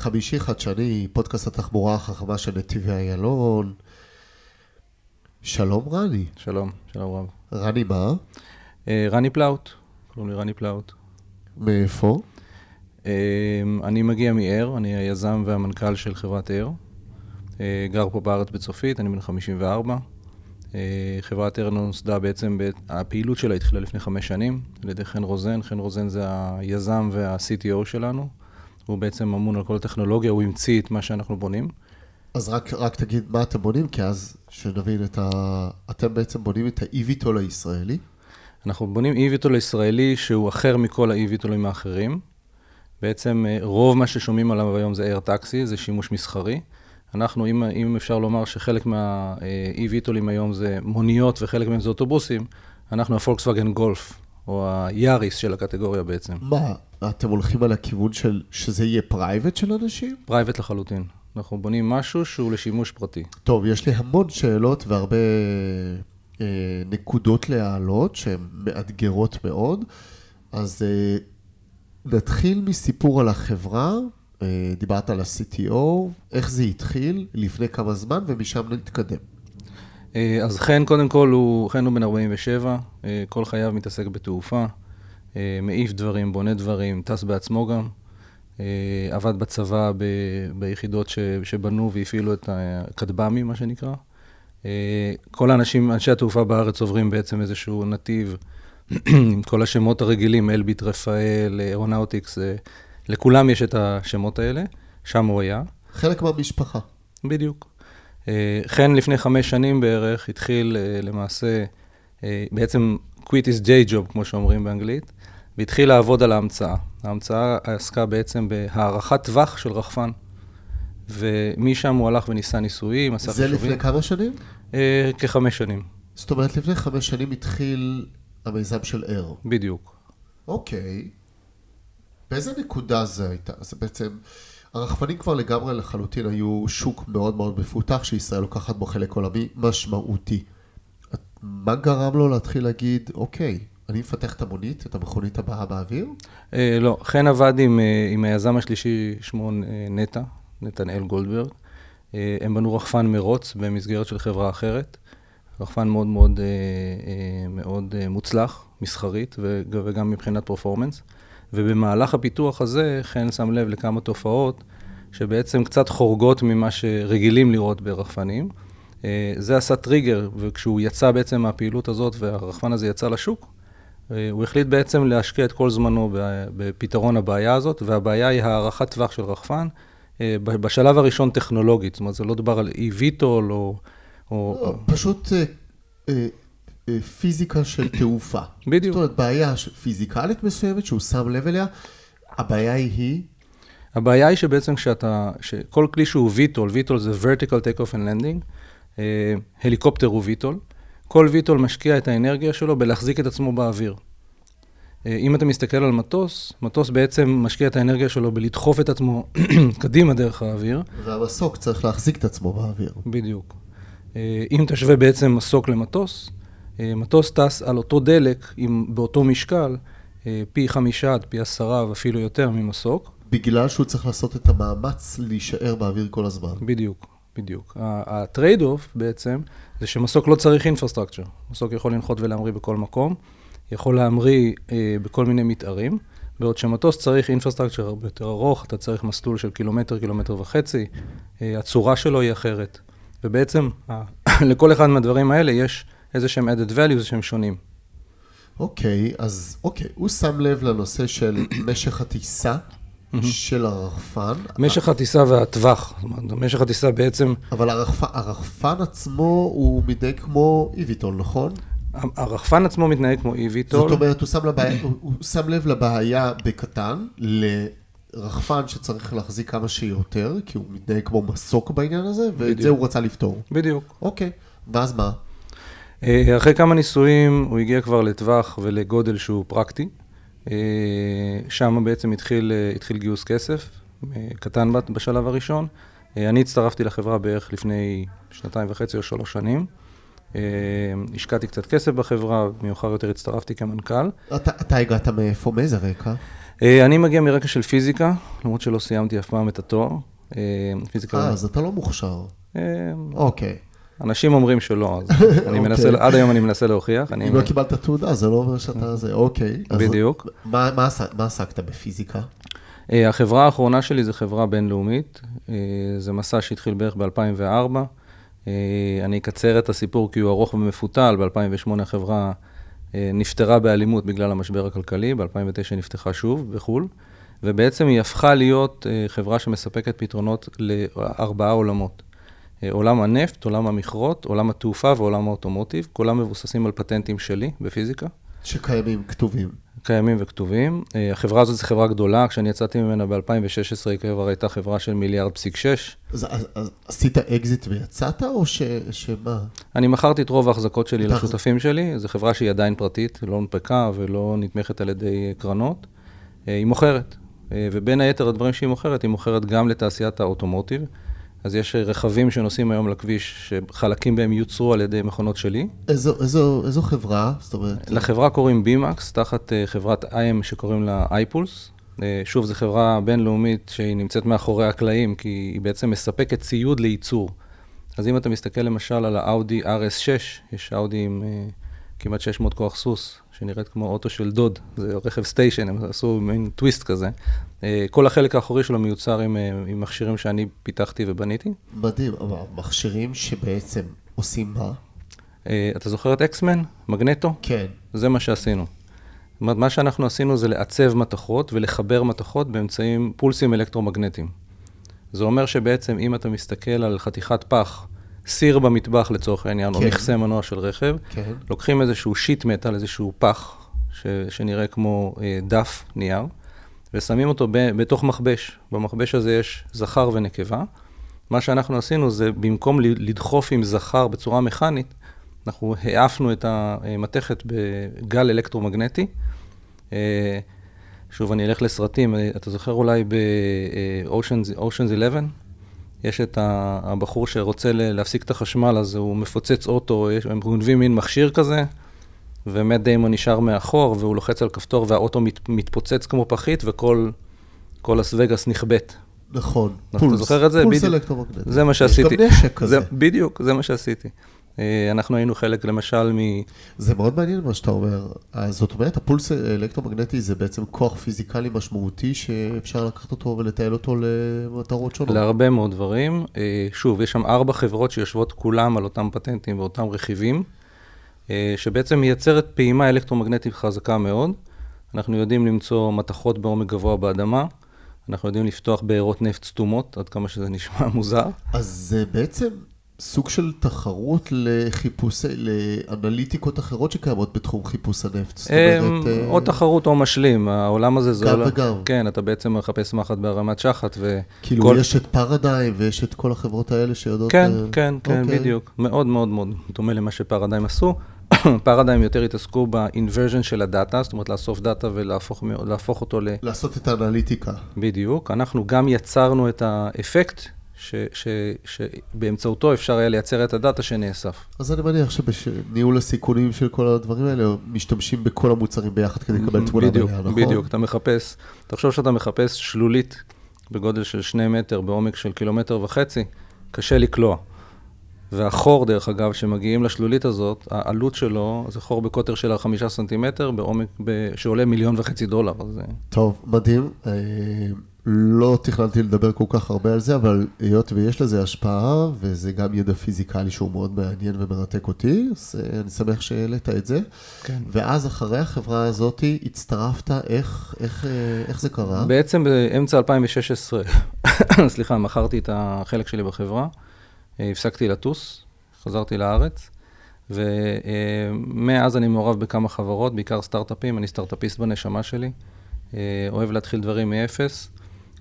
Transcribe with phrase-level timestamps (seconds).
[0.00, 3.74] חמישי חדשני, פודקאסט התחבורה החכמה של נתיבי איילון.
[5.42, 6.24] שלום רני.
[6.36, 7.26] שלום, שלום רב.
[7.52, 8.12] רני מה?
[8.88, 9.70] אה, רני פלאוט,
[10.14, 10.92] קוראים לי רני פלאוט.
[11.56, 12.20] מאיפה?
[13.06, 16.70] אה, אני מגיע מאר, אני היזם והמנכ"ל של חברת אר.
[17.60, 19.96] אה, גר פה בארץ בצופית, אני בן 54.
[21.20, 22.58] חברת אר נוסדה בעצם,
[22.88, 25.62] הפעילות שלה התחילה לפני חמש שנים על ידי חן רוזן.
[25.62, 26.24] חן רוזן זה
[26.58, 28.39] היזם וה-CTO שלנו.
[28.86, 31.68] הוא בעצם אמון על כל הטכנולוגיה, הוא המציא את מה שאנחנו בונים.
[32.34, 35.30] אז רק, רק תגיד מה אתם בונים, כי אז שנבין את ה...
[35.90, 37.98] אתם בעצם בונים את ה-eVTOL הישראלי?
[38.66, 42.20] אנחנו בונים eVTOL הישראלי שהוא אחר מכל ה-eVTOLים האחרים.
[43.02, 46.60] בעצם אה, רוב מה ששומעים עליו היום זה AirTaxi, זה שימוש מסחרי.
[47.14, 52.44] אנחנו, אם, אם אפשר לומר שחלק מה-eVTOLים היום זה מוניות וחלק מהם זה אוטובוסים,
[52.92, 54.12] אנחנו הפולקסווגן גולף,
[54.48, 56.34] או היאריס של הקטגוריה בעצם.
[56.40, 56.74] מה,
[57.08, 60.16] אתם הולכים על הכיוון של שזה יהיה private של אנשים?
[60.24, 61.04] private לחלוטין.
[61.36, 63.22] אנחנו בונים משהו שהוא לשימוש פרטי.
[63.44, 65.16] טוב, יש לי המון שאלות והרבה
[66.40, 66.46] אה,
[66.90, 69.84] נקודות להעלות שהן מאתגרות מאוד.
[70.52, 71.16] אז אה,
[72.04, 73.92] נתחיל מסיפור על החברה.
[74.42, 79.18] אה, דיברת על ה-CTO, איך זה התחיל, לפני כמה זמן, ומשם נתקדם.
[80.16, 84.66] אה, אז חן, קודם כל, הוא, חן הוא בן 47, אה, כל חייו מתעסק בתעופה,
[85.36, 87.88] אה, מעיף דברים, בונה דברים, טס בעצמו גם.
[89.10, 90.04] עבד בצבא ב,
[90.54, 93.94] ביחידות ש, שבנו והפעילו את הכטב"מים, מה שנקרא.
[95.30, 98.36] כל האנשים, אנשי התעופה בארץ עוברים בעצם איזשהו נתיב
[99.06, 102.38] עם כל השמות הרגילים, אלביט, רפאל, אירונאוטיקס,
[103.08, 104.62] לכולם יש את השמות האלה,
[105.04, 105.62] שם הוא היה.
[105.92, 106.78] חלק מהמשפחה.
[107.24, 107.68] בדיוק.
[108.28, 111.64] אה, חן לפני חמש שנים בערך התחיל אה, למעשה,
[112.24, 115.12] אה, בעצם quit his day job, כמו שאומרים באנגלית,
[115.58, 116.76] והתחיל לעבוד על ההמצאה.
[117.02, 120.10] ההמצאה עסקה בעצם בהערכת טווח של רחפן.
[121.08, 123.50] ומשם הוא הלך וניסה ניסויים, עשה חישובים.
[123.50, 124.32] זה לפני כמה שנים?
[125.18, 125.82] כחמש שנים.
[126.14, 128.06] זאת אומרת, לפני חמש שנים התחיל
[128.44, 129.34] המיזם של אר.
[129.44, 129.96] בדיוק.
[130.48, 131.08] אוקיי.
[132.30, 133.52] באיזה נקודה זה הייתה?
[133.60, 134.08] זה בעצם...
[134.74, 140.42] הרחפנים כבר לגמרי לחלוטין היו שוק מאוד מאוד מפותח, שישראל לוקחת בו חלק עולמי משמעותי.
[141.42, 146.06] מה גרם לו להתחיל להגיד, אוקיי, אני מפתח את המונית, את המכונית הבאה באוויר?
[146.54, 150.20] אה, לא, חן עבד עם, אה, עם היזם השלישי, שמו אה, נטע,
[150.62, 151.48] נתנאל גולדברג.
[152.14, 154.96] אה, הם בנו רחפן מרוץ במסגרת של חברה אחרת.
[155.60, 159.36] רחפן מאוד מאוד, אה, מאוד מוצלח, מסחרית,
[159.70, 161.02] וגם מבחינת פרפורמנס.
[161.52, 164.64] ובמהלך הפיתוח הזה, חן שם לב לכמה תופעות
[165.12, 168.48] שבעצם קצת חורגות ממה שרגילים לראות ברחפנים.
[169.04, 173.46] אה, זה עשה טריגר, וכשהוא יצא בעצם מהפעילות הזאת והרחפן הזה יצא לשוק,
[174.10, 176.10] אה, הוא החליט בעצם להשקיע את כל זמנו
[176.56, 179.68] בפתרון הבעיה הזאת, והבעיה היא הארכת טווח של רחפן,
[180.20, 183.76] אה, בשלב הראשון טכנולוגית, זאת אומרת, זה לא דובר על e-VTOL או...
[184.30, 184.58] או...
[184.62, 185.28] לא, פשוט
[187.20, 188.40] פיזיקה של תעופה.
[188.66, 188.94] בדיוק.
[188.94, 191.66] זאת אומרת, בעיה פיזיקלית מסוימת שהוא שם לב אליה,
[192.38, 193.22] הבעיה היא...
[193.94, 198.44] הבעיה היא שבעצם כשאתה, שכל כלי שהוא ויטול, ויטול זה vertical take off and landing,
[198.98, 200.58] אה, הליקופטר הוא ויטול,
[201.08, 203.94] כל ויטול משקיע את האנרגיה שלו בלהחזיק את עצמו באוויר.
[205.06, 209.26] אה, אם אתה מסתכל על מטוס, מטוס בעצם משקיע את האנרגיה שלו בלדחוף את עצמו
[209.80, 210.82] קדימה דרך האוויר.
[211.04, 212.92] והמסוק צריך להחזיק את עצמו באוויר.
[213.06, 213.54] בדיוק.
[214.50, 216.39] אם תשווה בעצם מסוק למטוס, אה,
[216.96, 219.76] מטוס טס על אותו דלק, עם, באותו משקל,
[220.26, 223.10] אה, פי חמישה עד פי עשרה ואפילו יותר ממסוק.
[223.30, 226.54] בגלל שהוא צריך לעשות את המאמץ להישאר באוויר כל הזמן.
[226.60, 227.76] בדיוק, בדיוק.
[227.80, 229.40] ה trade-off בעצם,
[229.80, 231.22] זה שמסוק לא צריך infrastructure.
[231.50, 233.14] מסוק יכול לנחות ולהמריא בכל מקום,
[233.72, 235.98] יכול להמריא אה, בכל מיני מתארים,
[236.40, 240.86] בעוד שמטוס צריך infrastructure הרבה יותר ארוך, אתה צריך מסלול של קילומטר, קילומטר וחצי,
[241.42, 242.78] אה, הצורה שלו היא אחרת.
[243.24, 243.68] ובעצם,
[244.50, 245.84] לכל אחד מהדברים האלה יש...
[246.14, 247.56] איזה שהם added values שהם שונים.
[248.60, 252.56] אוקיי, okay, אז אוקיי, okay, הוא שם לב לנושא של משך הטיסה
[253.22, 254.32] של הרחפן.
[254.58, 257.34] משך הטיסה והטווח, זאת אומרת, משך הטיסה בעצם...
[257.52, 258.04] אבל הרחפ...
[258.16, 261.52] הרחפן עצמו הוא מתנהג כמו איביטול, נכון?
[262.16, 263.80] הרחפן עצמו מתנהג כמו איביטול.
[263.80, 270.36] זאת אומרת, הוא שם, לבעיה, הוא, שם לב לבעיה בקטן, לרחפן שצריך להחזיק כמה שיותר,
[270.46, 273.42] כי הוא מתנהג כמו מסוק בעניין הזה, ואת זה הוא רצה לפתור.
[273.52, 273.84] בדיוק.
[274.02, 274.30] אוקיי,
[274.72, 275.10] ואז מה?
[276.04, 279.88] אה, אחרי כמה ניסויים הוא הגיע כבר לטווח ולגודל שהוא פרקטי.
[280.50, 280.56] אה,
[281.48, 283.70] שם בעצם התחיל, אה, התחיל גיוס כסף,
[284.34, 285.66] קטן בשלב הראשון.
[286.16, 289.66] אני הצטרפתי לחברה בערך לפני שנתיים וחצי או שלוש שנים.
[291.14, 294.10] השקעתי קצת כסף בחברה, מאוחר יותר הצטרפתי כמנכ"ל.
[294.36, 295.52] אתה, אתה הגעת מאיפה?
[295.52, 296.14] מאיזה רקע?
[296.62, 298.12] אני מגיע מרקע של פיזיקה,
[298.44, 299.90] למרות שלא סיימתי אף פעם את התואר.
[300.92, 301.18] פיזיקה...
[301.18, 302.24] אה, אז אתה לא מוכשר.
[303.14, 303.56] אוקיי.
[304.00, 305.08] אנשים אומרים שלא, אז
[305.48, 306.06] אני מנסה, אוקיי.
[306.06, 307.12] עד היום אני מנסה להוכיח.
[307.12, 309.62] אם לא קיבלת תעודה, זה לא אומר שאתה זה, אוקיי.
[309.70, 310.26] בדיוק.
[310.44, 310.70] מה-
[311.18, 312.20] עסקת בפיזיקה?
[312.92, 315.54] אה, החברה האחרונה שלי זה חברה בינלאומית, אה,
[315.98, 317.78] זה מסע שהתחיל בערך ב-2004.
[319.04, 322.32] אני אקצר את הסיפור כי הוא ארוך ומפותל, ב-2008 החברה
[322.94, 326.86] אה, נפטרה באלימות בגלל המשבר הכלכלי, ב-2009 נפתחה שוב בחו"ל,
[327.42, 332.02] ובעצם היא הפכה להיות אה, חברה שמספקת פתרונות לארבעה עולמות.
[332.64, 337.50] אה, עולם הנפט, עולם המכרות, עולם התעופה ועולם ה automotive, כולם מבוססים על פטנטים שלי
[337.60, 338.06] בפיזיקה.
[338.44, 339.48] שקיימים, כתובים.
[339.82, 340.82] קיימים וכתובים.
[340.96, 344.94] אה, החברה הזאת זו חברה גדולה, כשאני יצאתי ממנה ב-2016 היא כבר הייתה חברה של
[344.94, 345.96] מיליארד פסיק שש.
[346.12, 349.38] אז, אז, אז עשית אקזיט ויצאת, או ש, שמה?
[349.76, 353.34] אני מכרתי את רוב ההחזקות שלי אתה- לשותפים שלי, זו חברה שהיא עדיין פרטית, לא
[353.34, 355.86] הונפקה ולא נתמכת על ידי קרנות.
[356.48, 357.16] אה, היא מוכרת,
[357.52, 360.82] ובין היתר הדברים שהיא מוכרת, היא מוכרת גם לתעשיית האוטומוטיב.
[361.44, 365.68] אז יש רכבים שנוסעים היום לכביש, שחלקים בהם יוצרו על ידי מכונות שלי.
[365.88, 367.32] איזו, איזו, איזו חברה?
[367.40, 371.70] זאת אומרת, לחברה קוראים בימקס, תחת אה, חברת IM שקוראים לה אייפולס.
[372.02, 377.30] אה, שוב, זו חברה בינלאומית שהיא נמצאת מאחורי הקלעים, כי היא בעצם מספקת ציוד לייצור.
[377.98, 380.08] אז אם אתה מסתכל למשל על האאודי RS6,
[380.52, 381.48] יש אאודי עם אה,
[381.98, 386.50] כמעט 600 כוח סוס, שנראית כמו אוטו של דוד, זה רכב סטיישן, הם עשו מין
[386.54, 387.08] טוויסט כזה.
[387.62, 391.52] אה, כל החלק האחורי שלו מיוצר עם, אה, עם מכשירים שאני פיתחתי ובניתי.
[391.74, 393.82] מדהים, אבל מכשירים שבעצם
[394.14, 394.72] עושים מה?
[395.46, 396.62] אה, אתה זוכר את אקסמן?
[396.88, 397.34] מגנטו?
[397.42, 397.66] כן.
[397.94, 398.66] זה מה שעשינו.
[399.32, 404.28] זאת אומרת, מה שאנחנו עשינו זה לעצב מתכות ולחבר מתכות באמצעים פולסים אלקטרומגנטיים.
[405.12, 407.86] זה אומר שבעצם אם אתה מסתכל על חתיכת פח,
[408.26, 409.86] סיר במטבח לצורך העניין, או כן.
[409.86, 411.32] מכסה מנוע של רכב, כן.
[411.50, 416.26] לוקחים איזשהו שיט מטאל, איזשהו פח, ש, שנראה כמו אה, דף נייר,
[416.94, 418.58] ושמים אותו ב, בתוך מכבש.
[418.72, 420.62] במכבש הזה יש זכר ונקבה.
[421.30, 424.94] מה שאנחנו עשינו זה, במקום לדחוף עם זכר בצורה מכנית,
[425.46, 429.06] אנחנו העפנו את המתכת בגל אלקטרומגנטי.
[429.92, 430.38] אה,
[431.10, 435.20] שוב, אני אלך לסרטים, אה, אתה זוכר אולי ב-Ocean's 11?
[436.04, 441.30] יש את הבחור שרוצה להפסיק את החשמל, אז הוא מפוצץ אוטו, הם גונבים מין מכשיר
[441.30, 441.64] כזה,
[442.46, 447.10] ומט דיימון נשאר מאחור, והוא לוחץ על כפתור, והאוטו מת, מתפוצץ כמו פחית, וכל
[447.82, 448.92] כל לס וגאס נכבט.
[449.32, 449.76] נכון.
[449.96, 450.62] אתה זוכר את זה?
[450.62, 450.94] פולס בדיוק.
[450.94, 451.40] אלקטרומגנטי.
[451.46, 452.14] זה מה שעשיתי.
[452.14, 452.80] יש גם נשק כזה.
[452.80, 454.08] זה, בדיוק, זה מה שעשיתי.
[454.58, 456.18] אה, אנחנו היינו חלק, למשל, מ...
[456.78, 458.06] זה מאוד מעניין מה שאתה אומר.
[458.32, 463.96] אז זאת אומרת, הפולס האלקטרומגנטי זה בעצם כוח פיזיקלי משמעותי שאפשר לקחת אותו ולתעל אותו
[463.96, 465.14] למטרות שונות.
[465.14, 466.26] להרבה מאוד דברים.
[466.36, 470.42] אה, שוב, יש שם ארבע חברות שיושבות כולם על אותם פטנטים ואותם רכיבים,
[471.30, 474.30] אה, שבעצם מייצרת פעימה אלקטרומגנטית חזקה מאוד.
[474.94, 477.44] אנחנו יודעים למצוא מתכות בעומק גבוה באדמה,
[478.08, 481.26] אנחנו יודעים לפתוח בארות נפט סתומות, עד כמה שזה נשמע מוזר.
[481.52, 482.48] אז זה בעצם
[483.00, 488.36] סוג של תחרות לחיפושי, לאנליטיקות אחרות שקיימות בתחום חיפוש הנפט.
[488.36, 489.06] זאת אומרת...
[489.06, 491.26] אה, אה, או תחרות או משלים, העולם הזה זה...
[491.26, 491.74] גם וגם.
[491.84, 494.20] כן, אתה בעצם מחפש מחט בהרמת שחת, ו...
[494.42, 497.32] כאילו, יש את פרדיים ויש את כל החברות האלה שיודעות...
[497.32, 498.38] כן, אה, כן, כן, אוקיי.
[498.38, 498.72] בדיוק.
[498.78, 500.94] מאוד מאוד מאוד דומה למה שפרדיים עשו.
[501.64, 506.28] פרדיים יותר התעסקו באינברז'ן של הדאטה, זאת אומרת לאסוף דאטה ולהפוך אותו ל...
[506.42, 507.52] לעשות את האנליטיקה.
[507.76, 508.30] בדיוק.
[508.30, 510.59] אנחנו גם יצרנו את האפקט
[511.64, 514.44] שבאמצעותו אפשר היה לייצר את הדאטה שנאסף.
[514.58, 519.66] אז אני מניח שבניהול הסיכונים של כל הדברים האלה, משתמשים בכל המוצרים ביחד כדי לקבל
[519.66, 520.44] תמונה מלאה, נכון?
[520.44, 520.66] בדיוק.
[520.66, 523.22] אתה מחפש, תחשוב שאתה מחפש שלולית
[523.70, 526.24] בגודל של שני מטר, בעומק של קילומטר וחצי,
[526.70, 527.36] קשה לקלוע.
[528.32, 533.88] והחור, דרך אגב, שמגיעים לשלולית הזאת, העלות שלו זה חור בקוטר של חמישה סנטימטר, בעומק,
[534.04, 534.10] ב...
[534.36, 535.52] שעולה מיליון וחצי דולר.
[535.60, 536.90] אז זה- טוב, מדהים.
[537.06, 537.12] אה,
[538.06, 542.74] לא תכננתי לדבר כל כך הרבה על זה, אבל היות ויש לזה השפעה, וזה גם
[542.74, 547.00] ידע פיזיקלי שהוא מאוד מעניין ומרתק אותי, אז אה, אני שמח שהעלית את זה.
[547.42, 547.58] כן.
[547.70, 551.10] ואז אחרי החברה הזאת הצטרפת, איך, איך, אה,
[551.48, 552.04] איך זה קרה?
[552.04, 553.82] בעצם באמצע 2016,
[554.68, 556.68] סליחה, מכרתי את החלק שלי בחברה, אה,
[557.50, 558.44] הפסקתי לטוס,
[558.82, 559.70] חזרתי לארץ,
[560.30, 565.30] ומאז אני מעורב בכמה חברות, בעיקר סטארט-אפים, אני סטארט-אפיסט בנשמה שלי,
[565.94, 567.70] אה, אוהב להתחיל דברים מאפס,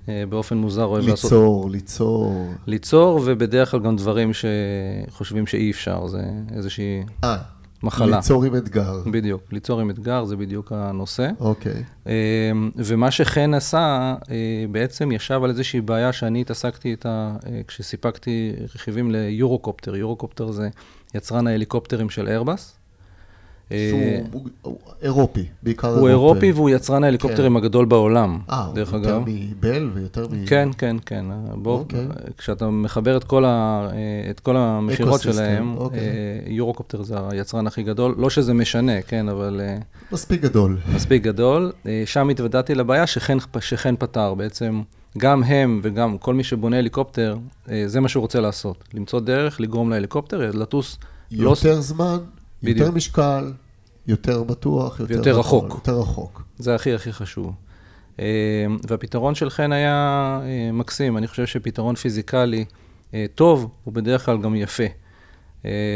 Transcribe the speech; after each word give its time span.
אה, 0.09 0.23
באופן 0.29 0.57
מוזר 0.57 0.83
אוהב 0.83 1.07
לעשות... 1.07 1.31
ליצור, 1.31 1.69
ליצור. 1.69 2.53
ליצור, 2.67 3.21
ובדרך 3.25 3.71
כלל 3.71 3.79
גם 3.79 3.95
דברים 3.95 4.31
שחושבים 4.33 5.47
שאי 5.47 5.71
אפשר, 5.71 6.07
זה 6.07 6.23
איזושהי 6.55 7.03
אה, 7.23 7.37
מחלה. 7.83 8.15
ליצור 8.15 8.43
עם 8.43 8.55
אתגר. 8.55 9.01
בדיוק, 9.11 9.41
ליצור 9.51 9.81
עם 9.81 9.89
אתגר, 9.89 10.25
זה 10.25 10.35
בדיוק 10.35 10.71
הנושא. 10.71 11.29
אוקיי. 11.39 11.83
אה, 12.07 12.51
ומה 12.75 13.11
שחן 13.11 13.53
עשה, 13.53 14.15
אה, 14.31 14.65
בעצם 14.71 15.11
ישב 15.11 15.39
על 15.43 15.49
איזושהי 15.49 15.81
בעיה 15.81 16.13
שאני 16.13 16.41
התעסקתי 16.41 16.91
איתה 16.91 17.35
אה, 17.45 17.61
כשסיפקתי 17.67 18.53
רכיבים 18.75 19.11
ליורוקופטר. 19.11 19.95
יורוקופטר 19.95 20.51
זה 20.51 20.69
יצרן 21.15 21.47
ההליקופטרים 21.47 22.09
של 22.09 22.27
איירבס. 22.27 22.78
שהוא 23.69 24.41
הוא 24.61 24.77
אירופי, 25.01 25.45
בעיקר 25.63 25.87
הוא 25.99 26.09
אירופי 26.09 26.51
והוא 26.51 26.69
יצרן 26.69 27.03
ההליקופטרים 27.03 27.51
כן. 27.51 27.57
הגדול 27.57 27.85
בעולם, 27.85 28.39
אה, 28.49 28.67
דרך 28.73 28.93
יותר 28.93 29.17
אגב. 29.17 29.23
מבל 29.27 29.89
ויותר 29.93 30.27
מ... 30.31 30.45
כן, 30.45 30.69
כן, 30.77 30.95
כן. 31.05 31.25
בוא, 31.53 31.79
אוקיי. 31.79 32.07
כשאתה 32.37 32.69
מחבר 32.69 33.17
את 33.17 33.23
כל, 33.23 33.45
ה, 33.45 33.89
את 34.29 34.39
כל 34.39 34.57
המכירות 34.57 35.21
שלהם, 35.21 35.77
אוקיי. 35.77 35.99
אה, 35.99 36.05
יורוקופטר 36.47 37.03
זה 37.03 37.15
היצרן 37.29 37.67
הכי 37.67 37.83
גדול. 37.83 38.15
לא 38.17 38.29
שזה 38.29 38.53
משנה, 38.53 39.01
כן, 39.01 39.29
אבל 39.29 39.61
אה, 39.63 39.77
מספיק 40.11 40.41
גדול. 40.41 40.77
מספיק 40.95 41.23
גדול. 41.23 41.71
אה, 41.85 42.03
שם 42.05 42.29
התוודעתי 42.29 42.75
לבעיה 42.75 43.07
שחן, 43.07 43.95
פתר. 43.99 44.33
בעצם 44.33 44.81
גם 45.17 45.43
הם 45.43 45.79
וגם 45.83 46.17
כל 46.17 46.33
מי 46.33 46.43
שבונה 46.43 46.77
הליקופטר, 46.77 47.37
אה, 47.71 47.83
זה 47.85 47.99
מה 47.99 48.07
שהוא 48.07 48.21
רוצה 48.21 48.39
לעשות. 48.39 48.83
למצוא 48.93 49.19
דרך 49.19 49.61
לגרום 49.61 49.89
להליקופטר 49.89 50.51
לטוס 50.53 50.97
לא... 51.31 51.49
יותר 51.49 51.81
זמן, 51.81 52.17
יותר 52.63 52.81
בדיוק. 52.81 52.95
משקל, 52.95 53.53
יותר 54.07 54.43
בטוח, 54.43 54.99
יותר... 54.99 55.13
ויותר 55.13 55.31
הכל, 55.31 55.39
רחוק. 55.39 55.73
יותר 55.73 55.99
רחוק. 55.99 56.43
זה 56.57 56.75
הכי 56.75 56.93
הכי 56.93 57.13
חשוב. 57.13 57.53
אה, 58.19 58.25
והפתרון 58.87 59.35
של 59.35 59.49
חן 59.49 59.71
היה 59.71 60.39
אה, 60.43 60.71
מקסים. 60.71 61.17
אני 61.17 61.27
חושב 61.27 61.45
שפתרון 61.45 61.95
פיזיקלי 61.95 62.65
אה, 63.13 63.25
טוב, 63.35 63.69
הוא 63.83 63.93
בדרך 63.93 64.25
כלל 64.25 64.37
גם 64.37 64.55
יפה. 64.55 64.83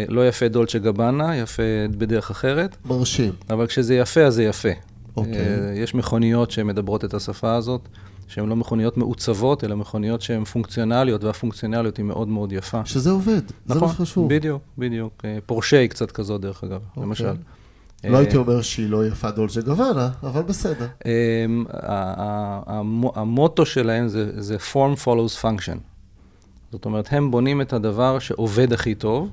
לא 0.07 0.27
יפה 0.27 0.47
דולצ'ה 0.47 0.79
גבאנה, 0.79 1.37
יפה 1.37 1.63
בדרך 1.97 2.31
אחרת, 2.31 2.77
מרשים. 2.85 3.33
אבל 3.49 3.67
כשזה 3.67 3.95
יפה, 3.95 4.21
אז 4.21 4.33
זה 4.33 4.43
יפה. 4.43 4.69
אוקיי. 5.17 5.33
יש 5.75 5.95
מכוניות 5.95 6.51
שמדברות 6.51 7.05
את 7.05 7.13
השפה 7.13 7.55
הזאת, 7.55 7.87
שהן 8.27 8.49
לא 8.49 8.55
מכוניות 8.55 8.97
מעוצבות, 8.97 9.63
אלא 9.63 9.75
מכוניות 9.75 10.21
שהן 10.21 10.43
פונקציונליות, 10.43 11.23
והפונקציונליות 11.23 11.97
היא 11.97 12.05
מאוד 12.05 12.27
מאוד 12.27 12.51
יפה. 12.51 12.85
שזה 12.85 13.11
עובד, 13.11 13.41
זה 13.65 13.75
נכון, 13.75 13.87
מה 13.87 13.93
שחשוב. 13.93 14.33
בדיוק, 14.33 14.61
בדיוק. 14.77 15.13
אה, 15.25 15.37
פורשה 15.45 15.79
היא 15.79 15.89
קצת 15.89 16.11
כזאת, 16.11 16.41
דרך 16.41 16.63
אגב, 16.63 16.81
אוקיי. 16.89 17.03
למשל. 17.03 17.33
לא 18.03 18.13
אה, 18.13 18.19
הייתי 18.19 18.37
אומר 18.37 18.61
שהיא 18.61 18.89
לא 18.89 19.07
יפה 19.07 19.31
דולצ'ה 19.31 19.61
גוואנה, 19.61 20.09
אבל 20.23 20.41
בסדר. 20.41 20.87
ה- 21.73 22.13
ה- 22.21 22.61
המו- 22.65 23.11
המוטו 23.15 23.65
שלהם 23.65 24.07
זה, 24.07 24.41
זה 24.41 24.57
form 24.73 25.05
follows 25.05 25.41
function. 25.43 25.77
זאת 26.71 26.85
אומרת, 26.85 27.07
הם 27.11 27.31
בונים 27.31 27.61
את 27.61 27.73
הדבר 27.73 28.19
שעובד 28.19 28.73
הכי 28.73 28.95
טוב. 28.95 29.29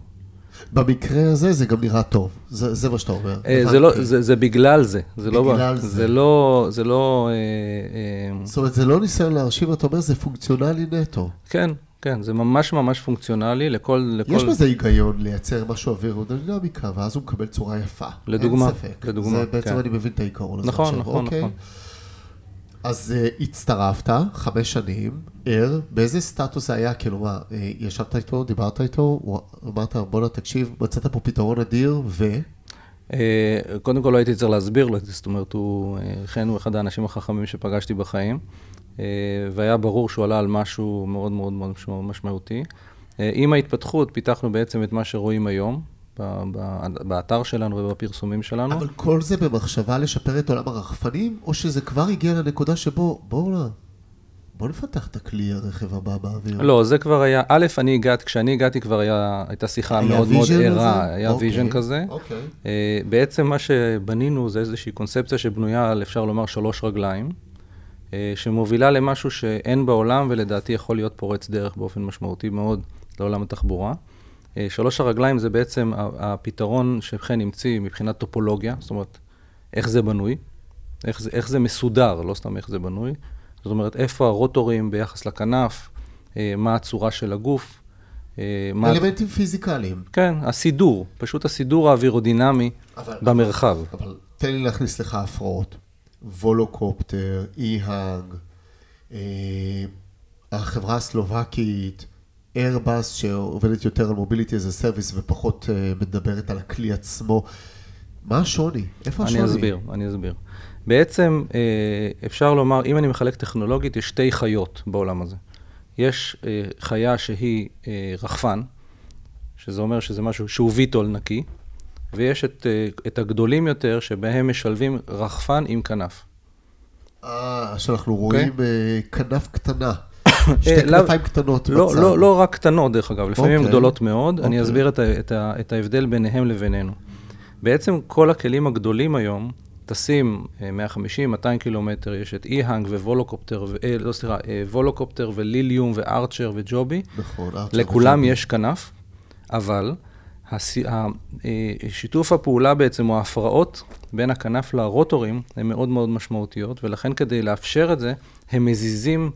במקרה 0.72 1.32
הזה 1.32 1.52
זה 1.52 1.66
גם 1.66 1.80
נראה 1.80 2.02
טוב, 2.02 2.30
זה, 2.48 2.74
זה 2.74 2.90
מה 2.90 2.98
שאתה 2.98 3.12
אומר. 3.12 3.40
אה, 3.46 3.62
זה, 3.70 3.80
לא. 3.80 3.90
זה, 4.02 4.22
זה 4.22 4.36
בגלל 4.36 4.82
זה. 4.82 5.00
זה 5.16 5.30
לא, 5.30 5.52
בגלל 5.52 5.76
זה. 5.76 5.88
זה 5.88 6.08
לא, 6.08 6.66
זה 6.70 6.84
לא, 6.84 7.28
אה, 7.30 7.34
אה, 7.34 8.46
זאת 8.46 8.56
אומרת, 8.56 8.74
זה 8.74 8.84
לא 8.84 9.00
ניסיון 9.00 9.32
להרשים, 9.32 9.72
אתה 9.72 9.86
אומר, 9.86 10.00
זה 10.00 10.14
פונקציונלי 10.14 10.86
נטו. 10.90 11.30
כן, 11.50 11.70
כן, 12.02 12.22
זה 12.22 12.32
ממש 12.32 12.72
ממש 12.72 13.00
פונקציונלי 13.00 13.70
לכל, 13.70 14.10
לכל, 14.18 14.32
יש 14.32 14.44
בזה 14.44 14.64
היגיון 14.64 15.16
לייצר 15.18 15.64
משהו 15.68 15.92
אווירודינמיקה, 15.92 16.90
ואז 16.94 17.16
הוא 17.16 17.22
מקבל 17.22 17.46
צורה 17.46 17.78
יפה. 17.78 18.06
לדוגמה, 18.26 18.66
אין 18.66 18.74
ספק. 18.74 19.06
לדוגמה, 19.06 19.38
זה 19.38 19.46
בעצם 19.52 19.70
כן. 19.70 19.78
אני 19.78 19.88
מבין 19.88 20.12
את 20.12 20.20
העיקרון 20.20 20.58
הזה 20.58 20.68
נכון, 20.68 20.86
עכשיו. 20.86 21.00
נכון, 21.00 21.24
אוקיי. 21.24 21.38
נכון. 21.38 21.50
אז 22.84 23.14
uh, 23.16 23.42
הצטרפת, 23.42 24.10
חמש 24.32 24.72
שנים, 24.72 25.20
ער, 25.46 25.80
באיזה 25.90 26.20
סטטוס 26.20 26.66
זה 26.66 26.75
היה? 26.75 26.94
כאילו 26.94 27.18
מה, 27.18 27.38
uh, 27.49 27.52
ישבת 27.78 28.16
איתו, 28.16 28.44
דיברת 28.44 28.80
איתו, 28.80 29.20
אמרת, 29.66 29.96
בואנה 29.96 30.28
תקשיב, 30.28 30.75
מצאת 30.80 31.06
פה 31.06 31.20
פתרון 31.20 31.60
אדיר, 31.60 32.02
ו... 32.06 32.38
אה, 33.12 33.60
קודם 33.82 34.02
כל 34.02 34.10
לא 34.10 34.16
הייתי 34.16 34.34
צריך 34.34 34.50
להסביר 34.50 34.87
לו 34.87 34.99
זאת 35.02 35.26
אומרת, 35.26 35.52
הוא, 35.52 35.99
חן 36.26 36.49
הוא 36.49 36.56
אחד 36.56 36.76
האנשים 36.76 37.04
החכמים 37.04 37.46
שפגשתי 37.46 37.94
בחיים, 37.94 38.38
אה, 39.00 39.04
והיה 39.52 39.76
ברור 39.76 40.08
שהוא 40.08 40.25
עלה 40.25 40.38
על 40.38 40.46
משהו 40.46 41.06
מאוד 41.06 41.32
מאוד 41.32 41.52
מאוד 41.52 41.70
משמע- 41.70 42.00
משמעותי. 42.02 42.62
אה, 43.20 43.30
עם 43.34 43.52
ההתפתחות 43.52 44.10
פיתחנו 44.12 44.52
בעצם 44.52 44.82
את 44.82 44.92
מה 44.92 45.04
שרואים 45.04 45.46
היום, 45.46 45.82
באתר 47.00 47.42
שלנו 47.42 47.76
ובפרסומים 47.76 48.42
שלנו. 48.42 48.74
אבל 48.74 48.88
כל 48.96 49.22
זה 49.22 49.36
במחשבה 49.36 49.98
לשפר 49.98 50.38
את 50.38 50.50
עולם 50.50 50.62
הרחפנים, 50.66 51.38
או 51.46 51.54
שזה 51.54 51.80
כבר 51.80 52.02
הגיע 52.08 52.34
לנקודה 52.34 52.76
שבו, 52.76 53.20
בואו 53.28 53.50
נא, 53.50 53.66
בואו 54.60 54.70
נפתח 54.70 55.06
את 55.06 55.16
הכלי 55.16 55.52
הרכב 55.52 55.94
הבא 55.94 56.16
באוויר. 56.16 56.62
לא, 56.62 56.84
זה 56.84 56.98
כבר 56.98 57.22
היה, 57.22 57.42
א', 57.48 57.66
אני 57.78 57.94
הגעתי, 57.94 58.24
כשאני 58.24 58.52
הגעתי 58.52 58.80
כבר 58.80 58.98
היה, 58.98 59.44
הייתה 59.48 59.68
שיחה 59.68 59.98
היה 59.98 60.08
מאוד 60.08 60.28
מאוד 60.28 60.48
ערה? 60.52 61.04
היה 61.04 61.30
אוקיי, 61.30 61.48
vision 61.49 61.68
כזה. 61.68 62.04
אוקיי. 62.08 62.36
אה, 62.66 63.00
בעצם 63.08 63.46
מה 63.46 63.58
שבנינו 63.58 64.48
זה 64.48 64.60
איזושהי 64.60 64.92
קונספציה 64.92 65.38
שבנויה 65.38 65.90
על, 65.90 66.02
אפשר 66.02 66.24
לומר, 66.24 66.46
שלוש 66.46 66.84
רגליים, 66.84 67.28
אה, 68.14 68.32
שמובילה 68.34 68.90
למשהו 68.90 69.30
שאין 69.30 69.86
בעולם 69.86 70.26
ולדעתי 70.30 70.72
יכול 70.72 70.96
להיות 70.96 71.12
פורץ 71.16 71.50
דרך 71.50 71.76
באופן 71.76 72.02
משמעותי 72.02 72.48
מאוד 72.48 72.80
לעולם 73.20 73.42
התחבורה. 73.42 73.92
אה, 74.57 74.66
שלוש 74.71 75.00
הרגליים 75.00 75.38
זה 75.38 75.50
בעצם 75.50 75.92
הפתרון 75.97 76.99
שחן 77.00 77.40
המציא 77.40 77.80
מבחינת 77.80 78.19
טופולוגיה, 78.19 78.75
זאת 78.78 78.90
אומרת, 78.90 79.19
איך 79.75 79.88
זה 79.88 80.02
בנוי, 80.02 80.37
איך 81.04 81.21
זה, 81.21 81.30
איך 81.33 81.49
זה 81.49 81.59
מסודר, 81.59 82.23
לא 82.23 82.35
סתם 82.35 82.57
איך 82.57 82.69
זה 82.69 82.78
בנוי. 82.78 83.12
זאת 83.57 83.71
אומרת, 83.71 83.97
איפה 83.97 84.26
הרוטורים 84.26 84.90
ביחס 84.90 85.26
לכנף, 85.26 85.88
אה, 86.37 86.54
מה 86.57 86.75
הצורה 86.75 87.11
של 87.11 87.33
הגוף, 87.33 87.80
אה, 88.38 88.45
מה... 88.75 88.90
אלמנטים 88.90 89.26
פיזיקליים. 89.26 90.02
כן, 90.12 90.35
הסידור, 90.42 91.07
פשוט 91.19 91.45
הסידור 91.45 91.90
האווירודינמי 91.90 92.71
אבל- 92.97 93.19
במרחב. 93.23 93.78
אבל 93.92 94.16
תן 94.37 94.49
לי 94.52 94.62
להכניס 94.62 95.00
לך 95.00 95.14
הפרעות. 95.14 95.76
וולוקופטר, 96.40 97.45
אי-האג, 97.59 98.25
אה, 99.12 99.19
החברה 100.52 100.97
הסלובקית, 100.97 102.07
איירבאס 102.57 103.12
שעובדת 103.12 103.85
יותר 103.85 104.09
על 104.09 104.14
מוביליטי 104.14 104.54
איזה 104.54 104.73
סרוויס 104.73 105.12
ופחות 105.16 105.66
אה, 105.73 105.92
מדברת 106.00 106.50
על 106.50 106.59
הכלי 106.59 106.92
עצמו. 106.92 107.45
מה 108.25 108.38
השוני? 108.38 108.85
איפה 109.07 109.25
השוני? 109.25 109.40
אני 109.40 109.50
אסביר, 109.50 109.78
אני 109.92 110.09
אסביר. 110.09 110.35
בעצם 110.87 111.45
אה, 111.54 112.11
אפשר 112.26 112.54
לומר, 112.54 112.85
אם 112.87 112.99
אני 112.99 113.07
מחלק 113.07 113.35
טכנולוגית, 113.35 113.97
יש 113.97 114.09
שתי 114.09 114.33
חיות 114.33 114.83
בעולם 114.87 115.23
הזה. 115.23 115.37
יש 115.99 116.37
אה, 116.47 116.62
חיה 116.80 117.19
שהיא 117.19 117.69
רחפן, 118.23 118.62
שזה 119.57 119.80
אומר 119.80 120.00
שזה 120.00 120.23
משהו 120.23 120.49
שהוא 120.49 120.71
ויטול 120.75 121.07
נקי, 121.07 121.42
ויש 122.12 122.45
את, 122.45 122.66
את 123.07 123.19
הגדולים 123.19 123.66
יותר, 123.66 124.00
שבהם 124.00 124.49
משלבים 124.49 124.99
רחפן 125.09 125.64
עם 125.69 125.83
כנף. 125.83 126.25
אה, 127.25 127.75
שאנחנו 127.78 128.16
רואים 128.16 128.52
אה, 128.61 129.00
כנף 129.12 129.49
קטנה. 129.52 129.92
אה, 130.49 130.54
שתי 130.62 130.87
לאו- 130.87 131.00
כנפיים 131.00 131.20
קטנות 131.20 131.68
לא, 131.68 131.87
בצד. 131.87 131.99
לא, 132.00 132.18
לא 132.18 132.40
רק 132.40 132.54
קטנות, 132.54 132.92
דרך 132.92 133.11
אגב, 133.11 133.28
לפעמים 133.30 133.50
הן 133.52 133.56
אוקיי. 133.56 133.68
גדולות 133.68 134.00
מאוד. 134.00 134.40
אני 134.40 134.47
אוקיי. 134.47 134.62
אסביר 134.62 134.88
את, 135.61 135.73
ההבדל 135.73 136.06
ביניהם 136.06 136.47
לבינינו. 136.47 136.92
בעצם 137.62 137.99
כל 138.06 138.30
הכלים 138.30 138.66
הגדולים 138.66 139.14
היום, 139.14 139.50
טסים 139.87 140.44
אה, 140.62 140.70
150, 140.70 141.30
200 141.30 141.59
קילומטר, 141.59 142.14
יש 142.14 142.35
את 142.35 142.47
אי-האנג 142.47 142.87
ווולוקופטר, 142.87 143.64
ו- 143.68 143.76
אה, 143.85 143.97
לא 144.00 144.12
סליחה, 144.12 144.37
אה, 144.49 144.62
וולוקופטר 144.70 145.30
וליליום 145.35 145.92
וארצ'ר 145.94 146.52
וג'ובי. 146.54 147.02
נכון. 147.18 147.56
ארצ'ר 147.56 147.78
לכולם 147.78 148.18
וג'ובי. 148.18 148.32
יש 148.32 148.44
כנף, 148.44 148.90
אבל 149.52 149.94
הס... 150.50 150.78
אה, 150.78 151.06
שיתוף 151.88 152.32
הפעולה 152.32 152.75
בעצם, 152.75 153.11
או 153.11 153.18
ההפרעות 153.18 153.82
בין 154.12 154.30
הכנף 154.30 154.75
לרוטורים, 154.75 155.42
הן 155.56 155.66
מאוד 155.66 155.88
מאוד 155.88 156.09
משמעותיות, 156.09 156.85
ולכן 156.85 157.12
כדי 157.12 157.42
לאפשר 157.42 157.92
את 157.92 158.00
זה, 158.00 158.12
הם 158.50 158.64
מזיזים 158.64 159.30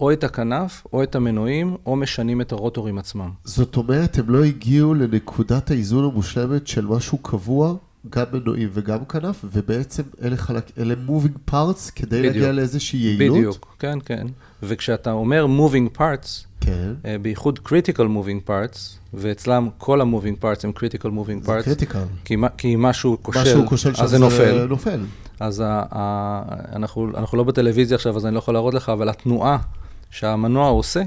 או 0.00 0.12
את 0.12 0.24
הכנף, 0.24 0.86
או 0.92 1.02
את 1.02 1.14
המנועים, 1.14 1.76
או 1.86 1.96
משנים 1.96 2.40
את 2.40 2.52
הרוטורים 2.52 2.98
עצמם. 2.98 3.30
זאת 3.44 3.76
אומרת, 3.76 4.18
הם 4.18 4.30
לא 4.30 4.44
הגיעו 4.44 4.94
לנקודת 4.94 5.70
האיזון 5.70 6.04
המושלמת 6.04 6.66
של 6.66 6.86
משהו 6.86 7.18
קבוע, 7.18 7.74
גם 8.10 8.24
מנועים 8.32 8.68
וגם 8.72 9.04
כנף, 9.04 9.44
ובעצם 9.44 10.02
אלה, 10.22 10.36
חלק, 10.36 10.70
אלה 10.78 10.94
moving 11.08 11.50
parts 11.50 11.90
כדי 11.94 12.18
בדיוק. 12.18 12.34
להגיע 12.36 12.52
לאיזושהי 12.52 12.98
יעילות. 12.98 13.36
בדיוק, 13.38 13.76
כן, 13.78 13.98
כן. 14.04 14.26
וכשאתה 14.62 15.12
אומר 15.12 15.46
moving 15.58 15.98
parts, 15.98 16.44
כן, 16.60 16.92
אה, 17.04 17.16
בייחוד 17.22 17.58
critical 17.66 18.00
moving 18.00 18.48
parts, 18.48 18.78
ואצלם 19.14 19.68
כל 19.78 20.00
ה-moving 20.00 20.42
parts 20.42 20.60
הם 20.64 20.72
critical 20.76 21.06
moving 21.06 21.44
זה 21.44 21.58
parts, 21.58 21.62
critical. 21.62 22.04
כי, 22.24 22.36
כי 22.58 22.74
משהו 22.78 23.18
כושל, 23.22 23.40
משהו 23.40 23.66
כושל 23.66 23.92
אז 23.98 24.10
זה 24.10 24.18
נופל. 24.18 24.66
נופל. 24.66 25.00
אז 25.40 25.60
ה, 25.60 25.82
ה, 25.90 26.42
אנחנו, 26.76 27.08
אנחנו 27.16 27.38
לא 27.38 27.44
בטלוויזיה 27.44 27.94
עכשיו, 27.94 28.16
אז 28.16 28.26
אני 28.26 28.34
לא 28.34 28.38
יכול 28.38 28.54
להראות 28.54 28.74
לך, 28.74 28.88
אבל 28.88 29.08
התנועה 29.08 29.58
שהמנוע 30.10 30.68
עושה 30.68 31.02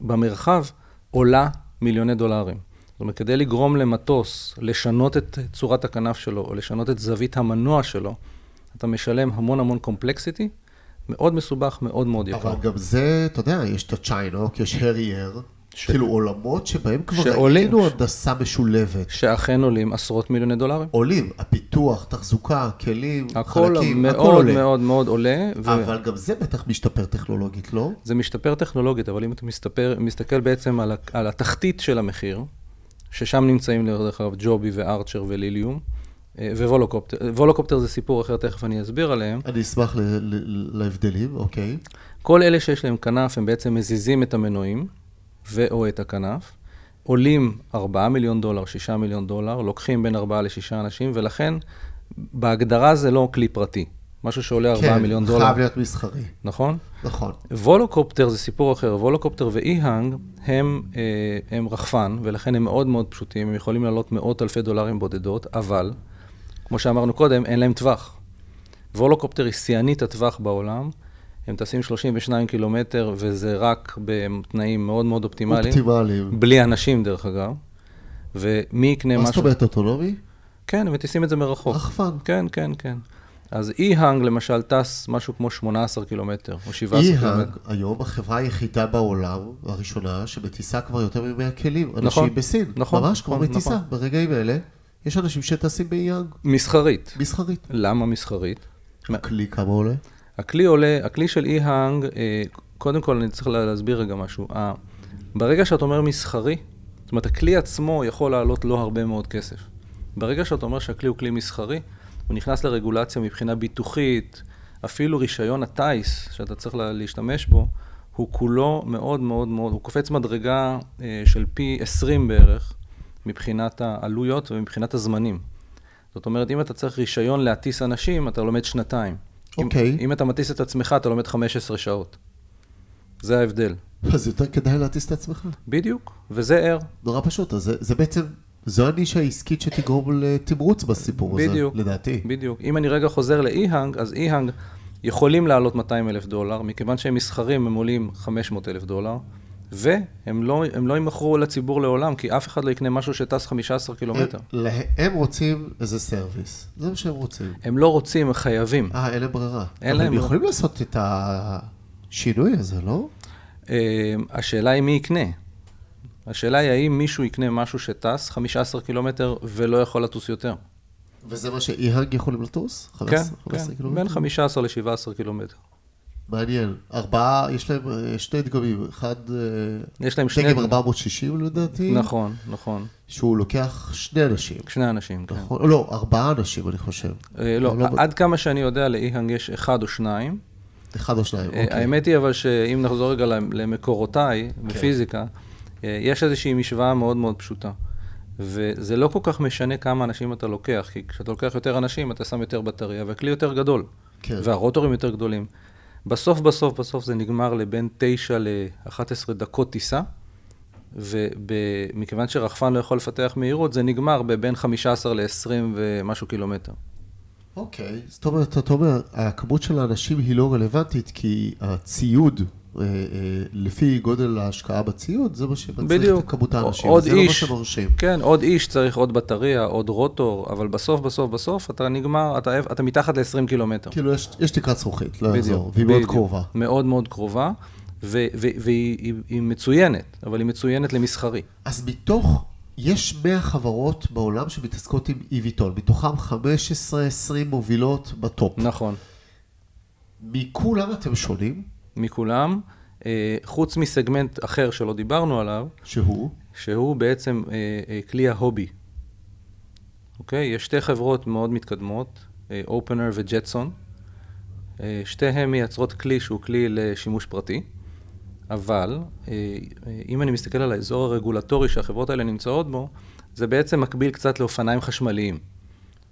במרחב 0.00 0.64
עולה 1.10 1.48
מיליוני 1.80 2.14
דולרים. 2.14 2.56
זאת 2.92 3.00
אומרת, 3.00 3.16
כדי 3.16 3.36
לגרום 3.36 3.76
למטוס 3.76 4.54
לשנות 4.58 5.16
את 5.16 5.38
צורת 5.52 5.84
הכנף 5.84 6.16
שלו, 6.16 6.40
או 6.40 6.54
לשנות 6.54 6.90
את 6.90 6.98
זווית 6.98 7.36
המנוע 7.36 7.82
שלו, 7.82 8.14
אתה 8.76 8.86
משלם 8.86 9.30
המון 9.34 9.60
המון 9.60 9.78
קומפלקסיטי, 9.78 10.48
מאוד 11.08 11.34
מסובך, 11.34 11.78
מאוד 11.82 12.06
מאוד 12.06 12.28
יקר. 12.28 12.38
אבל 12.38 12.60
גם 12.60 12.76
זה, 12.76 13.28
אתה 13.32 13.40
יודע, 13.40 13.62
יש 13.66 13.86
את 13.86 13.92
הצ'יינוק, 13.92 14.60
יש 14.60 14.74
הרייר, 14.74 15.42
ש- 15.74 15.86
כאילו 15.86 16.06
עולמות 16.06 16.66
שבהם 16.66 17.02
כבר 17.06 17.22
שעולים. 17.24 17.56
ראינו 17.62 17.86
הנדסה 17.86 18.34
משולבת. 18.40 19.10
שאכן 19.10 19.60
עולים 19.62 19.92
עשרות 19.92 20.30
מיליוני 20.30 20.56
דולרים. 20.56 20.88
עולים, 20.90 21.30
הפיתוח, 21.38 22.04
תחזוקה, 22.04 22.70
כלים, 22.80 23.26
הכל 23.34 23.66
חלקים, 23.74 24.06
הכל 24.06 24.16
מאוד 24.18 24.34
עולה. 24.34 24.52
מאוד 24.54 24.80
מאוד 24.80 25.08
עולה. 25.08 25.50
ו... 25.56 25.72
אבל 25.74 25.98
גם 26.04 26.16
זה 26.16 26.34
בטח 26.40 26.64
משתפר 26.66 27.04
טכנולוגית, 27.04 27.72
לא? 27.72 27.90
זה 28.04 28.14
משתפר 28.14 28.54
טכנולוגית, 28.54 29.08
אבל 29.08 29.24
אם 29.24 29.32
אתה 29.32 29.46
מסתפר, 29.46 29.96
מסתכל 30.00 30.40
בעצם 30.40 30.80
על, 30.80 30.92
ה- 30.92 30.96
על 31.12 31.26
התחתית 31.26 31.80
של 31.80 31.98
המחיר, 31.98 32.40
ששם 33.10 33.44
נמצאים 33.46 33.86
דרך 33.86 34.20
אגב 34.20 34.32
ג'ובי 34.38 34.70
וארצ'ר 34.74 35.24
וליליום, 35.28 35.78
אה, 36.38 36.52
ווולוקופטר. 36.56 37.16
וולוקופטר 37.36 37.78
זה 37.78 37.88
סיפור 37.88 38.20
אחר, 38.20 38.36
תכף 38.36 38.64
אני 38.64 38.82
אסביר 38.82 39.12
עליהם. 39.12 39.40
אני 39.46 39.60
אשמח 39.60 39.96
ל- 39.96 40.20
להבדלים, 40.78 41.36
אוקיי. 41.36 41.76
כל 42.22 42.42
אלה 42.42 42.60
שיש 42.60 42.84
להם 42.84 42.96
כנף, 42.96 43.38
הם 43.38 43.46
בעצם 43.46 43.74
מזיזים 43.74 44.22
את 44.22 44.34
המנועים 44.34 44.86
ו/או 45.50 45.88
את 45.88 46.00
הכנף, 46.00 46.52
עולים 47.02 47.58
4 47.74 48.08
מיליון 48.08 48.40
דולר, 48.40 48.64
6 48.64 48.90
מיליון 48.90 49.26
דולר, 49.26 49.60
לוקחים 49.60 50.02
בין 50.02 50.16
4 50.16 50.42
ל-6 50.42 50.72
אנשים, 50.72 51.10
ולכן 51.14 51.54
בהגדרה 52.18 52.94
זה 52.94 53.10
לא 53.10 53.28
כלי 53.34 53.48
פרטי. 53.48 53.84
משהו 54.24 54.42
שעולה 54.42 54.72
4 54.72 54.80
כן, 54.80 55.02
מיליון 55.02 55.24
דולר, 55.24 55.44
חייב 55.44 55.58
להיות 55.58 55.76
מסחרי. 55.76 56.22
נכון? 56.44 56.78
נכון. 57.04 57.32
וולוקופטר 57.50 58.28
זה 58.28 58.38
סיפור 58.38 58.72
אחר, 58.72 58.96
וולוקופטר 59.00 59.48
ואי-האנג 59.52 60.14
הם, 60.44 60.82
אה, 60.96 61.02
הם 61.50 61.68
רחפן, 61.68 62.18
ולכן 62.22 62.54
הם 62.54 62.64
מאוד 62.64 62.86
מאוד 62.86 63.06
פשוטים, 63.06 63.48
הם 63.48 63.54
יכולים 63.54 63.84
לעלות 63.84 64.12
מאות 64.12 64.42
אלפי 64.42 64.62
דולרים 64.62 64.98
בודדות, 64.98 65.46
אבל, 65.54 65.92
כמו 66.64 66.78
שאמרנו 66.78 67.12
קודם, 67.12 67.46
אין 67.46 67.60
להם 67.60 67.72
טווח. 67.72 68.16
וולוקופטר 68.94 69.44
היא 69.44 69.52
שיאנית 69.52 70.02
הטווח 70.02 70.38
בעולם, 70.38 70.90
הם 71.46 71.56
טסים 71.56 71.82
32 71.82 72.46
קילומטר, 72.46 73.12
וזה 73.16 73.56
רק 73.56 73.98
בתנאים 74.04 74.86
מאוד 74.86 75.06
מאוד 75.06 75.24
אופטימליים, 75.24 75.66
אופטימליים. 75.66 76.40
בלי 76.40 76.62
אנשים 76.64 77.02
דרך 77.02 77.26
אגב, 77.26 77.52
ומי 78.34 78.86
יקנה 78.86 79.16
מה 79.16 79.22
משהו... 79.22 79.34
זאת 79.34 79.44
אומרת 79.44 79.62
אוטונומי? 79.62 80.14
כן, 80.66 80.86
הם 80.86 80.92
מטיסים 80.92 81.24
את 81.24 81.28
זה 81.28 81.36
מרחוק. 81.36 81.76
רחפן. 81.76 82.10
כן, 82.24 82.46
כן, 82.52 82.70
כן. 82.78 82.96
אז 83.50 83.72
אי-האנג 83.78 84.22
למשל 84.22 84.62
טס 84.62 85.06
משהו 85.08 85.36
כמו 85.36 85.50
18 85.50 86.04
קילומטר, 86.04 86.56
או 86.66 86.72
17 86.72 87.00
אי-האג 87.00 87.18
קילומטר. 87.18 87.50
היום 87.66 88.00
החברה 88.00 88.36
היחידה 88.36 88.86
בעולם, 88.86 89.40
הראשונה, 89.66 90.26
שמטיסה 90.26 90.80
כבר 90.80 91.00
יותר 91.00 91.22
מ-100 91.22 91.62
כלים. 91.62 91.88
נכון, 91.88 92.04
אנשים 92.04 92.34
בסין. 92.34 92.72
נכון, 92.76 93.02
ממש 93.02 93.22
כבר 93.22 93.34
נכון, 93.36 93.48
מטיסה. 93.48 93.70
נכון. 93.70 93.82
ברגעים 93.88 94.32
אלה, 94.32 94.56
יש 95.06 95.16
אנשים 95.16 95.42
שטסים 95.42 95.88
באי-האג. 95.88 96.24
מסחרית. 96.44 97.14
מסחרית. 97.20 97.66
למה 97.70 98.06
מסחרית? 98.06 98.60
הכלי 99.08 99.46
כמה 99.50 99.72
עולה? 99.72 99.94
הכלי 100.38 100.64
עולה, 100.64 100.98
הכלי 101.04 101.28
של 101.28 101.44
אי-האנג, 101.44 102.04
אה, 102.04 102.42
קודם 102.78 103.00
כל 103.00 103.16
אני 103.16 103.28
צריך 103.28 103.46
לה- 103.46 103.64
להסביר 103.66 104.00
רגע 104.00 104.14
משהו. 104.14 104.48
אה, 104.54 104.72
ברגע 105.34 105.64
שאת 105.64 105.82
אומר 105.82 106.00
מסחרי, 106.02 106.56
זאת 107.04 107.12
אומרת, 107.12 107.26
הכלי 107.26 107.56
עצמו 107.56 108.04
יכול 108.04 108.30
לעלות 108.30 108.64
לא 108.64 108.80
הרבה 108.80 109.04
מאוד 109.04 109.26
כסף. 109.26 109.56
ברגע 110.16 110.44
שאת 110.44 110.62
אומר 110.62 110.78
שהכלי 110.78 111.08
הוא 111.08 111.16
כלי 111.16 111.30
מסחרי, 111.30 111.80
הוא 112.28 112.36
נכנס 112.36 112.64
לרגולציה 112.64 113.22
מבחינה 113.22 113.54
ביטוחית, 113.54 114.42
אפילו 114.84 115.18
רישיון 115.18 115.62
הטיס 115.62 116.28
שאתה 116.32 116.54
צריך 116.54 116.74
לה- 116.74 116.92
להשתמש 116.92 117.46
בו, 117.46 117.68
הוא 118.16 118.28
כולו 118.30 118.82
מאוד 118.86 119.20
מאוד 119.20 119.48
מאוד, 119.48 119.72
הוא 119.72 119.80
קופץ 119.80 120.10
מדרגה 120.10 120.78
אה, 121.02 121.22
של 121.24 121.44
פי 121.54 121.78
20 121.80 122.28
בערך, 122.28 122.72
מבחינת 123.26 123.80
העלויות 123.80 124.50
ומבחינת 124.50 124.94
הזמנים. 124.94 125.38
זאת 126.14 126.26
אומרת, 126.26 126.50
אם 126.50 126.60
אתה 126.60 126.74
צריך 126.74 126.98
רישיון 126.98 127.40
להטיס 127.40 127.82
אנשים, 127.82 128.28
אתה 128.28 128.42
לומד 128.42 128.64
שנתיים. 128.64 129.16
אם- 129.58 129.64
אוקיי. 129.64 129.96
אם 130.00 130.12
אתה 130.12 130.24
מטיס 130.24 130.50
את 130.50 130.60
עצמך, 130.60 130.94
אתה 130.96 131.08
לומד 131.08 131.26
15 131.26 131.78
שעות. 131.78 132.16
זה 133.22 133.38
ההבדל. 133.40 133.74
אז 134.12 134.26
יותר 134.26 134.46
כדאי 134.46 134.78
להטיס 134.78 135.06
את 135.06 135.12
עצמך. 135.12 135.46
בדיוק, 135.68 136.12
וזה 136.30 136.58
ער. 136.58 136.78
נורא 137.04 137.20
פשוט, 137.24 137.52
אז 137.54 137.62
זה, 137.62 137.76
זה 137.80 137.94
בעצם, 137.94 138.20
זו 138.66 138.88
הנישה 138.88 139.20
העסקית 139.20 139.60
שתגרום 139.62 140.20
לתמרוץ 140.22 140.84
בסיפור 140.84 141.38
הזה, 141.40 141.48
בדיוק. 141.48 141.76
לדעתי. 141.76 142.20
בדיק. 142.26 142.50
אם 142.64 142.76
אני 142.76 142.88
רגע 142.88 143.08
חוזר 143.08 143.40
ל 143.40 143.48
EHang, 143.48 143.98
אז 143.98 144.12
EHang 144.12 144.50
יכולים 145.04 145.46
לעלות 145.46 145.74
200 145.74 146.08
אלף 146.08 146.26
דולר, 146.26 146.62
מכיוון 146.62 146.98
שהם 146.98 147.14
מסחרים, 147.14 147.66
הם 147.66 147.74
עולים 147.74 148.10
500 148.14 148.68
אלף 148.68 148.84
דולר, 148.84 149.16
והם 149.74 150.42
לא, 150.42 150.64
לא 150.82 150.94
יימכרו 150.94 151.38
לציבור 151.38 151.82
לעולם, 151.82 152.14
כי 152.14 152.36
אף 152.36 152.46
אחד 152.46 152.64
לא 152.64 152.70
יקנה 152.70 152.90
משהו 152.90 153.14
שטס 153.14 153.46
15 153.46 153.96
קילומטר. 153.96 154.38
הם, 154.52 154.66
הם 154.98 155.14
רוצים 155.14 155.70
איזה 155.80 156.00
service, 156.00 156.66
זה 156.76 156.90
מה 156.90 156.96
שהם 156.96 157.14
רוצים. 157.14 157.52
הם 157.64 157.78
לא 157.78 157.88
רוצים, 157.88 158.26
הם 158.26 158.32
חייבים. 158.32 158.90
אה, 158.94 159.12
אין 159.12 159.20
להם 159.20 159.32
ברירה. 159.32 159.64
אין 159.82 159.96
להם 159.96 160.06
הם. 160.06 160.14
יכולים 160.14 160.42
לעשות 160.42 160.82
את 160.82 160.96
השינוי 160.98 162.52
הזה, 162.52 162.80
לא? 162.82 163.08
אה, 163.70 164.14
השאלה 164.30 164.70
היא 164.70 164.82
מי 164.82 164.92
יקנה. 164.92 165.24
השאלה 166.26 166.58
היא 166.58 166.70
האם 166.70 166.98
מישהו 166.98 167.24
יקנה 167.24 167.50
משהו 167.50 167.78
שטס 167.78 168.30
15 168.30 168.80
קילומטר 168.80 169.36
ולא 169.42 169.76
יכול 169.76 170.04
לטוס 170.04 170.28
יותר. 170.28 170.54
וזה 171.28 171.50
מה 171.50 171.60
שאי-האג 171.60 172.14
יכולים 172.14 172.42
לטוס? 172.42 172.90
כן, 172.98 172.98
15 172.98 173.24
כן, 173.24 173.50
15 173.50 173.74
קילומטר? 173.74 174.00
בין 174.02 174.08
15 174.08 174.62
ל-17 174.62 175.14
קילומטר. 175.16 175.54
מעניין. 176.28 176.74
ארבעה, 176.94 177.46
יש 177.52 177.70
להם 177.70 177.80
אה, 177.90 178.18
שני 178.18 178.42
דגמים. 178.42 178.86
אחד, 178.88 179.14
אה, 179.30 179.36
יש 180.06 180.18
להם 180.18 180.28
שני... 180.28 180.52
דגם 180.52 180.58
460 180.58 181.40
לדעתי. 181.44 181.90
נכון, 181.90 182.34
נכון. 182.50 182.86
שהוא 183.08 183.36
לוקח 183.36 183.90
שני 183.94 184.24
אנשים. 184.24 184.58
שני 184.68 184.90
אנשים, 184.90 185.26
כן. 185.26 185.34
נכון? 185.34 185.68
לא, 185.70 185.88
ארבעה 185.92 186.30
אנשים, 186.30 186.68
אני 186.68 186.78
חושב. 186.78 187.12
אה, 187.38 187.58
לא, 187.60 187.76
לא- 187.78 187.86
עד 187.96 188.14
כמה 188.14 188.36
שאני 188.36 188.60
יודע, 188.60 188.88
לאיהאנג 188.88 189.30
יש 189.30 189.50
אחד 189.50 189.82
או 189.82 189.88
שניים. 189.88 190.38
אחד 190.96 191.18
או 191.18 191.24
שניים, 191.24 191.50
אה, 191.54 191.64
אוקיי. 191.64 191.80
האמת 191.80 192.06
היא 192.06 192.16
אבל 192.16 192.32
שאם 192.32 192.82
נחזור 192.82 193.12
רגע 193.12 193.26
למ- 193.26 193.52
למקורותיי 193.52 194.52
בפיזיקה, 194.64 195.24
יש 195.82 196.22
איזושהי 196.22 196.54
משוואה 196.54 196.94
מאוד 196.94 197.16
מאוד 197.16 197.34
פשוטה. 197.36 197.70
וזה 198.38 198.96
לא 198.96 199.08
כל 199.08 199.18
כך 199.22 199.40
משנה 199.40 199.76
כמה 199.76 200.04
אנשים 200.04 200.32
אתה 200.32 200.46
לוקח, 200.46 200.90
כי 200.92 201.02
כשאתה 201.08 201.30
לוקח 201.30 201.52
יותר 201.54 201.78
אנשים, 201.78 202.12
אתה 202.12 202.24
שם 202.24 202.40
יותר 202.40 202.60
בטריה, 202.60 203.04
והכלי 203.04 203.30
יותר 203.30 203.54
גדול. 203.54 203.84
כן. 204.22 204.36
והרוטורים 204.42 204.92
יותר 204.92 205.10
גדולים. 205.10 205.46
בסוף, 206.06 206.40
בסוף, 206.40 206.80
בסוף 206.80 207.04
זה 207.04 207.14
נגמר 207.14 207.54
לבין 207.54 207.88
9 207.98 208.38
ל-11 208.38 209.32
דקות 209.32 209.72
טיסה, 209.72 210.00
ומכיוון 210.96 212.28
שרחפן 212.28 212.72
לא 212.72 212.78
יכול 212.78 212.96
לפתח 212.96 213.32
מהירות, 213.36 213.72
זה 213.72 213.82
נגמר 213.82 214.22
בבין 214.22 214.56
15 214.56 215.14
ל-20 215.14 215.50
ומשהו 215.74 216.26
קילומטר. 216.26 216.72
אוקיי, 217.56 218.00
זאת 218.08 218.24
אומרת, 218.24 218.58
אתה 218.58 218.72
אומר, 218.72 219.00
הכמות 219.12 219.62
של 219.62 219.78
האנשים 219.78 220.18
היא 220.18 220.36
לא 220.36 220.54
רלוונטית, 220.54 221.10
כי 221.14 221.54
הציוד, 221.60 222.42
לפי 223.52 223.98
גודל 223.98 224.38
ההשקעה 224.38 224.82
בציוד, 224.82 225.34
זה 225.34 225.46
מה 225.46 225.56
שמצריך. 225.56 226.18
את 226.18 226.24
כמות 226.28 226.54
האנשים. 226.54 226.90
עוד 226.90 227.02
זה 227.02 227.10
לא 227.10 227.16
מה 227.16 227.22
איש. 227.22 227.40
שמרשים. 227.40 227.88
כן, 227.98 228.20
עוד 228.22 228.42
איש 228.42 228.66
צריך 228.66 228.96
עוד 228.96 229.12
בטריה, 229.12 229.64
עוד 229.64 229.88
רוטור, 229.88 230.46
אבל 230.52 230.68
בסוף, 230.68 231.00
בסוף, 231.00 231.30
בסוף, 231.30 231.70
אתה 231.70 231.88
נגמר, 231.88 232.38
אתה, 232.38 232.60
אתה 232.60 232.82
מתחת 232.82 233.16
ל-20 233.18 233.46
קילומטר. 233.48 233.90
כאילו, 233.90 234.12
יש, 234.12 234.28
יש 234.40 234.50
תקרת 234.50 234.78
זכוכית, 234.78 235.22
לא 235.22 235.36
יעזור, 235.36 235.70
והיא 235.74 235.86
מאוד. 235.86 236.04
קרובה. 236.04 236.42
מאוד 236.54 236.84
מאוד 236.84 237.08
קרובה, 237.08 237.50
ו- 238.02 238.26
ו- 238.34 238.48
והיא 238.58 238.96
היא- 238.98 239.14
היא 239.28 239.42
מצוינת, 239.42 240.16
אבל 240.26 240.38
היא 240.40 240.46
מצוינת 240.46 240.92
למסחרי. 240.92 241.42
אז 241.64 241.82
מתוך, 241.86 242.44
יש 242.78 243.16
100 243.24 243.40
חברות 243.40 244.06
בעולם 244.10 244.48
שמתעסקות 244.48 245.08
עם 245.08 245.16
EVTOL, 245.32 245.64
מתוכם 245.76 246.08
15-20 246.18 246.34
מובילות 247.50 248.12
בטופ. 248.20 248.58
נכון. 248.58 248.94
מכולם 250.22 250.92
אתם 250.92 251.14
שונים, 251.14 251.62
מכולם, 251.96 252.60
אה, 253.06 253.36
חוץ 253.44 253.76
מסגמנט 253.76 254.44
אחר 254.44 254.70
שלא 254.70 254.94
דיברנו 254.94 255.40
עליו, 255.40 255.66
שהוא, 255.84 256.30
שהוא 256.54 256.96
בעצם 256.96 257.42
אה, 257.50 257.54
אה, 257.88 258.00
כלי 258.10 258.28
ההובי. 258.28 258.66
אוקיי? 260.18 260.46
יש 260.46 260.64
שתי 260.64 260.80
חברות 260.80 261.26
מאוד 261.26 261.50
מתקדמות, 261.50 262.18
אופנר 262.66 263.10
וג'טסון. 263.12 263.70
שתיהן 265.04 265.50
מייצרות 265.50 265.92
כלי 265.92 266.20
שהוא 266.20 266.40
כלי 266.40 266.68
לשימוש 266.68 267.26
פרטי, 267.26 267.62
אבל 268.50 268.98
אם 270.08 270.22
אני 270.22 270.30
מסתכל 270.30 270.58
על 270.58 270.72
האזור 270.72 271.04
הרגולטורי 271.04 271.68
שהחברות 271.68 272.10
האלה 272.10 272.24
נמצאות 272.24 272.70
בו, 272.70 272.88
זה 273.34 273.46
בעצם 273.46 273.80
מקביל 273.80 274.10
קצת 274.10 274.40
לאופניים 274.40 274.80
חשמליים. 274.80 275.38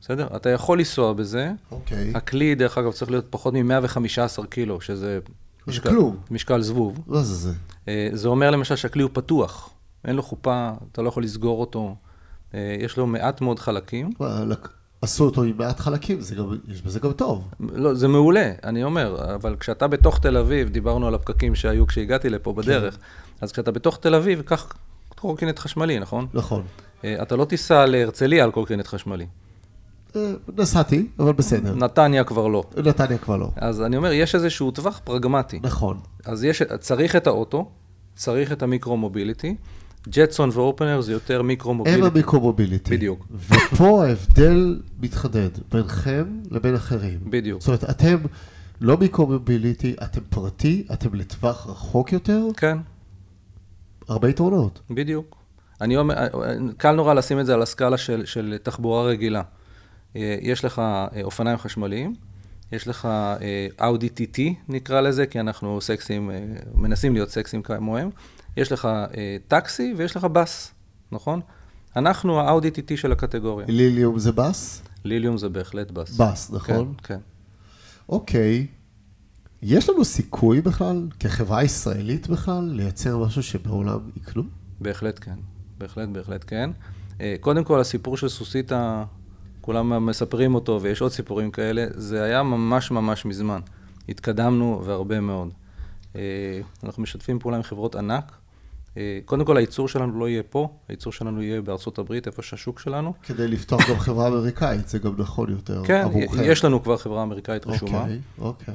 בסדר? 0.01 0.29
אתה 0.37 0.51
יכול 0.51 0.79
לנסוע 0.79 1.13
בזה. 1.13 1.53
אוקיי, 1.71 2.13
הכלי, 2.15 2.55
דרך 2.55 2.79
אגב, 2.79 2.93
צריך 2.93 3.11
להיות 3.11 3.27
פחות 3.31 3.55
מ-115 3.55 4.47
קילו, 4.47 4.81
שזה 4.81 5.19
זה 5.67 5.81
כלום. 5.81 6.17
משקל 6.31 6.63
זבוב. 6.63 6.99
מה 7.07 7.23
זה 7.23 7.35
זה? 7.35 7.53
אה, 7.89 8.09
זה 8.13 8.29
אומר 8.29 8.51
למשל 8.51 8.77
שהכלי 8.77 9.03
הוא 9.03 9.11
פתוח, 9.13 9.71
אין 10.05 10.17
לו 10.17 10.23
חופה, 10.23 10.71
אתה 10.93 11.03
לא 11.03 11.09
יכול 11.09 11.23
לסגור 11.23 11.61
אותו, 11.61 11.97
אה, 12.55 12.77
יש 12.81 12.97
לו 12.97 13.07
מעט 13.07 13.41
מאוד 13.41 13.59
חלקים. 13.59 14.11
עשו 15.03 15.25
אותו 15.25 15.43
עם 15.43 15.57
מעט 15.59 15.81
חלקים, 15.81 16.21
זה 16.21 16.35
גם, 16.35 16.59
יש 16.69 16.83
בזה 16.83 17.01
גם 17.01 17.13
טוב. 17.13 17.49
לא, 17.61 17.95
זה 17.95 18.09
מעולה, 18.09 18.53
אני 18.65 18.85
אומר, 18.85 19.35
אבל 19.35 19.57
כשאתה 19.61 19.89
בתוך 19.89 20.19
תל 20.19 20.37
אביב, 20.37 20.69
דיברנו 20.69 21.07
על 21.07 21.15
הפקקים 21.15 21.55
שהיו 21.55 21.87
כשהגעתי 21.87 22.31
לפה 22.31 22.53
בדרך, 22.53 22.99
אז 23.41 23.53
כשאתה 23.53 23.71
בתוך 23.71 23.99
תל 23.99 24.15
אביב, 24.15 24.43
קח 24.43 24.73
קורקינט 25.15 25.59
חשמלי, 25.59 25.99
נכון? 25.99 26.27
נכון. 26.35 26.63
אה, 27.05 27.23
אתה 27.23 27.37
לא 27.37 27.45
תיסע 27.45 27.87
להרצליה 27.87 28.45
על 28.45 28.51
קורקינט 28.51 28.87
חשמלי. 28.87 29.27
אה, 30.17 30.33
נסעתי, 30.57 31.07
אבל 31.19 31.33
בסדר. 31.33 31.75
נתניה 31.75 32.25
כבר 32.25 32.47
לא. 32.47 32.65
נתניה 32.77 33.19
כבר 33.19 33.37
לא. 33.37 33.51
אז 33.57 33.83
אני 33.83 33.97
אומר, 33.97 34.13
יש 34.13 34.35
איזשהו 34.35 34.71
טווח 34.71 35.01
פרגמטי. 35.05 35.61
נכון. 35.63 36.01
אז 36.25 36.45
יש, 36.45 36.63
צריך 36.63 37.17
את 37.17 37.27
האוטו, 37.27 37.71
צריך 38.15 38.53
את 38.53 38.63
המיקרו-מוביליטי. 38.63 39.57
ג'טסון 40.09 40.51
ואופנר 40.53 41.01
זה 41.01 41.13
יותר 41.13 41.41
הם 41.41 41.47
מיקרו-מוביליטי. 41.47 42.07
המיקרו-מוביליטי. 42.07 42.97
בדיוק. 42.97 43.27
ופה 43.49 44.05
ההבדל 44.05 44.81
מתחדד 45.01 45.49
בינכם 45.73 46.25
לבין 46.51 46.75
אחרים. 46.75 47.19
בדיוק. 47.23 47.61
זאת 47.61 47.69
אומרת, 47.69 47.91
אתם 47.91 48.17
לא 48.81 48.97
מיקרו-מוביליטי, 48.97 49.95
אתם 50.05 50.21
פרטי, 50.31 50.87
אתם 50.93 51.15
לטווח 51.15 51.67
רחוק 51.67 52.13
יותר, 52.13 52.47
כן, 52.57 52.79
הרבה 54.09 54.29
יתרונות. 54.29 54.81
בדיוק. 54.91 55.37
אני 55.81 55.97
אומר, 55.97 56.15
קל 56.77 56.93
נורא 56.93 57.15
לשים 57.15 57.41
את 57.41 57.47
זה 57.47 57.55
על 57.55 57.63
הסקאלה 57.63 57.97
של, 57.97 58.25
של 58.25 58.57
תחבורה 58.63 59.05
רגילה. 59.05 59.43
אה, 60.17 60.37
יש 60.41 60.65
לך 60.65 60.79
אה, 60.79 61.23
אופניים 61.23 61.59
חשמליים, 61.59 62.15
יש 62.73 62.89
לך 62.89 63.09
אאודי 63.81 64.09
TT 64.09 64.41
נקרא 64.69 65.01
לזה, 65.01 65.27
כי 65.27 65.41
אנחנו 65.41 65.81
סקסים, 65.81 66.31
מנסים 66.75 67.15
להיות 67.15 67.31
סקסים 67.31 67.63
כמוהם, 67.63 68.11
יש 68.57 68.73
לך 68.73 68.89
טקסי 69.49 69.95
ויש 69.97 70.17
לך 70.17 70.25
בס, 70.25 70.73
נכון? 71.13 71.41
אנחנו 71.97 72.41
האאודי 72.41 72.69
TT 72.69 72.97
של 72.97 73.13
הקטגוריה. 73.13 73.67
ליליום 73.71 74.19
זה 74.19 74.33
בס? 74.33 74.83
ליליום 75.05 75.39
זה 75.39 75.49
בהחלט 75.49 75.91
בס. 75.91 76.17
בס, 76.21 76.51
נכון? 76.51 76.95
כן, 77.03 77.15
כן. 77.15 77.21
אוקיי. 78.09 78.67
יש 79.63 79.89
לנו 79.89 80.05
סיכוי 80.05 80.61
בכלל, 80.61 81.09
כחברה 81.21 81.65
ישראלית 81.65 82.29
בכלל, 82.29 82.65
לייצר 82.73 83.19
משהו 83.19 83.43
שבעולם 83.43 84.01
יקנו? 84.17 84.43
בהחלט 84.81 85.19
כן, 85.23 85.35
בהחלט, 85.79 86.09
בהחלט 86.09 86.45
כן. 86.47 86.71
אה, 87.21 87.37
קודם 87.41 87.65
כל, 87.65 87.81
הסיפור 87.81 88.17
של 88.17 88.29
סוסיתא, 88.29 89.05
כולם 89.63 90.07
מספרים 90.07 90.55
אותו, 90.55 90.79
ויש 90.83 91.01
עוד 91.01 91.13
סיפורים 91.13 91.51
כאלה, 91.51 91.87
זה 91.91 92.23
היה 92.23 92.43
ממש 92.43 92.91
ממש 92.91 93.25
מזמן. 93.25 93.61
התקדמנו 94.09 94.83
והרבה 94.85 95.21
מאוד. 95.21 95.49
אה, 96.17 96.21
אנחנו 96.85 97.03
משתפים 97.03 97.39
פעולה 97.39 97.57
עם 97.57 97.63
חברות 97.63 97.97
ענק. 97.97 98.33
אה, 98.97 99.19
קודם 99.25 99.45
כל, 99.45 99.57
הייצור 99.57 99.89
שלנו 99.89 100.19
לא 100.19 100.29
יהיה 100.29 100.43
פה, 100.43 100.69
הייצור 100.89 101.13
שלנו 101.13 101.43
יהיה 101.43 101.61
בארצות 101.61 101.99
הברית, 101.99 102.27
איפה 102.27 102.43
שהשוק 102.43 102.81
שלנו. 102.81 103.13
כדי 103.23 103.49
לפתוח 103.49 103.91
גם 103.91 103.99
חברה 103.99 104.29
אמריקאית, 104.29 104.89
זה 104.89 104.99
גם 104.99 105.15
נכון 105.19 105.51
יותר 105.51 105.83
כן, 105.85 106.03
עבורכם. 106.05 106.37
כן, 106.37 106.43
יש 106.45 106.65
לנו 106.65 106.83
כבר 106.83 106.97
חברה 106.97 107.23
אמריקאית 107.23 107.67
רשומה. 107.67 108.01
אוקיי, 108.01 108.19
אוקיי. 108.39 108.75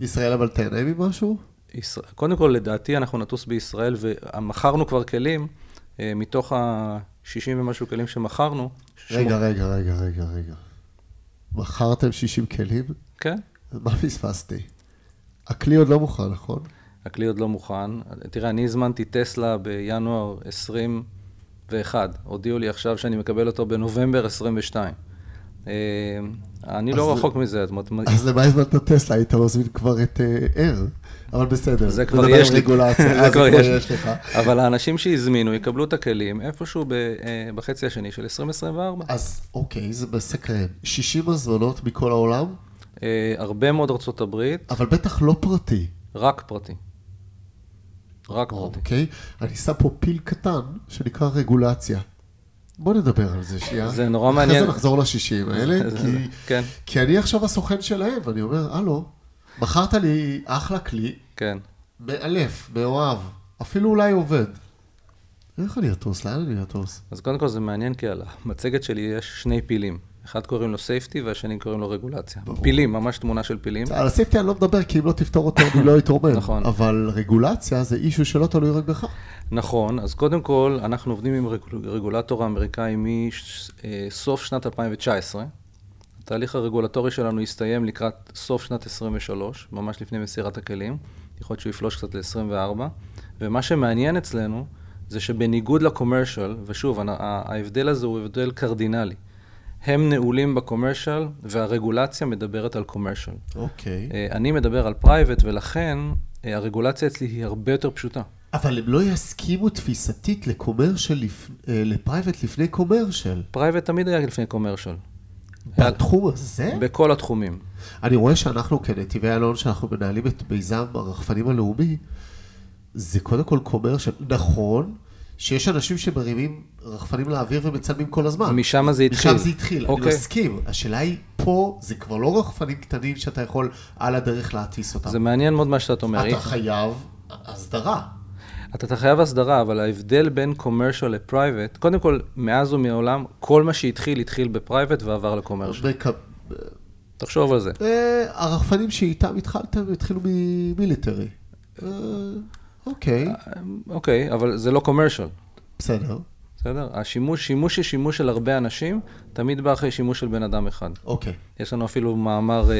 ישראל 0.00 0.32
אבל 0.32 0.48
תהנה 0.48 0.82
ממשהו? 0.82 1.36
ישראל, 1.74 2.06
קודם 2.14 2.36
כל, 2.36 2.48
לדעתי, 2.48 2.96
אנחנו 2.96 3.18
נטוס 3.18 3.44
בישראל, 3.44 3.96
ומכרנו 3.98 4.86
כבר 4.86 5.04
כלים 5.04 5.46
מתוך 5.98 6.52
ה... 6.52 6.98
60 7.24 7.60
ומשהו 7.60 7.88
כלים 7.88 8.06
שמכרנו. 8.06 8.70
רגע. 9.10 9.38
רגע, 9.38 9.66
רגע, 9.66 9.94
רגע, 9.94 10.24
רגע. 10.24 10.54
מכרתם 11.54 12.12
60 12.12 12.46
כלים? 12.46 12.84
כן. 13.20 13.38
מה 13.72 13.96
פספסתי? 13.96 14.62
הכלי 15.46 15.76
עוד 15.76 15.88
לא 15.88 16.00
מוכן, 16.00 16.28
נכון? 16.28 16.62
הכלי 17.04 17.26
עוד 17.26 17.38
לא 17.38 17.48
מוכן. 17.48 17.90
תראה, 18.30 18.50
אני 18.50 18.64
הזמנתי 18.64 19.04
טסלה 19.04 19.58
בינואר 19.58 20.38
21. 20.44 22.18
הודיעו 22.24 22.58
לי 22.58 22.68
עכשיו 22.68 22.98
שאני 22.98 23.16
מקבל 23.16 23.46
אותו 23.46 23.66
בנובמבר 23.66 24.26
22. 24.26 24.94
אה, 25.68 25.72
אני 26.68 26.92
לא 26.92 27.12
רחוק 27.12 27.36
מזה. 27.36 27.64
אז 28.06 28.26
למה 28.26 28.42
הזמנת 28.42 28.74
טסלה? 28.74 29.16
היית 29.16 29.34
מזמין 29.34 29.66
כבר 29.74 30.02
את 30.02 30.20
אר. 30.56 30.64
אה, 30.64 30.82
אבל 31.32 31.46
בסדר. 31.46 31.90
זה 31.90 32.06
כבר 32.06 32.28
יש 32.28 32.50
לי. 32.50 32.62
זה 33.24 33.30
כבר 33.32 33.46
יש 33.46 33.90
לך. 33.90 34.10
אבל 34.34 34.58
האנשים 34.58 34.98
שהזמינו 34.98 35.54
יקבלו 35.54 35.84
את 35.84 35.92
הכלים 35.92 36.40
איפשהו 36.40 36.84
אה, 36.92 37.52
בחצי 37.54 37.86
השני 37.86 38.12
של 38.12 38.22
2024. 38.22 39.04
אז 39.08 39.40
אוקיי, 39.54 39.92
זה 39.92 40.06
מסקרן. 40.12 40.66
60 40.82 41.28
הזמנות 41.28 41.84
מכל 41.84 42.10
העולם? 42.10 42.46
הרבה 43.38 43.72
מאוד 43.72 43.90
ארצות 43.90 44.20
הברית. 44.20 44.72
אבל 44.72 44.86
בטח 44.86 45.22
לא 45.22 45.36
פרטי. 45.40 45.86
רק 46.14 46.42
פרטי. 46.46 46.74
רק 48.30 48.50
פרטי. 48.50 48.78
אוקיי, 48.78 49.06
אני 49.42 49.54
שם 49.54 49.72
פה 49.78 49.90
פיל 50.00 50.18
קטן 50.24 50.60
שנקרא 50.88 51.30
רגולציה. 51.34 52.00
בוא 52.82 52.94
נדבר 52.94 53.32
על 53.32 53.42
זה 53.42 53.60
שנייה. 53.60 53.88
זה 53.88 54.08
נורא 54.08 54.32
מעניין. 54.32 54.56
אחרי 54.56 54.66
זה 54.66 54.72
נחזור 54.72 54.98
ל-60 54.98 55.52
האלה, 55.52 55.90
כי, 55.90 56.28
כן. 56.46 56.62
כי 56.86 57.00
אני 57.00 57.18
עכשיו 57.18 57.44
הסוכן 57.44 57.82
שלהם, 57.82 58.18
ואני 58.24 58.42
אומר, 58.42 58.76
הלו, 58.76 59.04
מכרת 59.58 59.94
לי 59.94 60.42
אחלה 60.44 60.78
כלי, 60.78 61.14
כן. 61.36 61.58
מאלף, 62.00 62.70
מאוהב, 62.74 63.18
אפילו 63.62 63.90
אולי 63.90 64.12
עובד. 64.12 64.46
איך 65.58 65.78
אני 65.78 65.92
אטוס? 65.92 66.24
לאן 66.24 66.46
אני 66.46 66.62
אטוס? 66.62 67.02
אז 67.10 67.20
קודם 67.20 67.38
כל 67.38 67.48
זה 67.48 67.60
מעניין, 67.60 67.94
כי 67.94 68.08
על 68.08 68.22
המצגת 68.44 68.82
שלי 68.82 69.00
יש 69.00 69.42
שני 69.42 69.62
פילים. 69.62 69.98
אחד 70.24 70.46
קוראים 70.46 70.72
לו 70.72 70.78
safety 70.78 71.20
והשני 71.20 71.58
קוראים 71.58 71.80
לו 71.80 71.90
רגולציה. 71.90 72.42
ברור. 72.44 72.62
פילים, 72.62 72.92
ממש 72.92 73.18
תמונה 73.18 73.42
של 73.42 73.58
פילים. 73.58 73.86
על 73.90 74.06
ה 74.06 74.11
safety 74.11 74.38
אני 74.38 74.46
לא 74.46 74.54
מדבר, 74.54 74.82
כי 74.82 74.98
אם 74.98 75.06
לא 75.06 75.12
תפתור 75.12 75.46
אותו 75.46 75.62
אני 75.74 75.84
לא 75.84 75.98
אתרומם. 75.98 76.28
נכון. 76.28 76.64
אבל 76.66 77.10
רגולציה 77.14 77.82
זה 77.82 77.96
issue 77.96 78.24
שלא 78.24 78.46
תלוי 78.46 78.70
רק 78.70 78.84
בך. 78.84 79.06
נכון, 79.50 79.98
אז 79.98 80.14
קודם 80.14 80.40
כל, 80.40 80.78
אנחנו 80.82 81.12
עובדים 81.12 81.34
עם 81.34 81.46
רגולטור 81.84 82.42
האמריקאי 82.42 82.96
מסוף 82.96 84.44
שנת 84.44 84.66
2019. 84.66 85.44
התהליך 86.22 86.54
הרגולטורי 86.54 87.10
שלנו 87.10 87.40
יסתיים 87.40 87.84
לקראת 87.84 88.14
סוף 88.34 88.64
שנת 88.64 88.86
23, 88.86 89.68
ממש 89.72 90.02
לפני 90.02 90.18
מסירת 90.18 90.58
הכלים. 90.58 90.96
יכול 91.40 91.54
להיות 91.54 91.60
שהוא 91.60 91.70
יפלוש 91.70 91.96
קצת 91.96 92.14
ל-24. 92.14 92.82
ומה 93.40 93.62
שמעניין 93.62 94.16
אצלנו, 94.16 94.66
זה 95.08 95.20
שבניגוד 95.20 95.82
ל 95.82 95.88
commercial, 95.88 96.56
ושוב, 96.66 97.00
ההבדל 97.18 97.88
הזה 97.88 98.06
הוא 98.06 98.20
הבדל 98.20 98.50
קרדינלי. 98.50 99.14
הם 99.84 100.08
נעולים 100.08 100.54
ב 100.54 100.60
commercial, 100.60 101.26
והרגולציה 101.42 102.26
מדברת 102.26 102.76
על 102.76 102.84
commercial. 102.84 103.32
אוקיי. 103.56 104.08
Okay. 104.10 104.14
אה, 104.14 104.26
אני 104.30 104.52
מדבר 104.52 104.86
על 104.86 104.94
private, 104.94 105.44
ולכן 105.44 105.98
אה, 106.44 106.56
הרגולציה 106.56 107.08
אצלי 107.08 107.26
היא 107.26 107.44
הרבה 107.44 107.72
יותר 107.72 107.90
פשוטה. 107.90 108.22
אבל 108.54 108.78
הם 108.78 108.84
לא 108.86 109.02
יסכימו 109.02 109.68
תפיסתית 109.68 110.46
ל 110.46 110.52
commercial, 110.52 111.14
לפ... 111.14 111.50
אה, 111.68 111.82
ל 111.84 111.91
private 111.91 112.44
לפני 112.44 112.68
commercial. 112.68 113.42
private 113.50 113.84
תמיד 113.84 114.08
היה 114.08 114.18
לפני 114.18 114.46
commercial. 114.46 114.94
בתחום 115.78 116.28
הזה? 116.28 116.72
בכל 116.80 117.12
התחומים. 117.12 117.58
אני 118.02 118.16
רואה 118.16 118.36
שאנחנו 118.36 118.82
כנתיבי 118.82 119.30
אלון, 119.30 119.56
שאנחנו 119.56 119.88
מנהלים 119.90 120.26
את 120.26 120.50
מיזם 120.50 120.84
הרחפנים 120.94 121.48
הלאומי, 121.48 121.96
זה 122.94 123.20
קודם 123.20 123.44
כל 123.44 123.58
קומרשל. 123.62 124.10
נכון, 124.28 124.94
שיש 125.42 125.68
אנשים 125.68 125.98
שמרימים 125.98 126.62
רחפנים 126.82 127.28
לאוויר 127.28 127.60
ומצלמים 127.64 128.06
כל 128.06 128.26
הזמן. 128.26 128.56
משם 128.56 128.92
זה 128.92 129.02
התחיל. 129.02 129.32
משם 129.32 129.44
זה 129.44 129.48
התחיל, 129.48 129.82
okay. 129.82 129.88
אני 129.88 129.94
אוקיי. 129.94 130.14
מסכים. 130.14 130.60
השאלה 130.66 130.98
היא, 130.98 131.16
פה 131.36 131.78
זה 131.82 131.94
כבר 131.94 132.16
לא 132.16 132.38
רחפנים 132.38 132.76
קטנים 132.76 133.16
שאתה 133.16 133.42
יכול 133.42 133.70
על 133.96 134.14
הדרך 134.14 134.54
להטיס 134.54 134.94
אותם. 134.94 135.10
זה 135.10 135.18
מעניין 135.18 135.54
מאוד 135.54 135.68
מה 135.68 135.80
שאתה 135.80 136.06
אומר. 136.06 136.28
אתה 136.28 136.40
חייב 136.40 136.90
הסדרה. 137.30 138.02
אתה 138.74 138.96
חייב 138.96 139.20
הסדרה, 139.20 139.60
אבל 139.60 139.80
ההבדל 139.80 140.28
בין 140.28 140.54
commercial 140.58 141.06
לפרייבט, 141.06 141.76
קודם 141.76 142.00
כל, 142.00 142.18
מאז 142.36 142.72
ומעולם, 142.72 143.24
כל 143.40 143.62
מה 143.62 143.72
שהתחיל, 143.72 144.20
התחיל 144.20 144.48
בפרייבט 144.48 145.02
ועבר 145.02 145.34
לקומרשל. 145.34 145.92
תחשוב 147.16 147.52
על 147.52 147.60
זה. 147.60 147.70
אה, 147.80 148.24
הרחפנים 148.32 148.90
שאיתם 148.90 149.36
התחלתם, 149.36 149.92
התחילו 149.92 150.20
ממיליטרי. 150.24 151.28
אה, 152.86 152.92
אוקיי. 152.92 153.28
אה, 153.28 153.34
אוקיי, 153.90 154.32
אבל 154.32 154.56
זה 154.56 154.70
לא 154.70 154.80
קומרשל. 154.80 155.28
בסדר. 155.78 156.18
בסדר? 156.56 156.88
השימוש, 156.92 157.46
שימוש 157.46 157.76
היא 157.76 157.84
שימוש 157.84 158.16
של 158.16 158.28
הרבה 158.28 158.58
אנשים, 158.58 159.00
תמיד 159.32 159.60
בא 159.60 159.72
אחרי 159.72 159.90
שימוש 159.90 160.20
של 160.20 160.26
בן 160.26 160.42
אדם 160.42 160.66
אחד. 160.66 160.90
אוקיי. 161.04 161.32
יש 161.60 161.72
לנו 161.72 161.84
אפילו 161.84 162.16
מאמר, 162.16 162.70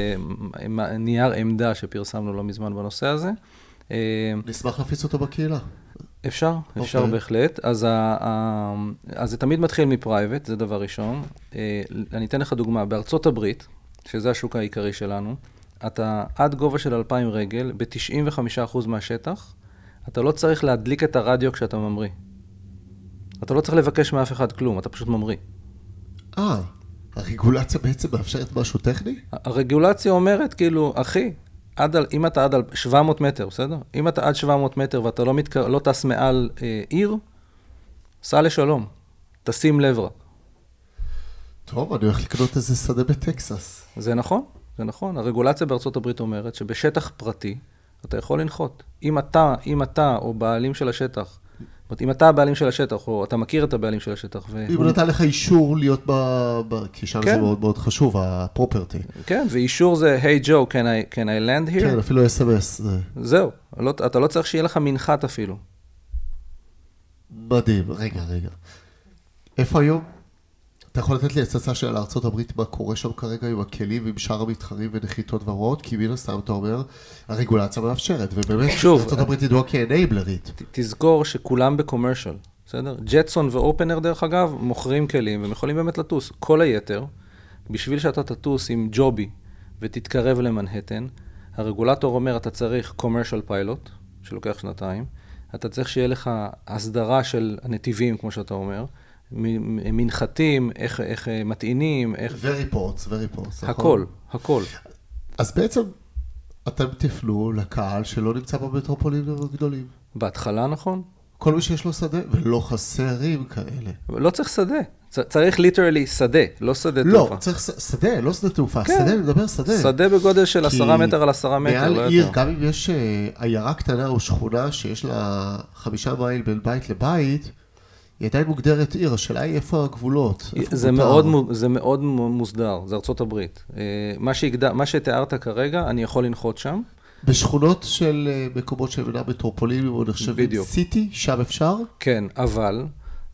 נייר 0.98 1.32
עמדה 1.32 1.74
שפרסמנו 1.74 2.32
לא 2.32 2.44
מזמן 2.44 2.74
בנושא 2.74 3.06
הזה. 3.06 3.30
נשמח 4.46 4.78
להפיץ 4.78 5.04
אותו 5.04 5.18
בקהילה. 5.18 5.58
אפשר, 6.26 6.56
אפשר 6.80 6.98
okay. 6.98 7.02
אוקיי. 7.02 7.12
בהחלט. 7.12 7.60
אז, 7.62 7.84
ה, 7.84 8.16
ה, 8.20 8.74
אז 9.14 9.30
זה 9.30 9.36
תמיד 9.36 9.60
מתחיל 9.60 9.84
מפרייבט, 9.84 10.46
זה 10.46 10.56
דבר 10.56 10.82
ראשון. 10.82 11.22
אה, 11.54 11.82
אני 12.12 12.26
אתן 12.26 12.40
לך 12.40 12.52
דוגמה, 12.52 12.84
בארצות 12.84 13.26
הברית, 13.26 13.66
שזה 14.08 14.30
השוק 14.30 14.56
העיקרי 14.56 14.92
שלנו, 14.92 15.34
אתה 15.86 16.24
עד 16.36 16.54
גובה 16.54 16.78
של 16.78 16.94
2,000 16.94 17.28
רגל, 17.28 17.72
ב-95% 17.76 18.86
מהשטח, 18.86 19.54
אתה 20.08 20.22
לא 20.22 20.32
צריך 20.32 20.64
להדליק 20.64 21.04
את 21.04 21.16
הרדיו 21.16 21.52
כשאתה 21.52 21.76
ממריא. 21.76 22.10
אתה 23.42 23.54
לא 23.54 23.60
צריך 23.60 23.74
לבקש 23.74 24.12
מאף 24.12 24.32
אחד 24.32 24.52
כלום, 24.52 24.78
אתה 24.78 24.88
פשוט 24.88 25.08
ממריא. 25.08 25.36
אה, 26.38 26.60
הרגולציה 27.16 27.80
בעצם 27.80 28.08
מאפשרת 28.12 28.56
משהו 28.56 28.80
טכני? 28.80 29.14
הרגולציה 29.32 30.12
אומרת, 30.12 30.54
כאילו, 30.54 30.92
אחי, 30.96 31.32
עד, 31.76 31.96
אם 32.12 32.26
אתה 32.26 32.44
עד 32.44 32.54
700 32.74 33.20
מטר, 33.20 33.46
בסדר? 33.46 33.78
אם 33.94 34.08
אתה 34.08 34.28
עד 34.28 34.34
700 34.34 34.76
מטר 34.76 35.04
ואתה 35.04 35.24
לא, 35.24 35.34
מתק... 35.34 35.56
לא 35.56 35.78
טס 35.78 36.04
מעל 36.04 36.50
אה, 36.62 36.82
עיר, 36.88 37.16
סע 38.22 38.42
לשלום. 38.42 38.86
תשים 39.44 39.80
לב 39.80 39.98
רק. 39.98 40.12
טוב, 41.64 41.92
אני 41.92 42.04
הולך 42.04 42.20
לקנות 42.20 42.56
איזה 42.56 42.76
שדה 42.76 43.04
בטקסס. 43.04 43.86
זה 43.96 44.14
נכון, 44.14 44.44
זה 44.78 44.84
נכון. 44.84 45.16
הרגולציה 45.16 45.66
בארצות 45.66 45.96
הברית 45.96 46.20
אומרת 46.20 46.54
שבשטח 46.54 47.12
פרטי 47.16 47.58
אתה 48.04 48.16
יכול 48.16 48.40
לנחות. 48.40 48.82
אם 49.02 49.18
אתה, 49.18 49.54
אם 49.66 49.82
אתה 49.82 50.16
או 50.16 50.34
בעלים 50.34 50.74
של 50.74 50.88
השטח 50.88 51.38
אומרת, 51.92 52.02
אם 52.02 52.10
אתה 52.10 52.28
הבעלים 52.28 52.54
של 52.54 52.68
השטח, 52.68 53.08
או 53.08 53.24
אתה 53.24 53.36
מכיר 53.36 53.64
את 53.64 53.72
הבעלים 53.72 54.00
של 54.00 54.12
השטח, 54.12 54.44
ו... 54.50 54.66
אם 54.70 54.76
הוא 54.76 54.86
נתן 54.86 55.06
לך 55.06 55.20
אישור 55.20 55.76
להיות 55.76 56.02
ב... 56.06 56.12
ב... 56.68 56.86
כי 56.92 57.06
שם 57.06 57.22
כן. 57.22 57.34
זה 57.34 57.40
מאוד 57.40 57.60
מאוד 57.60 57.78
חשוב, 57.78 58.16
הפרופרטי. 58.16 58.98
כן, 59.26 59.46
ואישור 59.50 59.96
זה, 59.96 60.18
היי 60.22 60.40
ג'ו, 60.42 60.66
can 60.70 60.74
I, 60.74 61.14
can 61.14 61.26
I 61.26 61.48
land 61.48 61.74
here? 61.74 61.80
כן, 61.80 61.98
אפילו 61.98 62.26
אס.אם.אס. 62.26 62.78
זה... 62.78 62.98
זהו, 63.16 63.50
לא, 63.76 63.90
אתה 64.06 64.18
לא 64.18 64.26
צריך 64.26 64.46
שיהיה 64.46 64.62
לך 64.62 64.76
מנחת 64.76 65.24
אפילו. 65.24 65.56
מדהים, 67.30 67.84
רגע, 67.92 68.20
רגע. 68.28 68.48
איפה 69.58 69.80
היום? 69.80 70.04
אתה 70.92 71.00
יכול 71.00 71.16
לתת 71.16 71.36
לי 71.36 71.42
הצצה 71.42 71.74
של 71.74 71.96
ארה"ב, 71.96 72.40
מה 72.56 72.64
קורה 72.64 72.96
שם 72.96 73.12
כרגע 73.12 73.48
עם 73.48 73.60
הכלים 73.60 74.04
ועם 74.04 74.18
שאר 74.18 74.42
המתחרים 74.42 74.90
ונחיתות 74.92 75.42
והוראות? 75.44 75.82
כי 75.82 75.96
מן 75.96 76.10
הסתם 76.10 76.38
אתה 76.44 76.52
אומר, 76.52 76.82
הרגולציה 77.28 77.82
מאפשרת, 77.82 78.30
ובאמת, 78.34 78.70
ארה"ב 78.84 79.42
ידועה 79.42 79.62
כאנבלרית. 79.62 80.62
תזכור 80.70 81.24
שכולם 81.24 81.76
בקומרשל, 81.76 82.34
בסדר? 82.66 82.96
ג'טסון 83.04 83.48
ואופנר, 83.52 83.98
דרך 83.98 84.22
אגב, 84.22 84.54
מוכרים 84.60 85.06
כלים 85.06 85.42
והם 85.42 85.52
יכולים 85.52 85.76
באמת 85.76 85.98
לטוס. 85.98 86.32
כל 86.38 86.60
היתר, 86.60 87.04
בשביל 87.70 87.98
שאתה 87.98 88.22
תטוס 88.22 88.70
עם 88.70 88.88
ג'ובי 88.92 89.30
ותתקרב 89.80 90.40
למנהטן, 90.40 91.06
הרגולטור 91.54 92.14
אומר, 92.14 92.36
אתה 92.36 92.50
צריך 92.50 92.94
commercial 92.98 93.50
pilot, 93.50 93.88
שלוקח 94.22 94.58
שנתיים, 94.58 95.04
אתה 95.54 95.68
צריך 95.68 95.88
שיהיה 95.88 96.06
לך 96.06 96.30
הסדרה 96.66 97.24
של 97.24 97.58
הנתיבים, 97.62 98.16
כמו 98.16 98.30
שאתה 98.30 98.54
אומר, 98.54 98.84
מנחתים, 99.32 100.70
איך, 100.76 101.00
איך 101.00 101.28
מטעינים, 101.44 102.14
איך... 102.16 102.36
וריפורטס, 102.40 103.06
וריפורטס, 103.08 103.64
נכון? 103.64 103.72
הכל, 103.72 104.04
הכל. 104.30 104.62
אז 105.38 105.52
בעצם 105.56 105.82
אתם 106.68 106.86
תפנו 106.98 107.52
לקהל 107.52 108.04
שלא 108.04 108.34
נמצא 108.34 108.58
במטרופולינים 108.58 109.36
הגדולים. 109.42 109.86
בהתחלה 110.14 110.66
נכון. 110.66 111.02
כל 111.38 111.54
מי 111.54 111.62
שיש 111.62 111.84
לו 111.84 111.92
שדה, 111.92 112.18
ולא 112.30 112.60
חסרים 112.60 113.44
כאלה. 113.44 113.90
לא 114.08 114.30
צריך 114.30 114.48
שדה. 114.48 114.78
צריך 115.28 115.58
literally 115.58 116.06
שדה, 116.06 116.38
לא 116.60 116.74
שדה 116.74 117.02
לא, 117.02 117.12
תעופה. 117.12 117.34
לא, 117.34 117.40
צריך 117.40 117.60
שדה, 117.60 118.20
לא 118.20 118.32
שדה 118.32 118.50
תעופה. 118.50 118.84
כן. 118.84 118.94
שדה, 118.94 119.12
אני 119.12 119.16
מדבר 119.16 119.46
שדה. 119.46 119.78
שדה 119.82 120.08
בגודל 120.08 120.44
של 120.44 120.66
עשרה 120.66 120.96
מטר 120.96 121.22
על 121.22 121.28
עשרה 121.28 121.58
מטר, 121.58 121.72
לא 121.72 121.84
יותר. 121.84 122.00
מעל 122.00 122.08
עיר, 122.08 122.28
גם 122.32 122.48
אם 122.48 122.56
יש 122.60 122.90
אה, 122.90 123.28
עיירה 123.36 123.74
קטנה 123.74 124.06
או 124.06 124.20
שכונה 124.20 124.72
שיש 124.72 125.04
לה 125.04 125.56
חמישה 125.74 126.14
מייל 126.14 126.42
בין 126.42 126.60
בית 126.62 126.90
לבית, 126.90 127.50
היא 128.22 128.28
עדיין 128.28 128.46
מוגדרת 128.46 128.94
עיר, 128.94 129.14
השאלה 129.14 129.40
היא 129.40 129.54
איפה 129.54 129.84
הגבולות. 129.84 130.50
איפה 130.56 130.76
זה, 130.76 130.90
מאוד, 130.92 131.26
זה 131.50 131.68
מאוד 131.68 132.02
מוסדר, 132.02 132.80
זה 132.86 132.94
ארצות 132.94 133.20
הברית. 133.20 133.64
אה, 133.76 133.82
מה, 134.18 134.34
שהגד... 134.34 134.72
מה 134.72 134.86
שתיארת 134.86 135.34
כרגע, 135.34 135.90
אני 135.90 136.02
יכול 136.02 136.26
לנחות 136.26 136.58
שם. 136.58 136.80
בשכונות 137.24 137.82
של 137.88 138.28
אה, 138.32 138.46
מקומות 138.56 138.90
שהם 138.90 139.06
אינם 139.06 139.22
מטרופולינים 139.26 139.88
או 139.88 140.04
נחשבים 140.04 140.50
city, 140.62 141.08
שם 141.12 141.40
אפשר? 141.40 141.76
כן, 142.00 142.24
אבל 142.36 142.86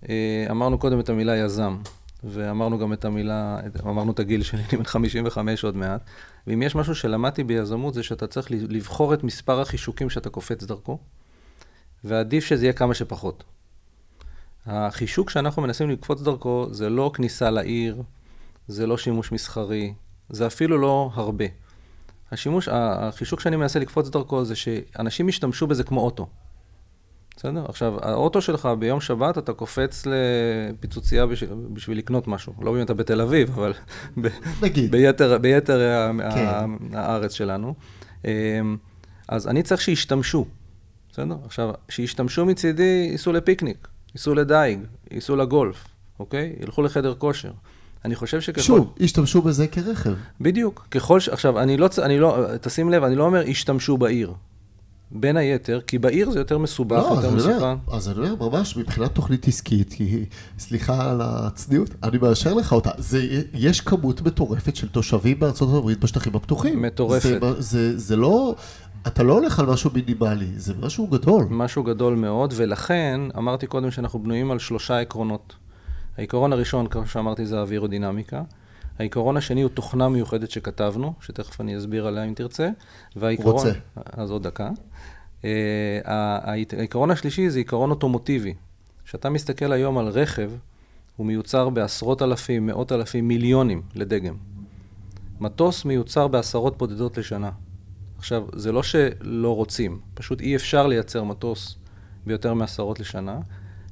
אה, 0.09 0.47
אמרנו 0.51 0.79
קודם 0.79 1.01
את 1.01 1.09
המילה 1.09 1.37
יזם, 1.37 1.77
ואמרנו 2.25 2.79
גם 2.79 2.93
את 2.93 3.05
המילה, 3.05 3.59
אמרנו 3.87 4.13
את 4.13 4.19
הגיל 4.19 4.43
שלי, 4.43 4.63
אני 4.71 4.79
בן 4.79 4.85
55 4.85 5.65
עוד 5.65 5.77
מעט, 5.77 6.01
ואם 6.47 6.63
יש 6.63 6.75
משהו 6.75 6.95
שלמדתי 6.95 7.45
ביזמות 7.45 7.95
זה 7.95 8.03
שאתה 8.03 8.27
צריך 8.27 8.47
לבחור 8.51 9.15
את 9.15 9.25
מספר 9.25 9.61
החישוקים 9.61 10.11
שאתה 10.11 10.31
קופץ 10.31 10.65
דרכו, 10.65 10.99
ועדיף 12.05 12.45
שזה 12.45 12.65
יהיה 12.65 12.73
כמה 12.73 12.95
שפחות. 12.95 13.45
החישוק 14.69 15.31
שאנחנו 15.31 15.63
מנסים 15.63 15.91
לקפוץ 15.91 16.23
דרכו 16.23 16.67
זה 16.71 16.91
לא 16.91 17.11
כניסה 17.15 17.51
לעיר, 17.51 18.03
זה 18.69 18.87
לא 18.87 18.99
שימוש 18.99 19.33
מסחרי, 19.33 19.95
זה 20.29 20.47
אפילו 20.47 20.79
לא 20.79 21.11
הרבה. 21.15 21.45
השימוש, 22.33 22.69
החישוק 22.73 23.41
שאני 23.41 23.57
מנסה 23.57 23.79
לקפוץ 23.79 24.09
דרכו 24.09 24.45
זה 24.45 24.57
שאנשים 24.57 25.29
ישתמשו 25.29 25.67
בזה 25.67 25.85
כמו 25.85 26.01
אוטו. 26.01 26.27
בסדר? 27.37 27.65
עכשיו, 27.69 27.95
האוטו 28.03 28.41
שלך 28.41 28.69
ביום 28.79 29.01
שבת, 29.01 29.39
אתה 29.39 29.53
קופץ 29.53 30.07
לפיצוצייה 30.07 31.27
בשביל, 31.27 31.51
בשביל 31.73 31.99
לקנות 31.99 32.29
משהו. 32.29 32.53
לא 32.61 32.77
אם 32.77 32.83
אתה 32.83 32.95
בתל 32.95 33.21
אביב, 33.21 33.51
אבל 33.51 33.73
ב, 34.21 34.29
ביתר, 34.91 35.39
ביתר 35.39 36.11
כן. 36.35 36.47
הארץ 36.93 37.33
שלנו. 37.33 37.75
אמ, 38.25 38.31
אז 39.29 39.49
אני 39.49 39.63
צריך 39.63 39.81
שישתמשו, 39.81 40.47
בסדר? 41.13 41.37
עכשיו, 41.45 41.71
שישתמשו 41.89 42.47
מצידי, 42.47 43.09
ייסעו 43.11 43.33
לפיקניק, 43.33 43.89
ייסעו 44.15 44.35
לדייג, 44.35 44.81
ייסעו 45.11 45.37
לגולף, 45.37 45.85
אוקיי? 46.19 46.57
ילכו 46.61 46.83
לחדר 46.83 47.15
כושר. 47.15 47.51
אני 48.05 48.15
חושב 48.15 48.41
שככל... 48.41 48.63
שוב, 48.63 48.95
השתמשו 49.01 49.43
בזה 49.43 49.67
כרכב. 49.67 50.15
בדיוק. 50.41 50.87
ככל 50.91 51.21
ש... 51.21 51.29
עכשיו, 51.29 51.59
אני 51.61 51.77
לא, 51.77 51.89
אני 52.03 52.19
לא, 52.19 52.47
תשים 52.61 52.91
לב, 52.91 53.05
אני 53.05 53.17
לא 53.17 53.25
אומר 53.25 53.43
השתמשו 53.49 53.99
בעיר. 53.99 54.33
בין 55.11 55.37
היתר, 55.37 55.81
כי 55.87 55.99
בעיר 55.99 56.31
זה 56.31 56.39
יותר 56.39 56.59
מסובך, 56.59 57.03
לא, 57.11 57.15
יותר 57.15 57.31
מסוכן. 57.31 57.93
אז 57.93 58.09
אני 58.09 58.19
אומר, 58.19 58.49
ממש 58.51 58.77
מבחינת 58.77 59.15
תוכנית 59.15 59.49
עסקית, 59.49 59.93
כי 59.93 60.25
סליחה 60.59 61.11
על 61.11 61.21
הצניעות, 61.25 61.91
אני 62.03 62.19
מאשר 62.19 62.55
לך 62.55 62.73
אותה. 62.73 62.91
זה, 62.99 63.43
יש 63.55 63.81
כמות 63.81 64.23
מטורפת 64.23 64.77
של 64.77 64.89
תושבים 64.89 65.39
בארצות 65.41 65.69
הברית 65.75 66.01
בשטחים 66.01 66.37
הפתוחים. 66.37 66.83
מטורפת. 66.83 67.23
זה, 67.23 67.39
זה, 67.59 67.99
זה 67.99 68.17
לא... 68.17 68.55
אתה 69.09 69.23
לא 69.23 69.33
הולך 69.33 69.59
על 69.59 69.67
משהו 69.67 69.91
מינימלי, 69.95 70.47
זה 70.57 70.75
משהו 70.81 71.07
גדול. 71.07 71.47
משהו 71.51 71.83
גדול 71.83 72.15
מאוד, 72.15 72.55
ולכן 72.57 73.21
אמרתי 73.39 73.67
קודם 73.67 73.91
שאנחנו 73.91 74.19
בנויים 74.19 74.51
על 74.51 74.59
שלושה 74.59 75.01
עקרונות. 75.01 75.57
העיקרון 76.17 76.53
הראשון, 76.53 76.87
כמו 76.87 77.07
שאמרתי, 77.07 77.47
זה 77.47 77.59
האווירודינמיקה. 77.59 78.43
העיקרון 78.99 79.37
השני 79.37 79.63
הוא 79.63 79.71
תוכנה 79.71 80.09
מיוחדת 80.09 80.51
שכתבנו, 80.51 81.13
שתכף 81.21 81.61
אני 81.61 81.79
אסביר 81.79 82.07
עליה 82.07 82.25
אם 82.25 82.35
תרצה. 82.35 82.71
והעיקרון... 83.17 83.55
רוצה. 83.55 83.73
אז 84.13 84.31
עוד 84.31 84.43
דקה. 84.43 84.71
Uh, 85.43 85.45
העיקרון 86.05 87.11
השלישי 87.11 87.51
זה 87.51 87.59
עיקרון 87.59 87.91
אוטומוטיבי. 87.91 88.55
כשאתה 89.05 89.31
מסתכל 89.31 89.73
היום 89.73 89.99
על 89.99 90.09
רכב, 90.09 90.51
הוא 91.17 91.27
מיוצר 91.27 91.69
בעשרות 91.69 92.23
אלפים, 92.23 92.67
מאות 92.67 92.93
אלפים, 92.93 93.29
מיליונים 93.29 93.83
לדגם. 93.95 94.35
מטוס 95.41 95.85
מיוצר 95.85 96.29
בעשרות 96.29 96.79
בודדות 96.79 97.19
לשנה. 97.19 97.51
עכשיו, 98.19 98.43
זה 98.53 98.73
לא 98.73 98.83
שלא 98.83 99.55
רוצים, 99.55 100.01
פשוט 100.15 100.41
אי 100.41 100.57
אפשר 100.57 100.87
לייצר 100.87 101.25
מטוס 101.25 101.77
ביותר 102.27 102.55
מעשרות 102.55 103.01
לשנה, 103.01 103.41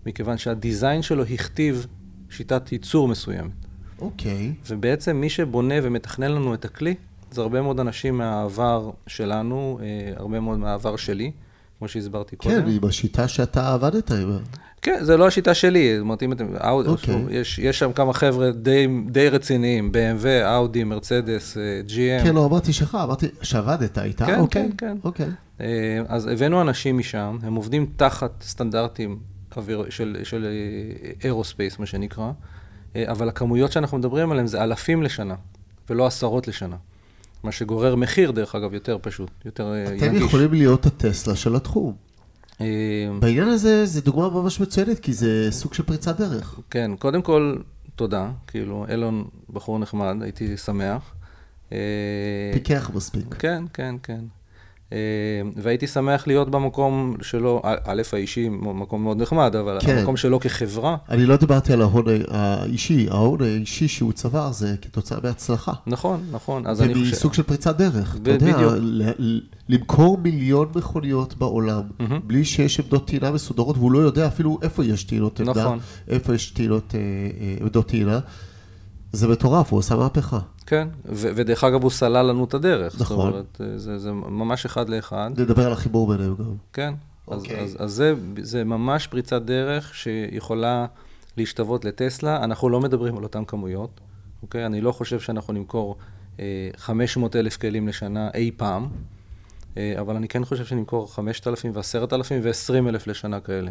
מכיוון 0.06 0.38
שהדיזיין 0.38 1.02
שלו 1.02 1.24
הכתיב 1.24 1.86
שיטת 2.30 2.72
ייצור 2.72 3.08
מסוימת. 3.08 3.50
אוקיי. 3.98 4.52
Okay. 4.52 4.66
ובעצם 4.68 5.16
מי 5.16 5.30
שבונה 5.30 5.74
ומתכנן 5.82 6.32
לנו 6.32 6.54
את 6.54 6.64
הכלי, 6.64 6.94
זה 7.30 7.40
הרבה 7.40 7.62
מאוד 7.62 7.80
אנשים 7.80 8.18
מהעבר 8.18 8.90
שלנו, 9.06 9.78
אה, 9.82 10.12
הרבה 10.16 10.40
מאוד 10.40 10.58
מהעבר 10.58 10.96
שלי, 10.96 11.32
כמו 11.78 11.88
שהסברתי 11.88 12.36
כן, 12.36 12.50
קודם. 12.50 12.62
כן, 12.62 12.70
עם 12.70 12.84
השיטה 12.88 13.28
שאתה 13.28 13.72
עבדת 13.72 14.10
עם. 14.10 14.38
כן, 14.82 14.98
זה 15.02 15.16
לא 15.16 15.26
השיטה 15.26 15.54
שלי, 15.54 15.94
זאת 15.96 16.00
אומרת, 16.00 16.22
אם 16.22 16.32
אתם, 16.32 16.46
אאודי, 16.66 16.88
אוקיי. 16.88 17.24
יש, 17.30 17.58
יש 17.58 17.78
שם 17.78 17.92
כמה 17.92 18.12
חבר'ה 18.12 18.50
די, 18.50 18.86
די 19.06 19.28
רציניים, 19.28 19.90
BMW, 19.92 20.54
אאודי, 20.54 20.84
מרצדס, 20.84 21.56
GM. 21.88 22.24
כן, 22.24 22.34
לא 22.34 22.46
אמרתי 22.46 22.72
שלך, 22.72 22.98
אמרתי 23.04 23.26
שעבדת 23.42 23.98
איתה, 23.98 24.26
כן, 24.26 24.40
אוקיי. 24.40 24.62
כן, 24.62 24.76
כן. 24.78 24.96
אוקיי. 25.04 25.26
אה, 25.60 25.66
אז 26.08 26.26
הבאנו 26.26 26.60
אנשים 26.60 26.98
משם, 26.98 27.38
הם 27.42 27.54
עובדים 27.54 27.86
תחת 27.96 28.42
סטנדרטים 28.42 29.18
אוויר, 29.56 29.86
של, 29.90 30.16
של 30.24 30.46
אירוספייס, 31.24 31.78
מה 31.78 31.86
שנקרא, 31.86 32.30
אה, 32.96 33.04
אבל 33.10 33.28
הכמויות 33.28 33.72
שאנחנו 33.72 33.98
מדברים 33.98 34.30
עליהן 34.30 34.46
זה 34.46 34.62
אלפים 34.62 35.02
לשנה, 35.02 35.34
ולא 35.90 36.06
עשרות 36.06 36.48
לשנה. 36.48 36.76
מה 37.42 37.52
שגורר 37.52 37.96
מחיר, 37.96 38.30
דרך 38.30 38.54
אגב, 38.54 38.74
יותר 38.74 38.98
פשוט, 39.02 39.30
יותר 39.44 39.72
אה, 39.72 39.92
יגיש. 39.92 40.02
אתם 40.02 40.16
יכולים 40.16 40.52
להיות 40.52 40.86
הטסלה 40.86 41.36
של 41.36 41.56
התחום. 41.56 41.94
אה, 42.60 42.66
בעניין 43.18 43.48
הזה, 43.48 43.86
זו 43.86 44.00
דוגמה 44.00 44.28
ממש 44.30 44.60
מצוינת, 44.60 44.98
כי 44.98 45.12
זה 45.12 45.48
סוג 45.50 45.74
של 45.74 45.82
פריצת 45.82 46.20
דרך. 46.20 46.60
כן, 46.70 46.90
קודם 46.98 47.22
כל, 47.22 47.56
תודה. 47.96 48.30
כאילו, 48.46 48.86
אילון 48.88 49.24
בחור 49.52 49.78
נחמד, 49.78 50.16
הייתי 50.22 50.56
שמח. 50.56 51.14
פיקח 52.52 52.90
מספיק. 52.94 53.34
כן, 53.38 53.64
כן, 53.72 53.94
כן. 54.02 54.20
אה, 54.92 54.98
והייתי 55.56 55.86
שמח 55.86 56.26
להיות 56.26 56.50
במקום 56.50 57.16
שלו, 57.22 57.62
א', 57.64 58.02
האישי, 58.12 58.48
מקום 58.50 59.02
מאוד 59.02 59.22
נחמד, 59.22 59.56
אבל 59.56 59.78
כן. 59.80 59.98
המקום 59.98 60.16
שלו 60.16 60.40
כחברה. 60.40 60.96
אני 61.08 61.26
לא 61.26 61.36
דיברתי 61.36 61.72
על 61.72 61.82
ההון 61.82 62.04
האישי, 62.28 63.06
ההון 63.10 63.42
האישי 63.42 63.88
שהוא 63.88 64.12
צבר 64.12 64.52
זה 64.52 64.74
כתוצאה 64.82 65.18
מהצלחה. 65.22 65.72
נכון, 65.86 66.20
נכון, 66.30 66.66
אז 66.66 66.82
אני 66.82 66.94
חושב... 66.94 67.06
ומסוג 67.06 67.34
של 67.34 67.42
פריצת 67.42 67.76
דרך, 67.76 68.16
אתה 68.22 68.30
יודע, 68.30 68.56
למכור 69.68 70.18
מיליון 70.18 70.68
מכוניות 70.74 71.34
בעולם, 71.34 71.82
בלי 72.24 72.44
שיש 72.44 72.80
עמדות 72.80 73.06
טעינה 73.06 73.30
מסודרות, 73.30 73.76
והוא 73.76 73.92
לא 73.92 73.98
יודע 73.98 74.26
אפילו 74.26 74.58
איפה 74.62 74.84
יש 74.84 75.04
טעינות 75.04 75.40
עמדה, 75.40 75.64
נכון. 75.64 75.78
איפה 76.08 76.34
יש 76.34 76.50
טעינות, 76.50 76.94
אה, 76.94 77.00
אה, 77.00 77.54
עמדות 77.60 77.88
טעינה. 77.88 78.18
זה 79.12 79.28
מטורף, 79.28 79.70
הוא 79.70 79.78
עושה 79.78 79.96
מהפכה. 79.96 80.38
כן, 80.66 80.88
ו- 81.04 81.30
ודרך 81.34 81.64
אגב 81.64 81.82
הוא 81.82 81.90
סלל 81.90 82.26
לנו 82.26 82.44
את 82.44 82.54
הדרך. 82.54 83.00
נכון. 83.00 83.16
זאת 83.16 83.60
אומרת, 83.60 83.80
זה, 83.80 83.98
זה 83.98 84.12
ממש 84.12 84.64
אחד 84.64 84.88
לאחד. 84.88 85.30
נדבר 85.36 85.66
על 85.66 85.72
החיבור 85.72 86.08
ביניהם 86.08 86.34
גם. 86.38 86.54
כן, 86.72 86.94
אוקיי. 87.28 87.60
אז, 87.60 87.74
אז, 87.74 87.76
אז 87.82 87.92
זה, 87.92 88.14
זה 88.42 88.64
ממש 88.64 89.06
פריצת 89.06 89.42
דרך 89.42 89.94
שיכולה 89.94 90.86
להשתוות 91.36 91.84
לטסלה. 91.84 92.44
אנחנו 92.44 92.68
לא 92.68 92.80
מדברים 92.80 93.16
על 93.16 93.22
אותן 93.22 93.44
כמויות, 93.44 94.00
אוקיי? 94.42 94.66
אני 94.66 94.80
לא 94.80 94.92
חושב 94.92 95.20
שאנחנו 95.20 95.52
נמכור 95.52 95.96
אה, 96.40 96.44
500 96.76 97.36
אלף 97.36 97.56
כלים 97.56 97.88
לשנה 97.88 98.30
אי 98.34 98.50
פעם, 98.56 98.88
אה, 99.76 99.94
אבל 100.00 100.16
אני 100.16 100.28
כן 100.28 100.44
חושב 100.44 100.64
שנמכור 100.64 101.14
5,000 101.14 101.72
ו-10,000 101.74 102.32
ו-20 102.42 102.88
אלף 102.88 103.06
לשנה 103.06 103.40
כאלה. 103.40 103.70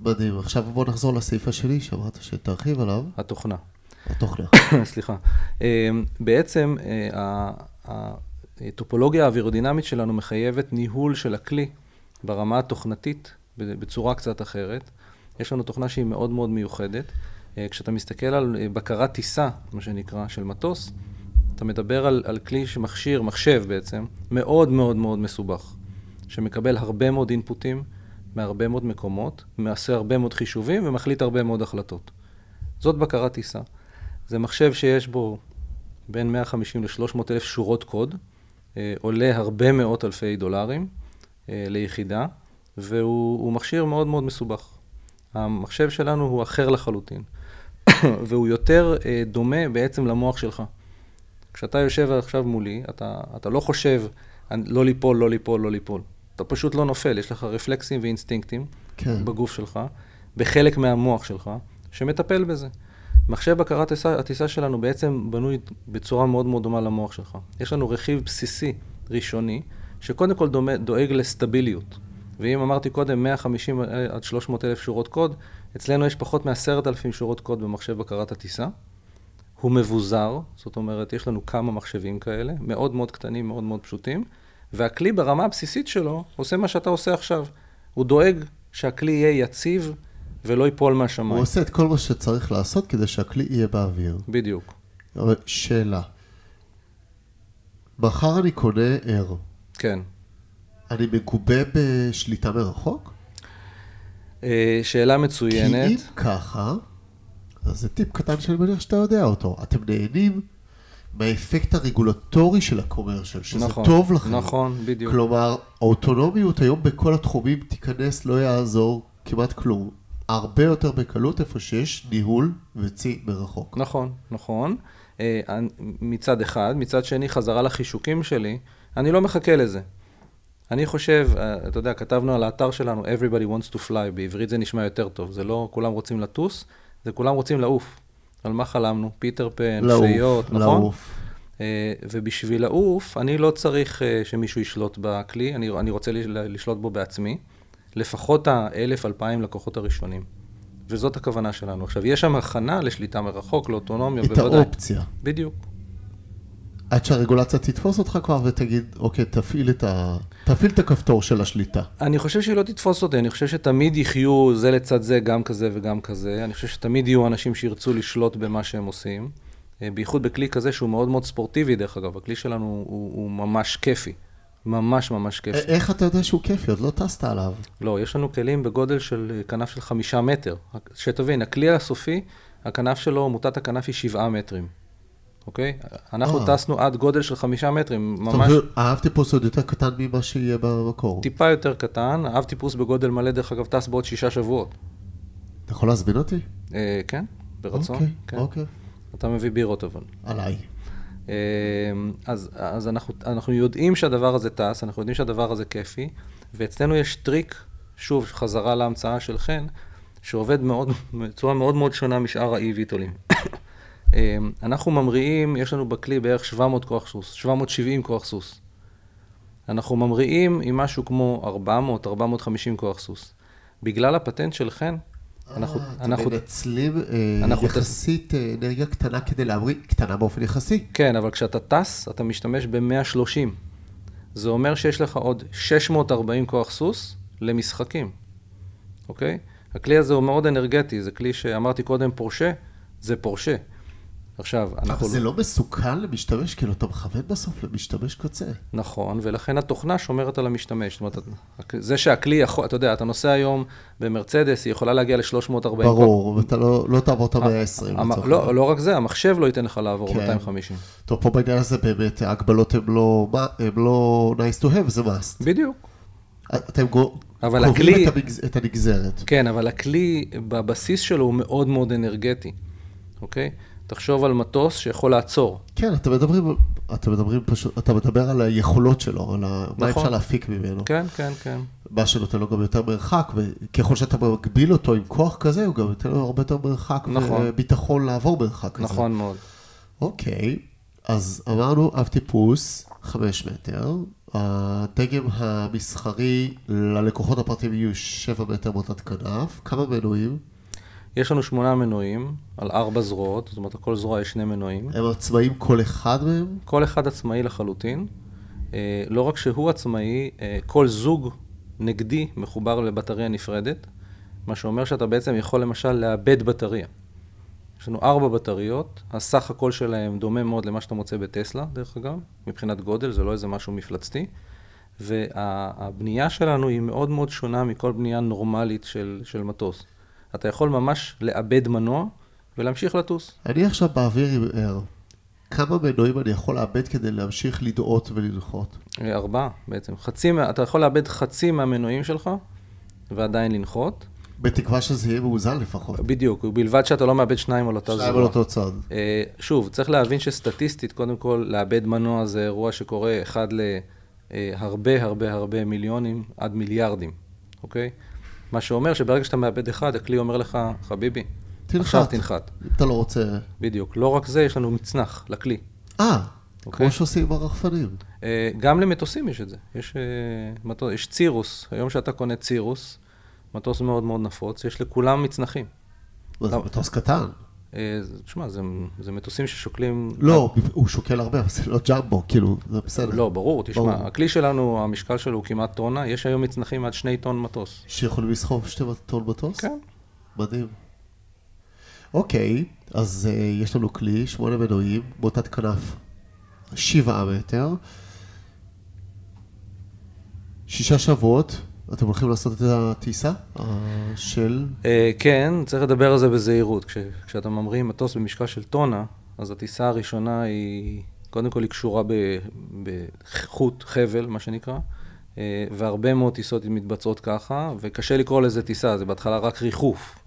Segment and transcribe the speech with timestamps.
[0.00, 0.38] מדהים.
[0.38, 3.04] עכשיו בוא נחזור לסעיף השני, שאמרת שתרחיב עליו.
[3.16, 3.56] התוכנה.
[4.06, 4.46] התוכנה.
[4.84, 5.16] סליחה.
[5.60, 7.50] אמ, בעצם אה,
[8.60, 11.68] הטופולוגיה האווירודינמית שלנו מחייבת ניהול של הכלי
[12.24, 14.90] ברמה התוכנתית בצורה קצת אחרת.
[15.40, 17.04] יש לנו תוכנה שהיא מאוד מאוד מיוחדת.
[17.58, 20.92] אה, כשאתה מסתכל על אה, בקרת טיסה, מה שנקרא, של מטוס,
[21.54, 25.74] אתה מדבר על, על כלי שמכשיר, מחשב בעצם, מאוד מאוד מאוד מסובך,
[26.28, 27.82] שמקבל הרבה מאוד אינפוטים
[28.34, 32.10] מהרבה מאוד מקומות, מעשה הרבה מאוד חישובים ומחליט הרבה מאוד החלטות.
[32.78, 33.60] זאת בקרת טיסה.
[34.30, 35.38] זה מחשב שיש בו
[36.08, 38.14] בין 150 ל-300 אלף שורות קוד,
[38.76, 40.86] אה, עולה הרבה מאות אלפי דולרים
[41.48, 42.26] אה, ליחידה,
[42.76, 44.68] והוא מכשיר מאוד מאוד מסובך.
[45.34, 47.22] המחשב שלנו הוא אחר לחלוטין,
[48.28, 50.62] והוא יותר אה, דומה בעצם למוח שלך.
[51.54, 54.02] כשאתה יושב עכשיו מולי, אתה, אתה לא חושב
[54.50, 56.00] לא ליפול, לא ליפול, לא ליפול.
[56.36, 58.66] אתה פשוט לא נופל, יש לך רפלקסים ואינסטינקטים
[58.96, 59.24] כן.
[59.24, 59.80] בגוף שלך,
[60.36, 61.50] בחלק מהמוח שלך,
[61.92, 62.68] שמטפל בזה.
[63.30, 67.38] מחשב בקרת הטיסה שלנו בעצם בנוי בצורה מאוד מאוד דומה למוח שלך.
[67.60, 68.72] יש לנו רכיב בסיסי,
[69.10, 69.62] ראשוני,
[70.00, 71.98] שקודם כל דומה, דואג לסטביליות.
[72.40, 75.34] ואם אמרתי קודם 150 עד 300 אלף שורות קוד,
[75.76, 78.66] אצלנו יש פחות מ-10,000 שורות קוד במחשב בקרת הטיסה.
[79.60, 84.24] הוא מבוזר, זאת אומרת, יש לנו כמה מחשבים כאלה, מאוד מאוד קטנים, מאוד מאוד פשוטים,
[84.72, 87.46] והכלי ברמה הבסיסית שלו עושה מה שאתה עושה עכשיו.
[87.94, 88.36] הוא דואג
[88.72, 89.94] שהכלי יהיה יציב
[90.44, 91.32] ולא ייפול מהשמיים.
[91.32, 94.18] הוא עושה את כל מה שצריך לעשות כדי שהכלי יהיה באוויר.
[94.28, 94.74] בדיוק.
[95.16, 96.02] אבל שאלה,
[97.98, 99.34] מחר אני קונה ער.
[99.78, 99.98] כן.
[100.90, 103.12] אני מגובה בשליטה מרחוק?
[104.44, 105.88] אה, שאלה מצוינת.
[105.88, 106.74] כי אם ככה,
[107.64, 109.56] אז זה טיפ קטן שאני מניח שאתה יודע אותו.
[109.62, 110.40] אתם נהנים
[111.14, 114.36] מהאפקט הרגולטורי של הקומרשל, שזה נכון, טוב לכם.
[114.36, 115.12] נכון, בדיוק.
[115.12, 119.99] כלומר, האוטונומיות היום בכל התחומים תיכנס, לא יעזור כמעט כלום.
[120.34, 123.78] הרבה יותר בקלות איפה שיש ניהול וצי מרחוק.
[123.78, 124.76] נכון, נכון.
[125.20, 125.40] אה,
[126.00, 126.74] מצד אחד.
[126.76, 128.58] מצד שני, חזרה לחישוקים שלי,
[128.96, 129.80] אני לא מחכה לזה.
[130.70, 134.58] אני חושב, אה, אתה יודע, כתבנו על האתר שלנו, Everybody wants to fly, בעברית זה
[134.58, 135.32] נשמע יותר טוב.
[135.32, 136.64] זה לא כולם רוצים לטוס,
[137.04, 138.00] זה כולם רוצים לעוף.
[138.44, 139.10] על מה חלמנו?
[139.18, 140.80] פיטר פן, פיות, נכון?
[140.80, 141.14] לעוף.
[141.60, 147.38] אה, ובשביל לעוף, אני לא צריך שמישהו ישלוט בכלי, אני, אני רוצה לשלוט בו בעצמי.
[147.96, 150.24] לפחות האלף, אלפיים לקוחות הראשונים.
[150.88, 151.84] וזאת הכוונה שלנו.
[151.84, 154.46] עכשיו, יש שם הכנה לשליטה מרחוק, לאוטונומיה, את בוודאי.
[154.60, 155.02] את האופציה.
[155.22, 155.54] בדיוק.
[156.90, 160.16] עד שהרגולציה תתפוס אותך כבר ותגיד, אוקיי, תפעיל את, ה...
[160.44, 161.82] תפעיל את הכפתור של השליטה.
[162.00, 165.70] אני חושב שהיא לא תתפוס אותי, אני חושב שתמיד יחיו זה לצד זה, גם כזה
[165.72, 166.44] וגם כזה.
[166.44, 169.30] אני חושב שתמיד יהיו אנשים שירצו לשלוט במה שהם עושים.
[169.82, 172.16] אה, בייחוד בכלי כזה שהוא מאוד מאוד ספורטיבי, דרך אגב.
[172.16, 174.12] הכלי שלנו הוא, הוא ממש כיפי.
[174.66, 175.56] ממש ממש כיף.
[175.56, 176.70] איך אתה יודע שהוא כיפי?
[176.70, 177.54] עוד לא טסת עליו.
[177.80, 180.56] לא, יש לנו כלים בגודל של אה, כנף של חמישה מטר.
[180.94, 182.20] שתבין, הכלי הסופי,
[182.64, 184.66] הכנף שלו, מוטת הכנף היא שבעה מטרים.
[185.46, 185.78] אוקיי?
[186.12, 186.46] אנחנו אה.
[186.46, 188.34] טסנו עד גודל של חמישה מטרים, ממש...
[188.34, 191.20] זאת אומרת, האב טיפוס עוד יותר קטן ממה שיהיה במקור.
[191.22, 194.74] טיפה יותר קטן, האב טיפוס בגודל מלא, דרך אגב, טס בעוד שישה שבועות.
[195.64, 196.38] אתה יכול להזמין אותי?
[196.74, 197.24] אה, כן,
[197.60, 197.96] ברצון.
[197.96, 198.36] אוקיי, כן.
[198.36, 198.64] אוקיי.
[199.14, 200.00] אתה מביא בירות אבל.
[200.24, 200.56] עליי.
[201.30, 206.08] אמ, אז, אז אנחנו, אנחנו יודעים שהדבר הזה טס, אנחנו יודעים שהדבר הזה כיפי,
[206.54, 207.54] ואצלנו יש טריק,
[207.96, 209.66] שוב, חזרה להמצאה של חן,
[210.22, 213.12] שעובד מאוד, בצורה מאוד מאוד שונה משאר ה eVTOLים.
[214.14, 218.60] אמ, אנחנו ממריאים, יש לנו בכלי בערך 700 כוח סוס, 770 כוח סוס.
[219.68, 221.60] אנחנו ממריאים עם משהו כמו
[222.06, 223.34] 400-450 כוח סוס.
[223.82, 224.96] בגלל הפטנט של חן,
[225.56, 225.80] אנחנו...
[225.80, 226.96] אה, אתם מנצלים
[227.52, 230.84] אה, יחסית אה, אנרגיה קטנה כדי להמריא, קטנה באופן יחסי.
[230.94, 233.48] כן, אבל כשאתה טס, אתה משתמש ב-130.
[234.34, 238.10] זה אומר שיש לך עוד 640 כוח סוס למשחקים,
[239.08, 239.38] אוקיי?
[239.74, 242.52] הכלי הזה הוא מאוד אנרגטי, זה כלי שאמרתי קודם פורשה,
[243.00, 243.56] זה פורשה.
[244.40, 244.94] עכשיו, אנחנו...
[244.94, 248.44] אבל זה לא מסוכן למשתמש, כאילו אתה מכוון בסוף למשתמש קצה.
[248.72, 250.92] נכון, ולכן התוכנה שומרת על המשתמש.
[250.92, 251.18] זאת אומרת,
[251.78, 253.64] זה שהכלי יכול, אתה יודע, אתה נוסע היום
[254.00, 255.68] במרצדס, היא יכולה להגיע ל-340.
[255.68, 258.24] ברור, ואתה לא, לא תעבור את ה-120.
[258.24, 260.20] לא, לא רק זה, המחשב לא ייתן לך לעבור כן.
[260.20, 260.76] 250.
[261.04, 263.28] טוב, פה בעניין הזה באמת, ההגבלות הן לא,
[263.76, 265.44] לא nice to have, זה must.
[265.44, 265.76] בדיוק.
[266.54, 268.06] אתם קובעים הכלי...
[268.44, 269.22] את הנגזרת.
[269.26, 272.52] כן, אבל הכלי, בבסיס שלו הוא מאוד מאוד אנרגטי,
[273.22, 273.50] אוקיי?
[273.90, 275.60] תחשוב על מטוס שיכול לעצור.
[275.76, 276.56] כן, אתה מדברים,
[276.94, 279.74] אתה מדברים פשוט, אתה מדבר על היכולות שלו, על נכון.
[279.78, 280.84] מה אפשר להפיק ממנו.
[280.84, 281.60] כן, כן, כן.
[281.90, 285.88] מה שנותן לו גם יותר מרחק, וככל שאתה מגביל אותו עם כוח כזה, הוא גם
[285.88, 287.42] נותן לו הרבה יותר מרחק, נכון.
[287.44, 288.84] וביטחון לעבור מרחק כזה.
[288.84, 289.36] נכון מאוד.
[290.00, 290.58] אוקיי,
[291.08, 293.96] אז אמרנו אב טיפוס, חמש מטר,
[294.34, 300.38] הדגם המסחרי ללקוחות הפרטיים יהיו שבע מטר מוטת כנף, כמה מנועים?
[301.16, 304.88] יש לנו שמונה מנועים על ארבע זרועות, זאת אומרת, לכל זרוע יש שני מנועים.
[304.94, 306.58] הם עצמאים כל אחד מהם?
[306.64, 308.06] כל אחד עצמאי לחלוטין.
[308.74, 311.34] אה, לא רק שהוא עצמאי, אה, כל זוג
[311.80, 313.86] נגדי מחובר לבטריה נפרדת,
[314.46, 316.86] מה שאומר שאתה בעצם יכול למשל לאבד בטריה.
[317.80, 322.18] יש לנו ארבע בטריות, הסך הכל שלהם דומה מאוד למה שאתה מוצא בטסלה, דרך אגב,
[322.46, 324.26] מבחינת גודל, זה לא איזה משהו מפלצתי.
[325.00, 329.86] והבנייה שלנו היא מאוד מאוד שונה מכל בנייה נורמלית של, של מטוס.
[330.34, 332.04] אתה יכול ממש לאבד מנוע
[332.58, 333.32] ולהמשיך לטוס.
[333.46, 334.80] אני עכשיו באוויר עם ער.
[335.50, 338.76] כמה מנועים אני יכול לאבד כדי להמשיך לדאות ולנחות?
[339.00, 339.96] אה, ארבעה בעצם.
[339.96, 342.30] חצי, אתה יכול לאבד חצי מהמנועים שלך
[343.10, 344.06] ועדיין לנחות.
[344.40, 346.00] בתקווה שזה יהיה מאוזן לפחות.
[346.00, 348.20] בדיוק, ובלבד שאתה לא מאבד שניים על אותה שניים זרוע.
[348.20, 348.70] על אותו צד.
[348.92, 353.48] אה, שוב, צריך להבין שסטטיסטית, קודם כל, לאבד מנוע זה אירוע שקורה אחד
[354.30, 357.10] להרבה הרבה הרבה מיליונים עד מיליארדים,
[357.62, 357.90] אוקיי?
[358.52, 361.24] מה שאומר שברגע שאתה מאבד אחד, הכלי אומר לך, חביבי,
[361.66, 361.84] תנחת.
[361.84, 362.50] עכשיו תנחת.
[362.76, 363.24] אתה לא רוצה...
[363.60, 363.96] בדיוק.
[363.96, 365.56] לא רק זה, יש לנו מצנח לכלי.
[366.00, 366.22] אה,
[366.66, 366.86] אוקיי.
[366.86, 367.96] כמו שעושים עם הרחפנים.
[368.22, 369.56] אה, גם למטוסים יש את זה.
[369.74, 370.02] יש, אה,
[370.64, 372.98] מטוס, יש צירוס, היום שאתה קונה צירוס,
[373.54, 375.66] מטוס מאוד מאוד נפוץ, יש לכולם מצנחים.
[376.40, 376.64] זה לא.
[376.64, 377.26] מטוס קטן.
[377.74, 378.60] אה, תשמע, זה,
[378.98, 380.08] זה מטוסים ששוקלים...
[380.18, 383.14] לא, הוא שוקל הרבה, אבל זה לא ג'מבו, כאילו, זה בסדר.
[383.14, 384.06] לא, ברור, תשמע, ברור.
[384.06, 387.84] הכלי שלנו, המשקל שלו הוא כמעט טונה, יש היום מצנחים עד שני טון מטוס.
[387.86, 389.60] שיכולים לסחוב שתי טון מטוס?
[389.60, 389.78] כן.
[390.36, 390.66] מדהים.
[392.14, 392.64] אוקיי,
[392.94, 395.96] אז uh, יש לנו כלי, שמונה מנועים, מוטת כנף,
[396.74, 397.74] שבעה מטר,
[400.66, 401.60] שישה שבועות,
[401.92, 403.60] אתם הולכים לעשות את הטיסה uh,
[404.16, 404.66] של...
[404.84, 406.84] אה, כן, צריך לדבר על זה בזהירות.
[406.84, 409.04] כש, כשאתה ממריא מטוס במשקל של טונה,
[409.38, 412.02] אז הטיסה הראשונה היא, קודם כל היא קשורה
[412.82, 414.78] בחוט, חבל, מה שנקרא,
[415.38, 420.18] אה, והרבה מאוד טיסות מתבצעות ככה, וקשה לקרוא לזה טיסה, זה בהתחלה רק ריחוף.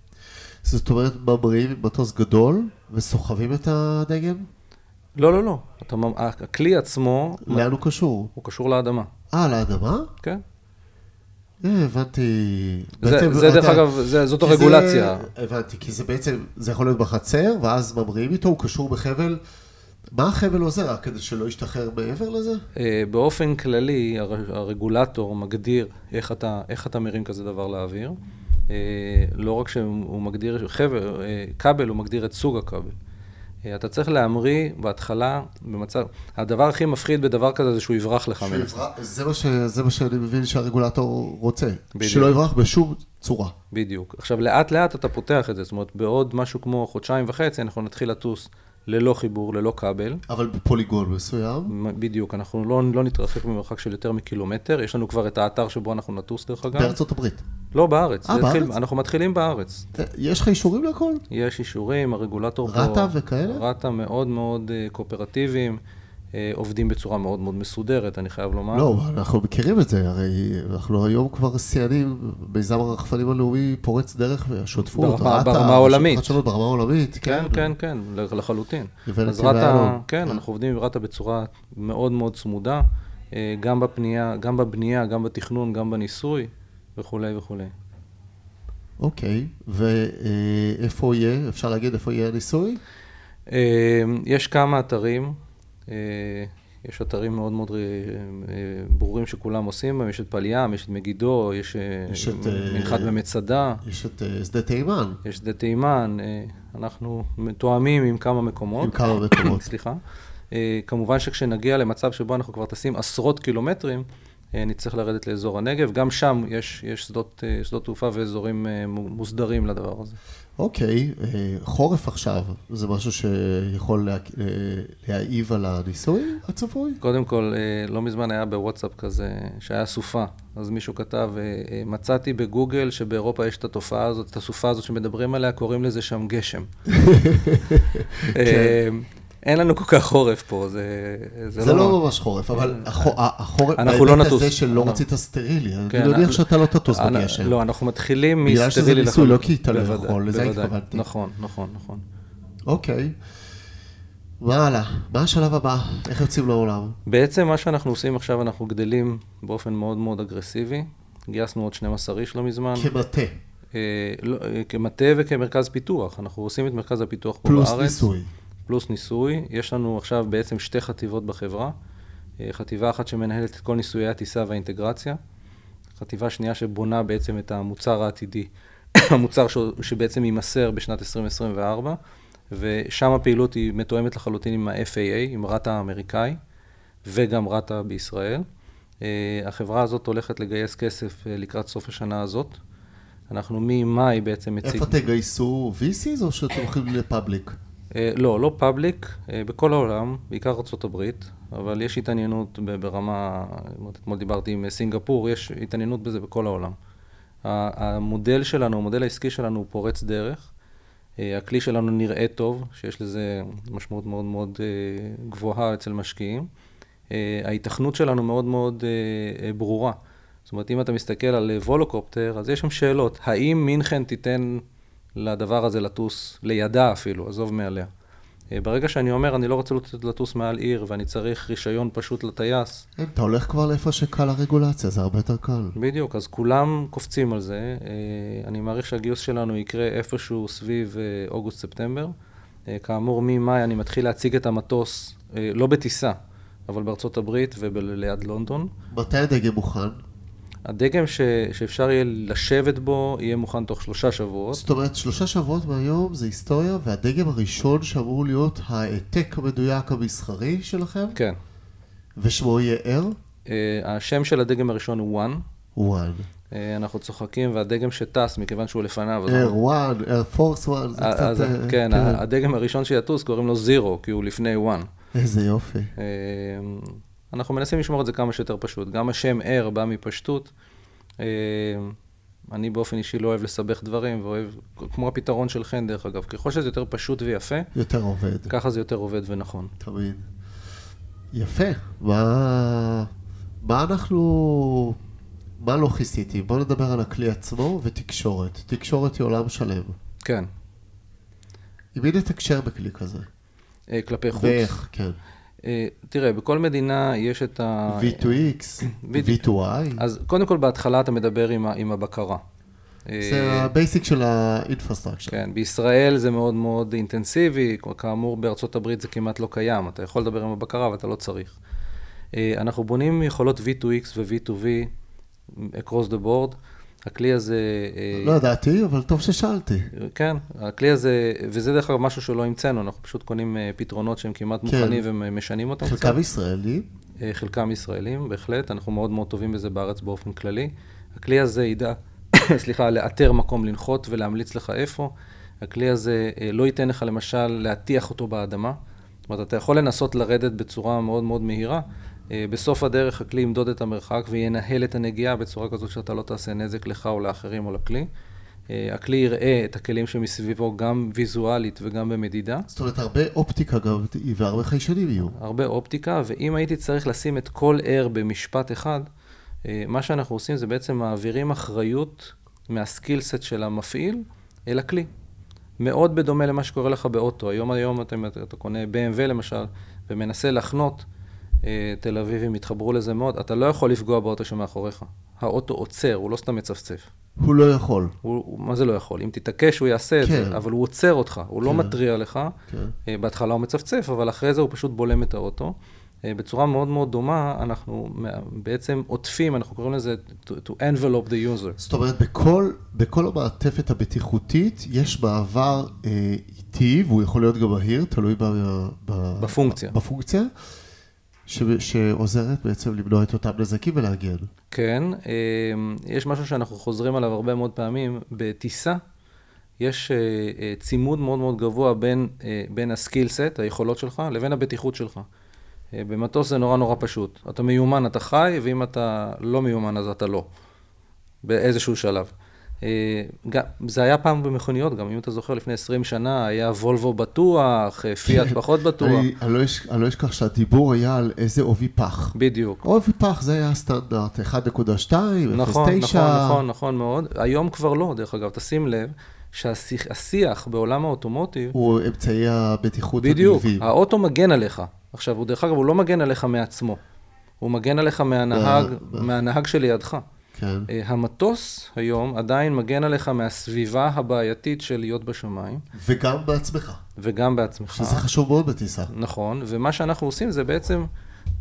[0.64, 4.36] זאת אומרת, ממריאים עם מטוס גדול וסוחבים את הדגם?
[5.18, 5.60] לא, לא, לא.
[5.82, 5.96] אתה,
[6.44, 8.30] הכלי עצמו, לאן הוא קשור?
[8.34, 9.04] הוא קשור לאדמה,
[9.34, 9.98] אה, לאדמה?
[10.24, 10.40] כן?
[11.64, 12.22] הבנתי.
[13.02, 15.18] זה, בעצם, זה דרך אתה- אגב, זה, זאת הרגולציה.
[15.36, 19.38] זה, הבנתי, כי זה בעצם, זה יכול להיות בחצר, ואז ממריאים איתו, הוא קשור בחבל.
[20.12, 20.90] מה החבל עוזר?
[20.94, 22.52] רק כדי שלא ישתחרר מעבר לזה?
[22.78, 28.12] אה, באופן כללי, הר- הרגולטור מגדיר איך אתה, איך אתה מרים כזה דבר לאוויר.
[28.70, 28.76] אה,
[29.36, 32.90] לא רק שהוא מגדיר חבל, אה, כבל, הוא מגדיר את סוג הכבל.
[33.66, 36.04] אה, אתה צריך להמריא בהתחלה במצב...
[36.38, 38.78] הדבר הכי מפחיד בדבר כזה זה שהוא יברח לך מן הסתם.
[38.80, 41.68] שיברח- זה מה ש- זה מה שאני מבין שהרגולטור רוצה.
[41.96, 42.12] בדיוק.
[42.12, 43.50] שלא יברח בשום צורה.
[43.74, 44.16] בדיוק.
[44.18, 47.82] עכשיו, לאט לאט אתה פותח את זה, זאת אומרת, בעוד משהו כמו חודשיים וחצי, אנחנו
[47.82, 48.50] נתחיל לטוס
[48.88, 50.14] ללא חיבור, ללא כבל.
[50.30, 51.88] אבל בפוליגון מסוים.
[52.00, 55.94] בדיוק, אנחנו לא, לא נתרחק ממרחק של יותר מקילומטר, יש לנו כבר את האתר שבו
[55.94, 56.80] אנחנו נטוס דרך אגב.
[56.80, 57.42] בארצות הברית.
[57.76, 58.30] לא, בארץ.
[58.30, 58.76] אה, זה התחיל- בארץ?
[58.78, 59.86] אנחנו מתחילים בארץ.
[60.00, 61.14] אה, יש לך אישורים לכל?
[61.32, 62.80] יש אישורים, הרגולטור פה...
[62.80, 63.54] רת"א וכאלה?
[63.60, 65.78] רת"א מאוד מאוד אה, קואופרטיביים,
[66.54, 68.76] עובדים בצורה מאוד מאוד מסודרת, אני חייב לומר.
[68.78, 70.30] לא, אנחנו מכירים את זה, הרי
[70.72, 76.20] אנחנו היום כבר שיאנים, מיזם הרחפנים הלאומי פורץ דרך והשותפות, ברמה- רת"א, ברמה רשות העולמית.
[76.30, 78.86] ברמה העולמית, כן, כן, כן, לחלוטין.
[79.08, 80.02] ונתיבי אז רת"א, איילון.
[80.08, 81.46] כן, אנחנו עובדים עם רת"א בצורה
[81.78, 82.82] מאוד מאוד צמודה,
[83.34, 86.48] אה, גם בפנייה, גם בבנייה, גם בתכנון, גם בניסוי,
[86.98, 87.66] וכולי וכולי.
[89.00, 92.78] אוקיי, ואיפה יהיה, אפשר להגיד איפה יהיה הניסוי?
[93.52, 93.58] אה,
[94.26, 95.30] יש כמה אתרים, אה,
[96.90, 100.90] יש אתרים מאוד מאוד אה, אה, ברורים שכולם עושים בהם, יש את פליים, יש את
[100.90, 101.82] מגידו, יש, אה,
[102.12, 106.44] יש את, אה, מנחת במצדה, יש את אה, שדה תימן, יש שדה תימן, אה,
[106.76, 108.86] אנחנו מתואמים עם כמה מקומות.
[108.86, 109.62] עם כמה מקומות.
[109.70, 109.94] סליחה.
[110.54, 114.04] אה, כמובן שכשנגיע למצב שבו אנחנו כבר טסים עשרות קילומטרים, אה,
[114.56, 115.92] נצטרך לרדת לאזור הנגב.
[115.92, 120.16] גם שם יש, יש שדות, אה, שדות תעופה ואזורים אה, מו- מוסדרים לדבר הזה.
[120.60, 121.28] אוקיי, אה,
[121.62, 124.46] חורף עכשיו, זה משהו שיכול לה- אה,
[125.08, 126.92] להעיב על הניסוי הצפוי?
[127.00, 129.30] קודם כל, אה, לא מזמן היה בוואטסאפ כזה,
[129.60, 130.24] שהיה סופה.
[130.56, 131.42] אז מישהו כתב, אה,
[131.72, 136.02] אה, מצאתי בגוגל שבאירופה יש את התופעה הזאת, את הסופה הזאת שמדברים עליה, קוראים לזה
[136.02, 136.64] שם גשם.
[138.36, 138.88] אה,
[139.46, 141.18] אין לנו כל כך חורף פה, זה,
[141.50, 144.42] זה לא ממש חורף, אבל החו- החורף, אנחנו לא בהיבט נטוס.
[144.42, 147.50] הזה שלא רצית סטרילי, אני כן, מניח אה, שאתה לא תטוס אנ- בגשם.
[147.50, 149.38] לא, אנחנו מתחילים בגלל שזה מסטרילי ניסוי, לא.
[149.38, 150.44] כי אתה לא יכול, לזה.
[150.50, 150.98] התכוונתי.
[150.98, 152.00] נכון, נכון, נכון.
[152.68, 153.10] אוקיי.
[154.42, 154.84] מה הלאה?
[155.14, 155.78] מה השלב הבא?
[156.10, 156.92] איך יוצאים לעולם?
[157.08, 160.84] בעצם מה שאנחנו עושים עכשיו, אנחנו גדלים באופן מאוד מאוד אגרסיבי.
[161.30, 162.74] גייסנו עוד 12 איש לא מזמן.
[162.84, 163.22] כמטה,
[163.76, 163.80] אה,
[164.24, 166.20] לא, אה, כמטה וכמרכז פיתוח.
[166.20, 167.82] אנחנו עושים את מרכז הפיתוח פה פלוס בארץ.
[167.82, 168.20] ניסוי.
[168.68, 169.46] פלוס ניסוי.
[169.50, 171.72] יש לנו עכשיו בעצם שתי חטיבות בחברה.
[172.40, 175.16] אה, חטיבה אחת שמנהלת את כל ניסויי הטיסה והאינטגרציה.
[176.00, 178.48] חטיבה שנייה שבונה בעצם את המוצר העתידי,
[179.12, 181.96] המוצר ש- שבעצם יימסר בשנת 2024,
[182.52, 186.36] ושם הפעילות היא מתואמת לחלוטין עם ה-FAA, עם רת"א האמריקאי,
[187.08, 188.42] וגם רת"א בישראל.
[189.02, 192.48] אה, החברה הזאת הולכת לגייס כסף אה, לקראת סוף השנה הזאת.
[193.32, 194.74] אנחנו ממאי בעצם מציג...
[194.74, 197.52] איפה תגייסו VCs או שאתם הולכים לפאבליק?
[197.96, 201.10] אה, לא, לא פאבליק, אה, בכל העולם, בעיקר ארה"ב,
[201.52, 203.46] אבל יש התעניינות ברמה,
[203.90, 206.72] אתמול דיברתי עם אה, סינגפור, יש התעניינות בזה בכל העולם.
[207.44, 210.52] המודל שלנו, המודל העסקי שלנו הוא פורץ דרך.
[211.20, 213.42] הכלי שלנו נראה טוב, שיש לזה
[213.72, 214.60] משמעות מאוד מאוד
[215.30, 216.48] גבוהה אצל משקיעים.
[217.44, 218.84] ההיתכנות שלנו מאוד מאוד
[219.58, 219.92] ברורה.
[220.44, 223.20] זאת אומרת, אם אתה מסתכל על וולוקופטר, אז יש שם שאלות.
[223.24, 224.58] האם מינכן תיתן
[225.16, 227.86] לדבר הזה לטוס לידה אפילו, עזוב מעליה?
[228.52, 232.88] אה, ברגע שאני אומר, אני לא רוצה לטוס מעל עיר ואני צריך רישיון פשוט לטייס.
[233.02, 235.70] אתה הולך כבר לאיפה שקל הרגולציה, זה הרבה יותר קל.
[235.76, 237.78] בדיוק, אז כולם קופצים על זה.
[237.82, 242.08] אה, אני מעריך שהגיוס שלנו יקרה איפשהו סביב אה, אוגוסט-ספטמבר.
[242.84, 245.16] כאמור, ממאי אני מתחיל להציג את המטוס,
[245.54, 246.12] לא בטיסה,
[246.70, 248.68] אבל בארצות הברית וליד לונדון.
[248.96, 249.90] מתי הדגם מוכן?
[250.66, 254.56] הדגם ש, שאפשר יהיה לשבת בו יהיה מוכן תוך שלושה שבועות.
[254.56, 261.06] זאת אומרת, שלושה שבועות מהיום זה היסטוריה, והדגם הראשון שאמור להיות העתק המדויק המסחרי שלכם?
[261.16, 261.34] כן.
[262.18, 263.04] ושמו יהיה R?
[263.46, 263.50] Uh,
[263.84, 265.36] השם של הדגם הראשון הוא One.
[265.80, 266.22] One.
[266.50, 269.26] Uh, אנחנו צוחקים, והדגם שטס, מכיוון שהוא לפניו...
[269.28, 271.20] R1, Air Force One, זה קצת...
[271.20, 274.86] אז, כן, כן, הדגם הראשון שיטוס קוראים לו Zero, כי הוא לפני One.
[275.16, 275.80] איזה יופי.
[275.96, 276.00] Uh,
[277.34, 278.90] אנחנו מנסים לשמור את זה כמה שיותר פשוט.
[278.90, 280.52] גם השם ער בא מפשטות.
[281.20, 281.26] אה,
[282.52, 286.52] אני באופן אישי לא אוהב לסבך דברים, ואוהב, כמו הפתרון של חן, דרך אגב, ככל
[286.52, 288.48] שזה יותר פשוט ויפה, יותר עובד.
[288.48, 289.68] ככה זה יותר עובד ונכון.
[289.78, 290.16] תמיד.
[291.34, 291.70] יפה.
[292.02, 293.06] מה,
[293.62, 294.94] מה אנחנו...
[295.60, 296.42] מה לא כיסיתי?
[296.42, 298.60] בואו נדבר על הכלי עצמו ותקשורת.
[298.68, 299.84] תקשורת היא עולם שלם.
[300.26, 300.44] כן.
[301.96, 303.20] עם מי נתקשר בכלי כזה?
[303.92, 304.44] אה, כלפי חוץ.
[304.44, 305.12] ואיך, כן.
[305.66, 308.00] אה, תראה, בכל מדינה יש את ה...
[308.02, 308.84] V2X,
[309.14, 309.94] V2I.
[309.98, 312.38] אז קודם כל, בהתחלה אתה מדבר עם, עם הבקרה.
[313.06, 315.32] זה אה, ה basic של ה infrastructure.
[315.32, 320.22] כן, בישראל זה מאוד מאוד אינטנסיבי, כאמור בארצות הברית זה כמעט לא קיים, אתה יכול
[320.22, 321.58] לדבר עם הבקרה אבל אתה לא צריך.
[322.38, 324.66] אה, אנחנו בונים יכולות V2X ו-V2V
[325.58, 326.56] across the board.
[327.06, 327.60] הכלי הזה...
[328.26, 329.80] לא ידעתי, אבל טוב ששאלתי.
[330.16, 334.34] כן, הכלי הזה, וזה דרך אגב משהו שלא המצאנו, אנחנו פשוט קונים אה, פתרונות שהם
[334.34, 334.68] כמעט כן.
[334.68, 336.20] מוכנים ומשנים אותם חלקם.
[336.20, 336.82] ישראלים?
[337.22, 340.70] אה, חלקם ישראלים, בהחלט, אנחנו מאוד מאוד טובים בזה בארץ באופן כללי.
[341.18, 341.94] הכלי הזה ידע,
[342.64, 345.10] סליחה, לאתר מקום לנחות ולהמליץ לך איפה.
[345.62, 348.74] הכלי הזה אה, לא ייתן לך למשל להטיח אותו באדמה.
[349.22, 351.82] זאת אומרת, אתה יכול לנסות לרדת בצורה מאוד מאוד מהירה, אה,
[352.30, 356.88] בסוף הדרך הכלי ימדוד את המרחק וינהל את הנגיעה בצורה כזאת שאתה לא תעשה נזק
[356.88, 358.06] לך או לאחרים או לכלי.
[358.70, 362.60] אה, הכלי יראה את הכלים שמסביבו גם ויזואלית וגם במדידה.
[362.68, 364.06] זאת אומרת, הרבה אופטיקה גם,
[364.36, 365.28] והרבה חיישנים יהיו.
[365.40, 369.02] הרבה אופטיקה, ואם הייתי צריך לשים את כל R במשפט אחד,
[369.68, 372.34] אה, מה שאנחנו עושים זה בעצם מעבירים אחריות
[372.70, 374.24] מהסקילסט של המפעיל
[374.68, 375.06] אל הכלי.
[375.80, 377.50] מאוד בדומה למה שקורה לך באוטו.
[377.50, 379.64] היום היום אתה, אתה קונה BMW למשל,
[380.10, 381.06] ומנסה לחנות אה,
[382.00, 385.04] תל אביבים התחברו לזה מאוד, אתה לא יכול לפגוע באוטו שמאחוריך.
[385.40, 387.10] האוטו עוצר, הוא לא סתם מצפצף.
[387.42, 388.08] הוא לא יכול.
[388.22, 389.22] הוא, מה זה לא יכול?
[389.22, 390.24] אם תתעקש, הוא יעשה כן.
[390.24, 390.56] את זה, כן.
[390.56, 391.78] אבל הוא עוצר אותך, הוא לא כן.
[391.78, 392.40] לא מתריע לך.
[392.72, 392.78] כן.
[393.08, 395.74] אה, בהתחלה הוא מצפצף, אבל אחרי זה הוא פשוט בולם את האוטו.
[396.26, 398.10] אה, בצורה מאוד מאוד דומה, אנחנו
[398.52, 401.72] בעצם עוטפים, אנחנו קוראים לזה to, to envelope the user.
[401.76, 408.06] זאת אומרת, בכל, בכל המעטפת הבטיחותית יש מעבר אה, איטי, והוא יכול להיות גם מהיר,
[408.10, 408.44] תלוי ב,
[409.06, 409.92] ב, בפונקציה.
[409.92, 410.42] בפונקציה.
[411.46, 411.64] ש...
[411.80, 414.36] שעוזרת בעצם למנוע את אותם נזקים ולהגן.
[414.72, 418.20] כן, אמ, יש משהו שאנחנו חוזרים עליו הרבה מאוד פעמים.
[418.32, 418.96] בטיסה
[419.80, 420.18] יש אה,
[420.60, 425.20] אה, צימוד מאוד מאוד גבוה בין, אה, בין הסקיל סט, היכולות שלך, לבין הבטיחות שלך.
[425.94, 427.40] במטוס זה נורא נורא פשוט.
[427.50, 430.46] אתה מיומן, אתה חי, ואם אתה לא מיומן, אז אתה לא.
[431.44, 432.32] באיזשהו שלב.
[432.84, 438.06] אה, זה היה פעם במכוניות, גם אם אתה זוכר, לפני 20 שנה היה וולבו בטוח,
[438.06, 439.10] אה, פיאט פחות בטוח.
[439.42, 439.60] לא
[439.92, 442.34] אני לא אשכח שהדיבור היה על איזה עובי פח.
[442.36, 442.86] בדיוק.
[442.86, 445.56] עובי פח זה היה הסטנדרט, 1.2, 0.9.
[445.56, 447.28] נכון, נכון, נכון, נכון מאוד.
[447.36, 449.10] היום כבר לא, דרך אגב, תשים לב.
[449.54, 451.70] שהשיח בעולם האוטומוטיב...
[451.74, 454.82] הוא אמצעי הבטיחות בדיוק, בדיוק, האוטו מגן עליך.
[455.14, 456.98] עכשיו, הוא דרך אגב, הוא לא מגן עליך מעצמו.
[457.60, 460.18] הוא מגן עליך מהנהג, מהנהג שלידך.
[460.54, 460.78] כן.
[460.88, 465.80] Uh, המטוס היום עדיין מגן עליך מהסביבה הבעייתית של להיות בשמיים.
[466.08, 466.94] וגם בעצמך.
[467.18, 467.96] וגם בעצמך.
[467.96, 469.04] שזה חשוב מאוד בטיסה.
[469.16, 471.06] נכון, ומה שאנחנו עושים זה בעצם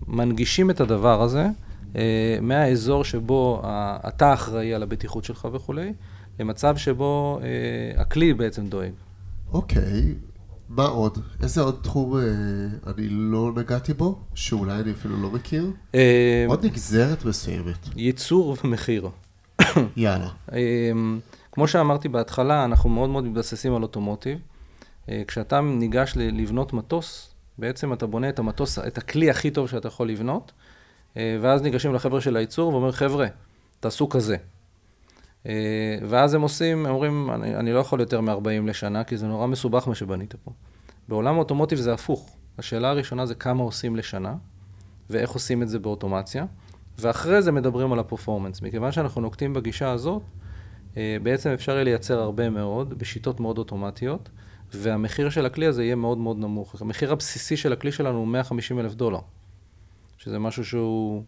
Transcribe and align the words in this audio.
מנגישים 0.08 0.70
את 0.70 0.80
הדבר 0.80 1.22
הזה 1.22 1.46
uh, 1.92 1.96
מהאזור 2.40 3.04
שבו 3.04 3.62
אתה 4.08 4.34
אחראי 4.34 4.74
על 4.74 4.82
הבטיחות 4.82 5.24
שלך 5.24 5.48
וכולי, 5.52 5.92
למצב 6.40 6.76
שבו 6.76 7.40
uh, 7.40 8.00
הכלי 8.00 8.34
בעצם 8.34 8.66
דואג. 8.66 8.92
אוקיי, 9.52 10.14
מה 10.76 10.84
עוד? 10.84 11.18
איזה 11.42 11.60
עוד 11.60 11.80
תחום 11.82 12.16
אה, 12.16 12.22
אני 12.92 13.08
לא 13.08 13.52
נגעתי 13.56 13.94
בו, 13.94 14.18
שאולי 14.34 14.80
אני 14.80 14.92
אפילו 14.92 15.16
לא 15.22 15.30
מכיר? 15.30 15.66
אה, 15.94 16.44
עוד 16.48 16.64
נגזרת 16.66 17.24
מסוימת. 17.24 17.88
ייצור 17.96 18.56
ומחיר. 18.64 19.08
יאללה. 19.96 20.28
אה, 20.52 20.58
כמו 21.52 21.68
שאמרתי 21.68 22.08
בהתחלה, 22.08 22.64
אנחנו 22.64 22.90
מאוד 22.90 23.10
מאוד 23.10 23.24
מתבססים 23.24 23.74
על 23.74 23.82
אוטומוטיב. 23.82 24.38
אה, 25.08 25.22
כשאתה 25.26 25.60
ניגש 25.60 26.12
לבנות 26.16 26.72
מטוס, 26.72 27.34
בעצם 27.58 27.92
אתה 27.92 28.06
בונה 28.06 28.28
את 28.28 28.38
המטוס, 28.38 28.78
את 28.78 28.98
הכלי 28.98 29.30
הכי 29.30 29.50
טוב 29.50 29.68
שאתה 29.68 29.88
יכול 29.88 30.08
לבנות, 30.08 30.52
אה, 31.16 31.38
ואז 31.40 31.62
ניגשים 31.62 31.94
לחבר'ה 31.94 32.20
של 32.20 32.36
הייצור 32.36 32.72
ואומרים, 32.72 32.92
חבר'ה, 32.92 33.26
תעשו 33.80 34.08
כזה. 34.08 34.36
אה, 35.46 35.98
ואז 36.08 36.34
הם 36.34 36.42
עושים, 36.42 36.86
הם 36.86 36.92
אומרים, 36.92 37.30
אני, 37.30 37.56
אני 37.56 37.72
לא 37.72 37.78
יכול 37.78 38.00
יותר 38.00 38.20
מ-40 38.20 38.66
לשנה, 38.66 39.04
כי 39.04 39.16
זה 39.16 39.26
נורא 39.26 39.46
מסובך 39.46 39.88
מה 39.88 39.94
שבנית 39.94 40.34
פה. 40.44 40.50
בעולם 41.08 41.34
האוטומוטיב 41.34 41.78
זה 41.78 41.92
הפוך. 41.92 42.36
השאלה 42.58 42.90
הראשונה 42.90 43.26
זה 43.26 43.34
כמה 43.34 43.62
עושים 43.62 43.96
לשנה, 43.96 44.34
ואיך 45.10 45.30
עושים 45.30 45.62
את 45.62 45.68
זה 45.68 45.78
באוטומציה, 45.78 46.44
ואחרי 46.98 47.42
זה 47.42 47.52
מדברים 47.52 47.92
על 47.92 47.98
הפרפורמנס. 47.98 48.62
מכיוון 48.62 48.92
שאנחנו 48.92 49.20
נוקטים 49.20 49.54
בגישה 49.54 49.90
הזאת, 49.90 50.22
אה, 50.96 51.16
בעצם 51.22 51.50
אפשר 51.50 51.72
יהיה 51.72 51.84
לייצר 51.84 52.20
הרבה 52.20 52.50
מאוד, 52.50 52.98
בשיטות 52.98 53.40
מאוד 53.40 53.58
אוטומטיות, 53.58 54.28
והמחיר 54.74 55.30
של 55.30 55.46
הכלי 55.46 55.66
הזה 55.66 55.84
יהיה 55.84 55.94
מאוד 55.94 56.18
מאוד 56.18 56.38
נמוך. 56.38 56.82
המחיר 56.82 57.12
הבסיסי 57.12 57.56
של 57.56 57.72
הכלי 57.72 57.92
שלנו 57.92 58.18
הוא 58.18 58.28
150 58.28 58.78
אלף 58.78 58.94
דולר, 58.94 59.20
שזה 60.18 60.38
משהו 60.38 60.64
שהוא... 60.64 61.24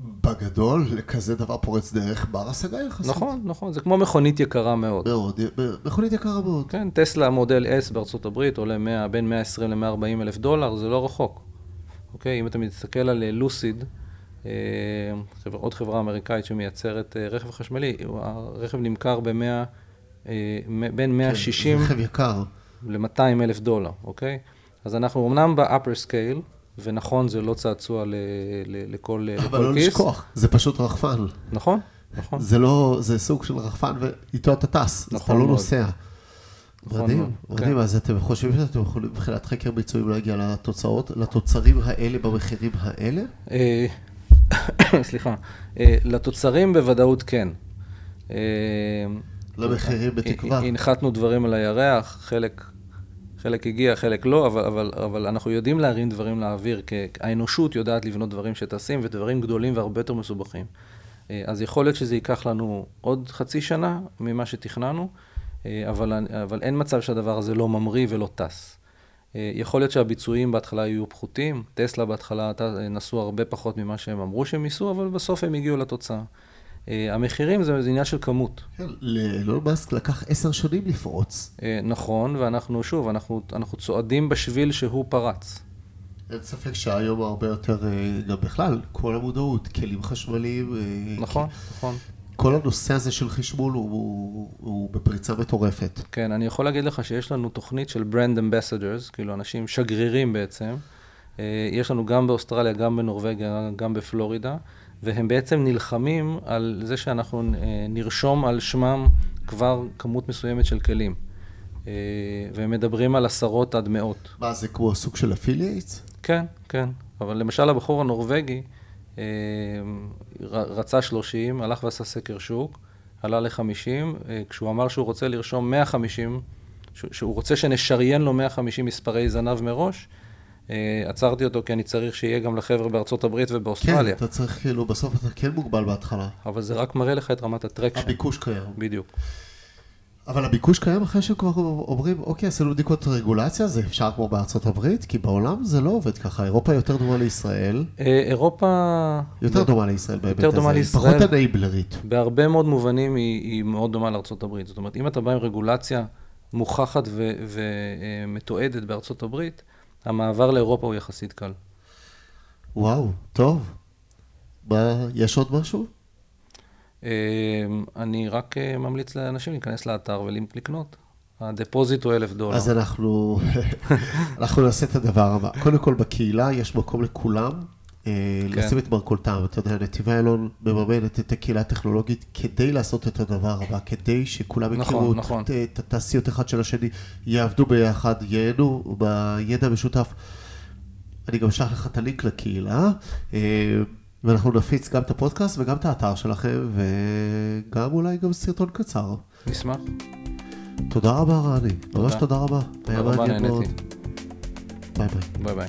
בגדול, 0.00 0.86
לכזה 0.90 1.34
דבר 1.34 1.56
פורץ 1.56 1.92
דרך 1.92 2.26
בר 2.30 2.48
השגה 2.48 2.78
יחסית. 2.86 3.10
נכון, 3.10 3.40
נכון, 3.44 3.72
זה 3.72 3.80
כמו 3.80 3.96
מכונית 3.96 4.40
יקרה 4.40 4.76
מאוד. 4.76 5.08
מאוד, 5.08 5.40
מכונית 5.84 6.12
יקרה 6.12 6.40
מאוד. 6.40 6.70
כן, 6.70 6.90
טסלה 6.90 7.30
מודל 7.30 7.66
S 7.66 7.92
בארצות 7.92 8.26
הברית 8.26 8.58
עולה 8.58 8.78
100, 8.78 9.08
בין 9.08 9.28
120 9.28 9.70
ל-140 9.70 10.22
אלף 10.22 10.38
דולר, 10.38 10.76
זה 10.76 10.88
לא 10.88 11.04
רחוק. 11.04 11.40
אוקיי, 12.12 12.40
אם 12.40 12.46
אתה 12.46 12.58
מסתכל 12.58 13.08
על 13.08 13.30
לוסיד, 13.30 13.84
אה, 14.46 14.50
חבר, 15.44 15.58
עוד 15.58 15.74
חברה 15.74 16.00
אמריקאית 16.00 16.44
שמייצרת 16.44 17.16
אה, 17.16 17.28
רכב 17.28 17.50
חשמלי, 17.50 17.96
הרכב 18.22 18.78
נמכר 18.78 19.20
ב-100, 19.20 19.66
אה, 20.28 20.58
בין 20.94 21.18
160... 21.18 21.78
כן, 21.78 21.84
רכב 21.84 22.00
יקר. 22.00 22.42
ל-200 22.86 23.42
אלף 23.42 23.60
דולר, 23.60 23.90
אוקיי? 24.04 24.38
אז 24.84 24.94
אנחנו 24.94 25.28
אמנם 25.28 25.56
ב-upper 25.56 26.06
scale, 26.06 26.40
ונכון, 26.82 27.28
זה 27.28 27.40
לא 27.42 27.54
צעצוע 27.54 28.04
ל- 28.06 28.14
ל- 28.66 28.92
לכל, 28.94 29.28
לכל 29.34 29.44
אבל 29.44 29.60
לא 29.64 29.74
כיס. 29.74 29.86
לשכוח, 29.88 30.24
זה 30.34 30.48
פשוט 30.48 30.80
רחפן. 30.80 31.26
נכון, 31.52 31.80
נכון. 32.18 32.40
זה 32.40 32.58
לא, 32.58 32.98
זה 33.00 33.18
סוג 33.18 33.44
של 33.44 33.54
רחפן 33.56 33.92
ואיתו 34.00 34.52
אתה 34.52 34.66
טס, 34.66 34.78
אז 35.02 35.06
אתה 35.06 35.16
נכון 35.16 35.34
לא 35.36 35.40
מאוד. 35.42 35.50
נוסע. 35.50 35.86
נכון 36.86 37.02
מדהים, 37.02 37.18
מאוד, 37.18 37.60
מדהים, 37.60 37.78
אז 37.78 37.96
אתם 37.96 38.20
חושבים 38.20 38.52
שאתם 38.52 38.80
יכולים 38.80 39.08
מבחינת 39.10 39.46
חקר 39.46 39.70
ביצועים 39.70 40.08
להגיע 40.08 40.36
לתוצאות, 40.36 41.10
לתוצרים 41.16 41.80
האלה 41.84 42.18
במחירים 42.18 42.70
האלה? 42.80 43.22
אה, 43.50 43.86
סליחה. 45.02 45.34
אה, 45.80 45.96
לתוצרים 46.04 46.72
בוודאות 46.72 47.22
כן. 47.22 47.48
אה, 48.30 48.36
למחירים 49.58 50.14
בתקווה. 50.14 50.58
הנחתנו 50.58 51.10
דברים 51.10 51.44
על 51.44 51.54
הירח, 51.54 52.18
חלק, 52.22 52.64
חלק 53.42 53.66
הגיע, 53.66 53.96
חלק 53.96 54.26
לא, 54.26 54.46
אבל, 54.46 54.64
אבל, 54.64 54.90
אבל 55.04 55.26
אנחנו 55.26 55.50
יודעים 55.50 55.80
להרים 55.80 56.08
דברים 56.08 56.40
לאוויר, 56.40 56.82
כי 56.86 57.06
האנושות 57.20 57.74
יודעת 57.74 58.04
לבנות 58.04 58.30
דברים 58.30 58.54
שטסים, 58.54 59.00
ודברים 59.02 59.40
גדולים 59.40 59.76
והרבה 59.76 60.00
יותר 60.00 60.14
מסובכים. 60.14 60.66
אה, 61.30 61.42
אז 61.46 61.62
יכול 61.62 61.84
להיות 61.84 61.96
שזה 61.96 62.14
ייקח 62.14 62.46
לנו 62.46 62.86
עוד 63.00 63.28
חצי 63.28 63.60
שנה 63.60 64.00
ממה 64.20 64.46
שתכננו, 64.46 65.08
אה, 65.66 65.84
אבל, 65.88 66.26
אבל 66.42 66.62
אין 66.62 66.80
מצב 66.80 67.00
שהדבר 67.00 67.38
הזה 67.38 67.54
לא 67.54 67.68
ממריא 67.68 68.06
ולא 68.10 68.28
טס. 68.34 68.78
אה, 69.36 69.52
יכול 69.54 69.80
להיות 69.80 69.90
שהביצועים 69.90 70.52
בהתחלה 70.52 70.86
יהיו 70.86 71.08
פחותים, 71.08 71.62
טסלה 71.74 72.04
בהתחלה 72.04 72.52
נסעו 72.90 73.20
הרבה 73.20 73.44
פחות 73.44 73.76
ממה 73.76 73.98
שהם 73.98 74.20
אמרו 74.20 74.44
שהם 74.44 74.64
ייסעו, 74.64 74.90
אבל 74.90 75.08
בסוף 75.08 75.44
הם 75.44 75.54
הגיעו 75.54 75.76
לתוצאה. 75.76 76.22
אה, 76.88 77.14
המחירים 77.14 77.62
זה, 77.62 77.82
זה 77.82 77.88
עניין 77.90 78.04
של 78.04 78.18
כמות. 78.20 78.62
כן, 78.76 78.86
לאילון 79.00 79.60
מאסק 79.64 79.92
לקח 79.92 80.24
עשר 80.28 80.52
שנים 80.52 80.82
לפרוץ. 80.86 81.56
אה, 81.62 81.80
נכון, 81.82 82.36
ואנחנו, 82.36 82.82
שוב, 82.82 83.08
אנחנו, 83.08 83.42
אנחנו 83.52 83.78
צועדים 83.78 84.28
בשביל 84.28 84.72
שהוא 84.72 85.04
פרץ. 85.08 85.58
אין 86.30 86.42
ספק 86.42 86.74
שהיום 86.74 87.22
הרבה 87.22 87.46
יותר, 87.46 87.78
אה, 87.86 88.20
גם 88.28 88.36
בכלל, 88.42 88.80
כל 88.92 89.16
המודעות, 89.16 89.68
כלים 89.68 90.02
חשמליים, 90.02 90.76
נכון, 91.18 91.48
נכון. 91.76 91.94
כל 92.36 92.54
הנושא 92.54 92.94
הזה 92.94 93.12
של 93.12 93.28
חשמול 93.28 93.72
הוא, 93.72 93.90
הוא, 93.90 94.50
הוא 94.58 94.90
בפריצה 94.92 95.34
מטורפת. 95.34 96.00
כן, 96.12 96.32
אני 96.32 96.46
יכול 96.46 96.64
להגיד 96.64 96.84
לך 96.84 97.04
שיש 97.04 97.32
לנו 97.32 97.48
תוכנית 97.48 97.88
של 97.88 98.02
ברנד 98.02 98.38
אמבסדרס, 98.38 99.10
כאילו 99.10 99.34
אנשים 99.34 99.68
שגרירים 99.68 100.32
בעצם. 100.32 100.74
יש 101.72 101.90
לנו 101.90 102.06
גם 102.06 102.26
באוסטרליה, 102.26 102.72
גם 102.72 102.96
בנורבגיה, 102.96 103.70
גם 103.76 103.94
בפלורידה, 103.94 104.56
והם 105.02 105.28
בעצם 105.28 105.64
נלחמים 105.64 106.38
על 106.44 106.80
זה 106.84 106.96
שאנחנו 106.96 107.40
אה, 107.42 107.46
נרשום 107.88 108.44
על 108.44 108.60
שמם 108.60 109.06
כבר 109.46 109.82
כמות 109.98 110.28
מסוימת 110.28 110.64
של 110.64 110.80
כלים. 110.80 111.14
אה, 111.86 111.92
והם 112.54 112.70
מדברים 112.70 113.14
על 113.16 113.26
עשרות 113.26 113.74
עד 113.74 113.88
מאות. 113.88 114.28
מה, 114.38 114.52
זה 114.52 114.68
כמו 114.68 114.94
סוג 114.94 115.16
של 115.16 115.32
אפילייטס? 115.32 116.02
כן, 116.22 116.44
כן. 116.68 116.88
אבל 117.20 117.36
למשל 117.36 117.68
הבחור 117.68 118.00
הנורבגי 118.00 118.62
אה, 119.18 119.24
רצה 120.50 121.02
30, 121.02 121.62
הלך 121.62 121.84
ועשה 121.84 122.04
סקר 122.04 122.38
שוק, 122.38 122.78
עלה 123.22 123.40
ל-50, 123.40 123.60
אה, 124.28 124.42
כשהוא 124.50 124.70
אמר 124.70 124.88
שהוא 124.88 125.06
רוצה 125.06 125.28
לרשום 125.28 125.70
150, 125.70 126.40
ש- 126.94 127.04
שהוא 127.12 127.34
רוצה 127.34 127.56
שנשריין 127.56 128.22
לו 128.22 128.32
150 128.32 128.84
מספרי 128.84 129.28
זנב 129.28 129.60
מראש, 129.62 130.08
עצרתי 131.06 131.44
אותו 131.44 131.62
כי 131.66 131.72
אני 131.72 131.82
צריך 131.82 132.14
שיהיה 132.14 132.38
גם 132.38 132.56
לחבר'ה 132.56 132.88
בארצות 132.88 133.24
הברית 133.24 133.48
כן, 133.48 133.56
ובאוסטרליה. 133.56 134.14
אתה 134.14 134.26
צריך, 134.26 134.58
כאילו, 134.62 134.84
בסוף 134.84 135.14
אתה 135.14 135.30
כן 135.34 135.50
מוגבל 135.50 135.84
בהתחלה. 135.84 136.28
אבל 136.46 136.62
זה 136.62 136.74
רק 136.74 136.94
מראה 136.94 137.14
לך 137.14 137.30
את 137.30 137.42
רמת 137.42 137.64
הטרקשן. 137.64 138.00
הביקוש 138.00 138.38
קיים. 138.38 138.62
בדיוק. 138.78 139.06
אבל 140.28 140.44
הביקוש 140.44 140.78
קיים 140.78 141.02
אחרי 141.02 141.22
שכבר 141.22 141.52
אומרים, 141.56 142.20
אוקיי, 142.20 142.46
עשינו 142.46 142.70
בדיקות 142.70 143.08
רגולציה, 143.08 143.66
זה 143.66 143.80
אפשר 143.80 144.10
כמו 144.16 144.28
בארצות 144.28 144.66
הברית? 144.66 145.04
כי 145.04 145.18
בעולם 145.18 145.64
זה 145.64 145.80
לא 145.80 145.90
עובד 145.90 146.18
ככה. 146.18 146.44
אירופה 146.44 146.74
יותר 146.74 146.96
דומה 146.96 147.16
לישראל, 147.16 147.84
אה, 148.00 148.22
אירופה... 148.26 149.20
יותר 149.42 149.62
דומה 149.62 149.86
לישראל 149.86 150.18
בהיבט 150.18 150.38
הזה. 150.38 150.46
יותר 150.46 150.56
דומה 150.56 150.70
היא 150.70 150.78
לישראל. 150.78 151.18
פחות 151.18 151.32
אנייבלרית. 151.32 151.96
בהרבה 152.04 152.48
מאוד 152.48 152.66
מובנים 152.66 153.14
היא, 153.14 153.42
היא 153.42 153.62
מאוד 153.62 153.92
דומה 153.92 154.10
לארה"ב. 154.10 154.64
זאת 154.64 154.76
אומרת, 154.76 154.96
אם 154.96 155.06
אתה 155.06 155.20
בא 155.20 155.30
עם 155.30 155.38
רגולציה 155.38 156.04
מוכחת 156.52 157.08
ומתועדת 158.28 158.82
בארצות 158.82 159.22
הברית, 159.22 159.62
המעבר 160.04 160.50
לאירופה 160.50 160.86
הוא 160.86 160.94
יחסית 160.94 161.32
קל. 161.32 161.52
וואו, 162.76 163.12
טוב. 163.32 163.72
מה, 164.68 165.06
יש 165.14 165.36
עוד 165.36 165.52
משהו? 165.52 165.86
אה, 167.04 167.66
אני 167.96 168.28
רק 168.28 168.58
אה, 168.58 168.78
ממליץ 168.78 169.16
לאנשים 169.16 169.52
להיכנס 169.52 169.86
לאתר 169.86 170.22
ולקנות. 170.22 170.96
הדפוזיט 171.40 172.04
הוא 172.04 172.12
אלף 172.12 172.32
דולר. 172.32 172.56
אז 172.56 172.70
אנחנו, 172.70 173.40
אנחנו 174.38 174.62
נעשה 174.62 174.86
את 174.86 174.94
הדבר 174.94 175.32
הבא. 175.32 175.50
קודם 175.62 175.78
כל, 175.78 175.94
בקהילה 175.94 176.52
יש 176.52 176.76
מקום 176.76 177.02
לכולם. 177.02 177.52
אה, 178.06 178.12
כן. 178.52 178.58
לשים 178.58 178.78
את 178.78 178.90
מרכולתם, 178.90 179.40
אתה 179.44 179.58
יודע, 179.58 179.78
נתיבי 179.80 180.10
איילון 180.12 180.48
מממנת 180.62 181.20
את 181.20 181.32
הקהילה 181.32 181.60
הטכנולוגית 181.60 182.24
כדי 182.34 182.72
לעשות 182.72 183.08
את 183.08 183.20
הדבר 183.20 183.58
הבא, 183.62 183.78
כדי 183.86 184.26
שכולם 184.26 184.72
נכון, 184.74 184.82
יכירו 184.96 185.14
נכון. 185.14 185.42
את- 185.64 185.78
התעשיות 185.78 186.28
אחד 186.28 186.48
של 186.48 186.60
השני, 186.60 186.88
יעבדו 187.26 187.66
ביחד, 187.66 188.14
ייהנו 188.28 188.96
בידע 188.98 189.66
המשותף. 189.66 190.12
אני 191.28 191.38
גם 191.38 191.48
אשלח 191.48 191.72
לך 191.72 191.86
את 191.86 191.98
הלינק 191.98 192.24
לקהילה, 192.24 192.90
אה, 193.34 193.38
ואנחנו 194.24 194.52
נפיץ 194.52 194.88
גם 194.88 195.02
את 195.02 195.10
הפודקאסט 195.10 195.58
וגם 195.58 195.76
את 195.76 195.84
האתר 195.84 196.14
שלכם, 196.14 196.68
וגם 196.74 197.92
אולי 197.92 198.16
גם 198.16 198.32
סרטון 198.32 198.68
קצר. 198.72 199.14
נשמח. 199.46 199.76
תודה 200.90 201.10
רבה, 201.10 201.40
רני. 201.40 201.72
ממש 201.94 202.14
תודה. 202.14 202.36
רבה. 202.36 202.60
תודה 202.82 202.98
רבה. 202.98 203.26
נהניתי. 203.26 203.72
bye 204.98 205.08
bye. 205.08 205.44
bye 205.44 205.54
bye. 205.54 205.68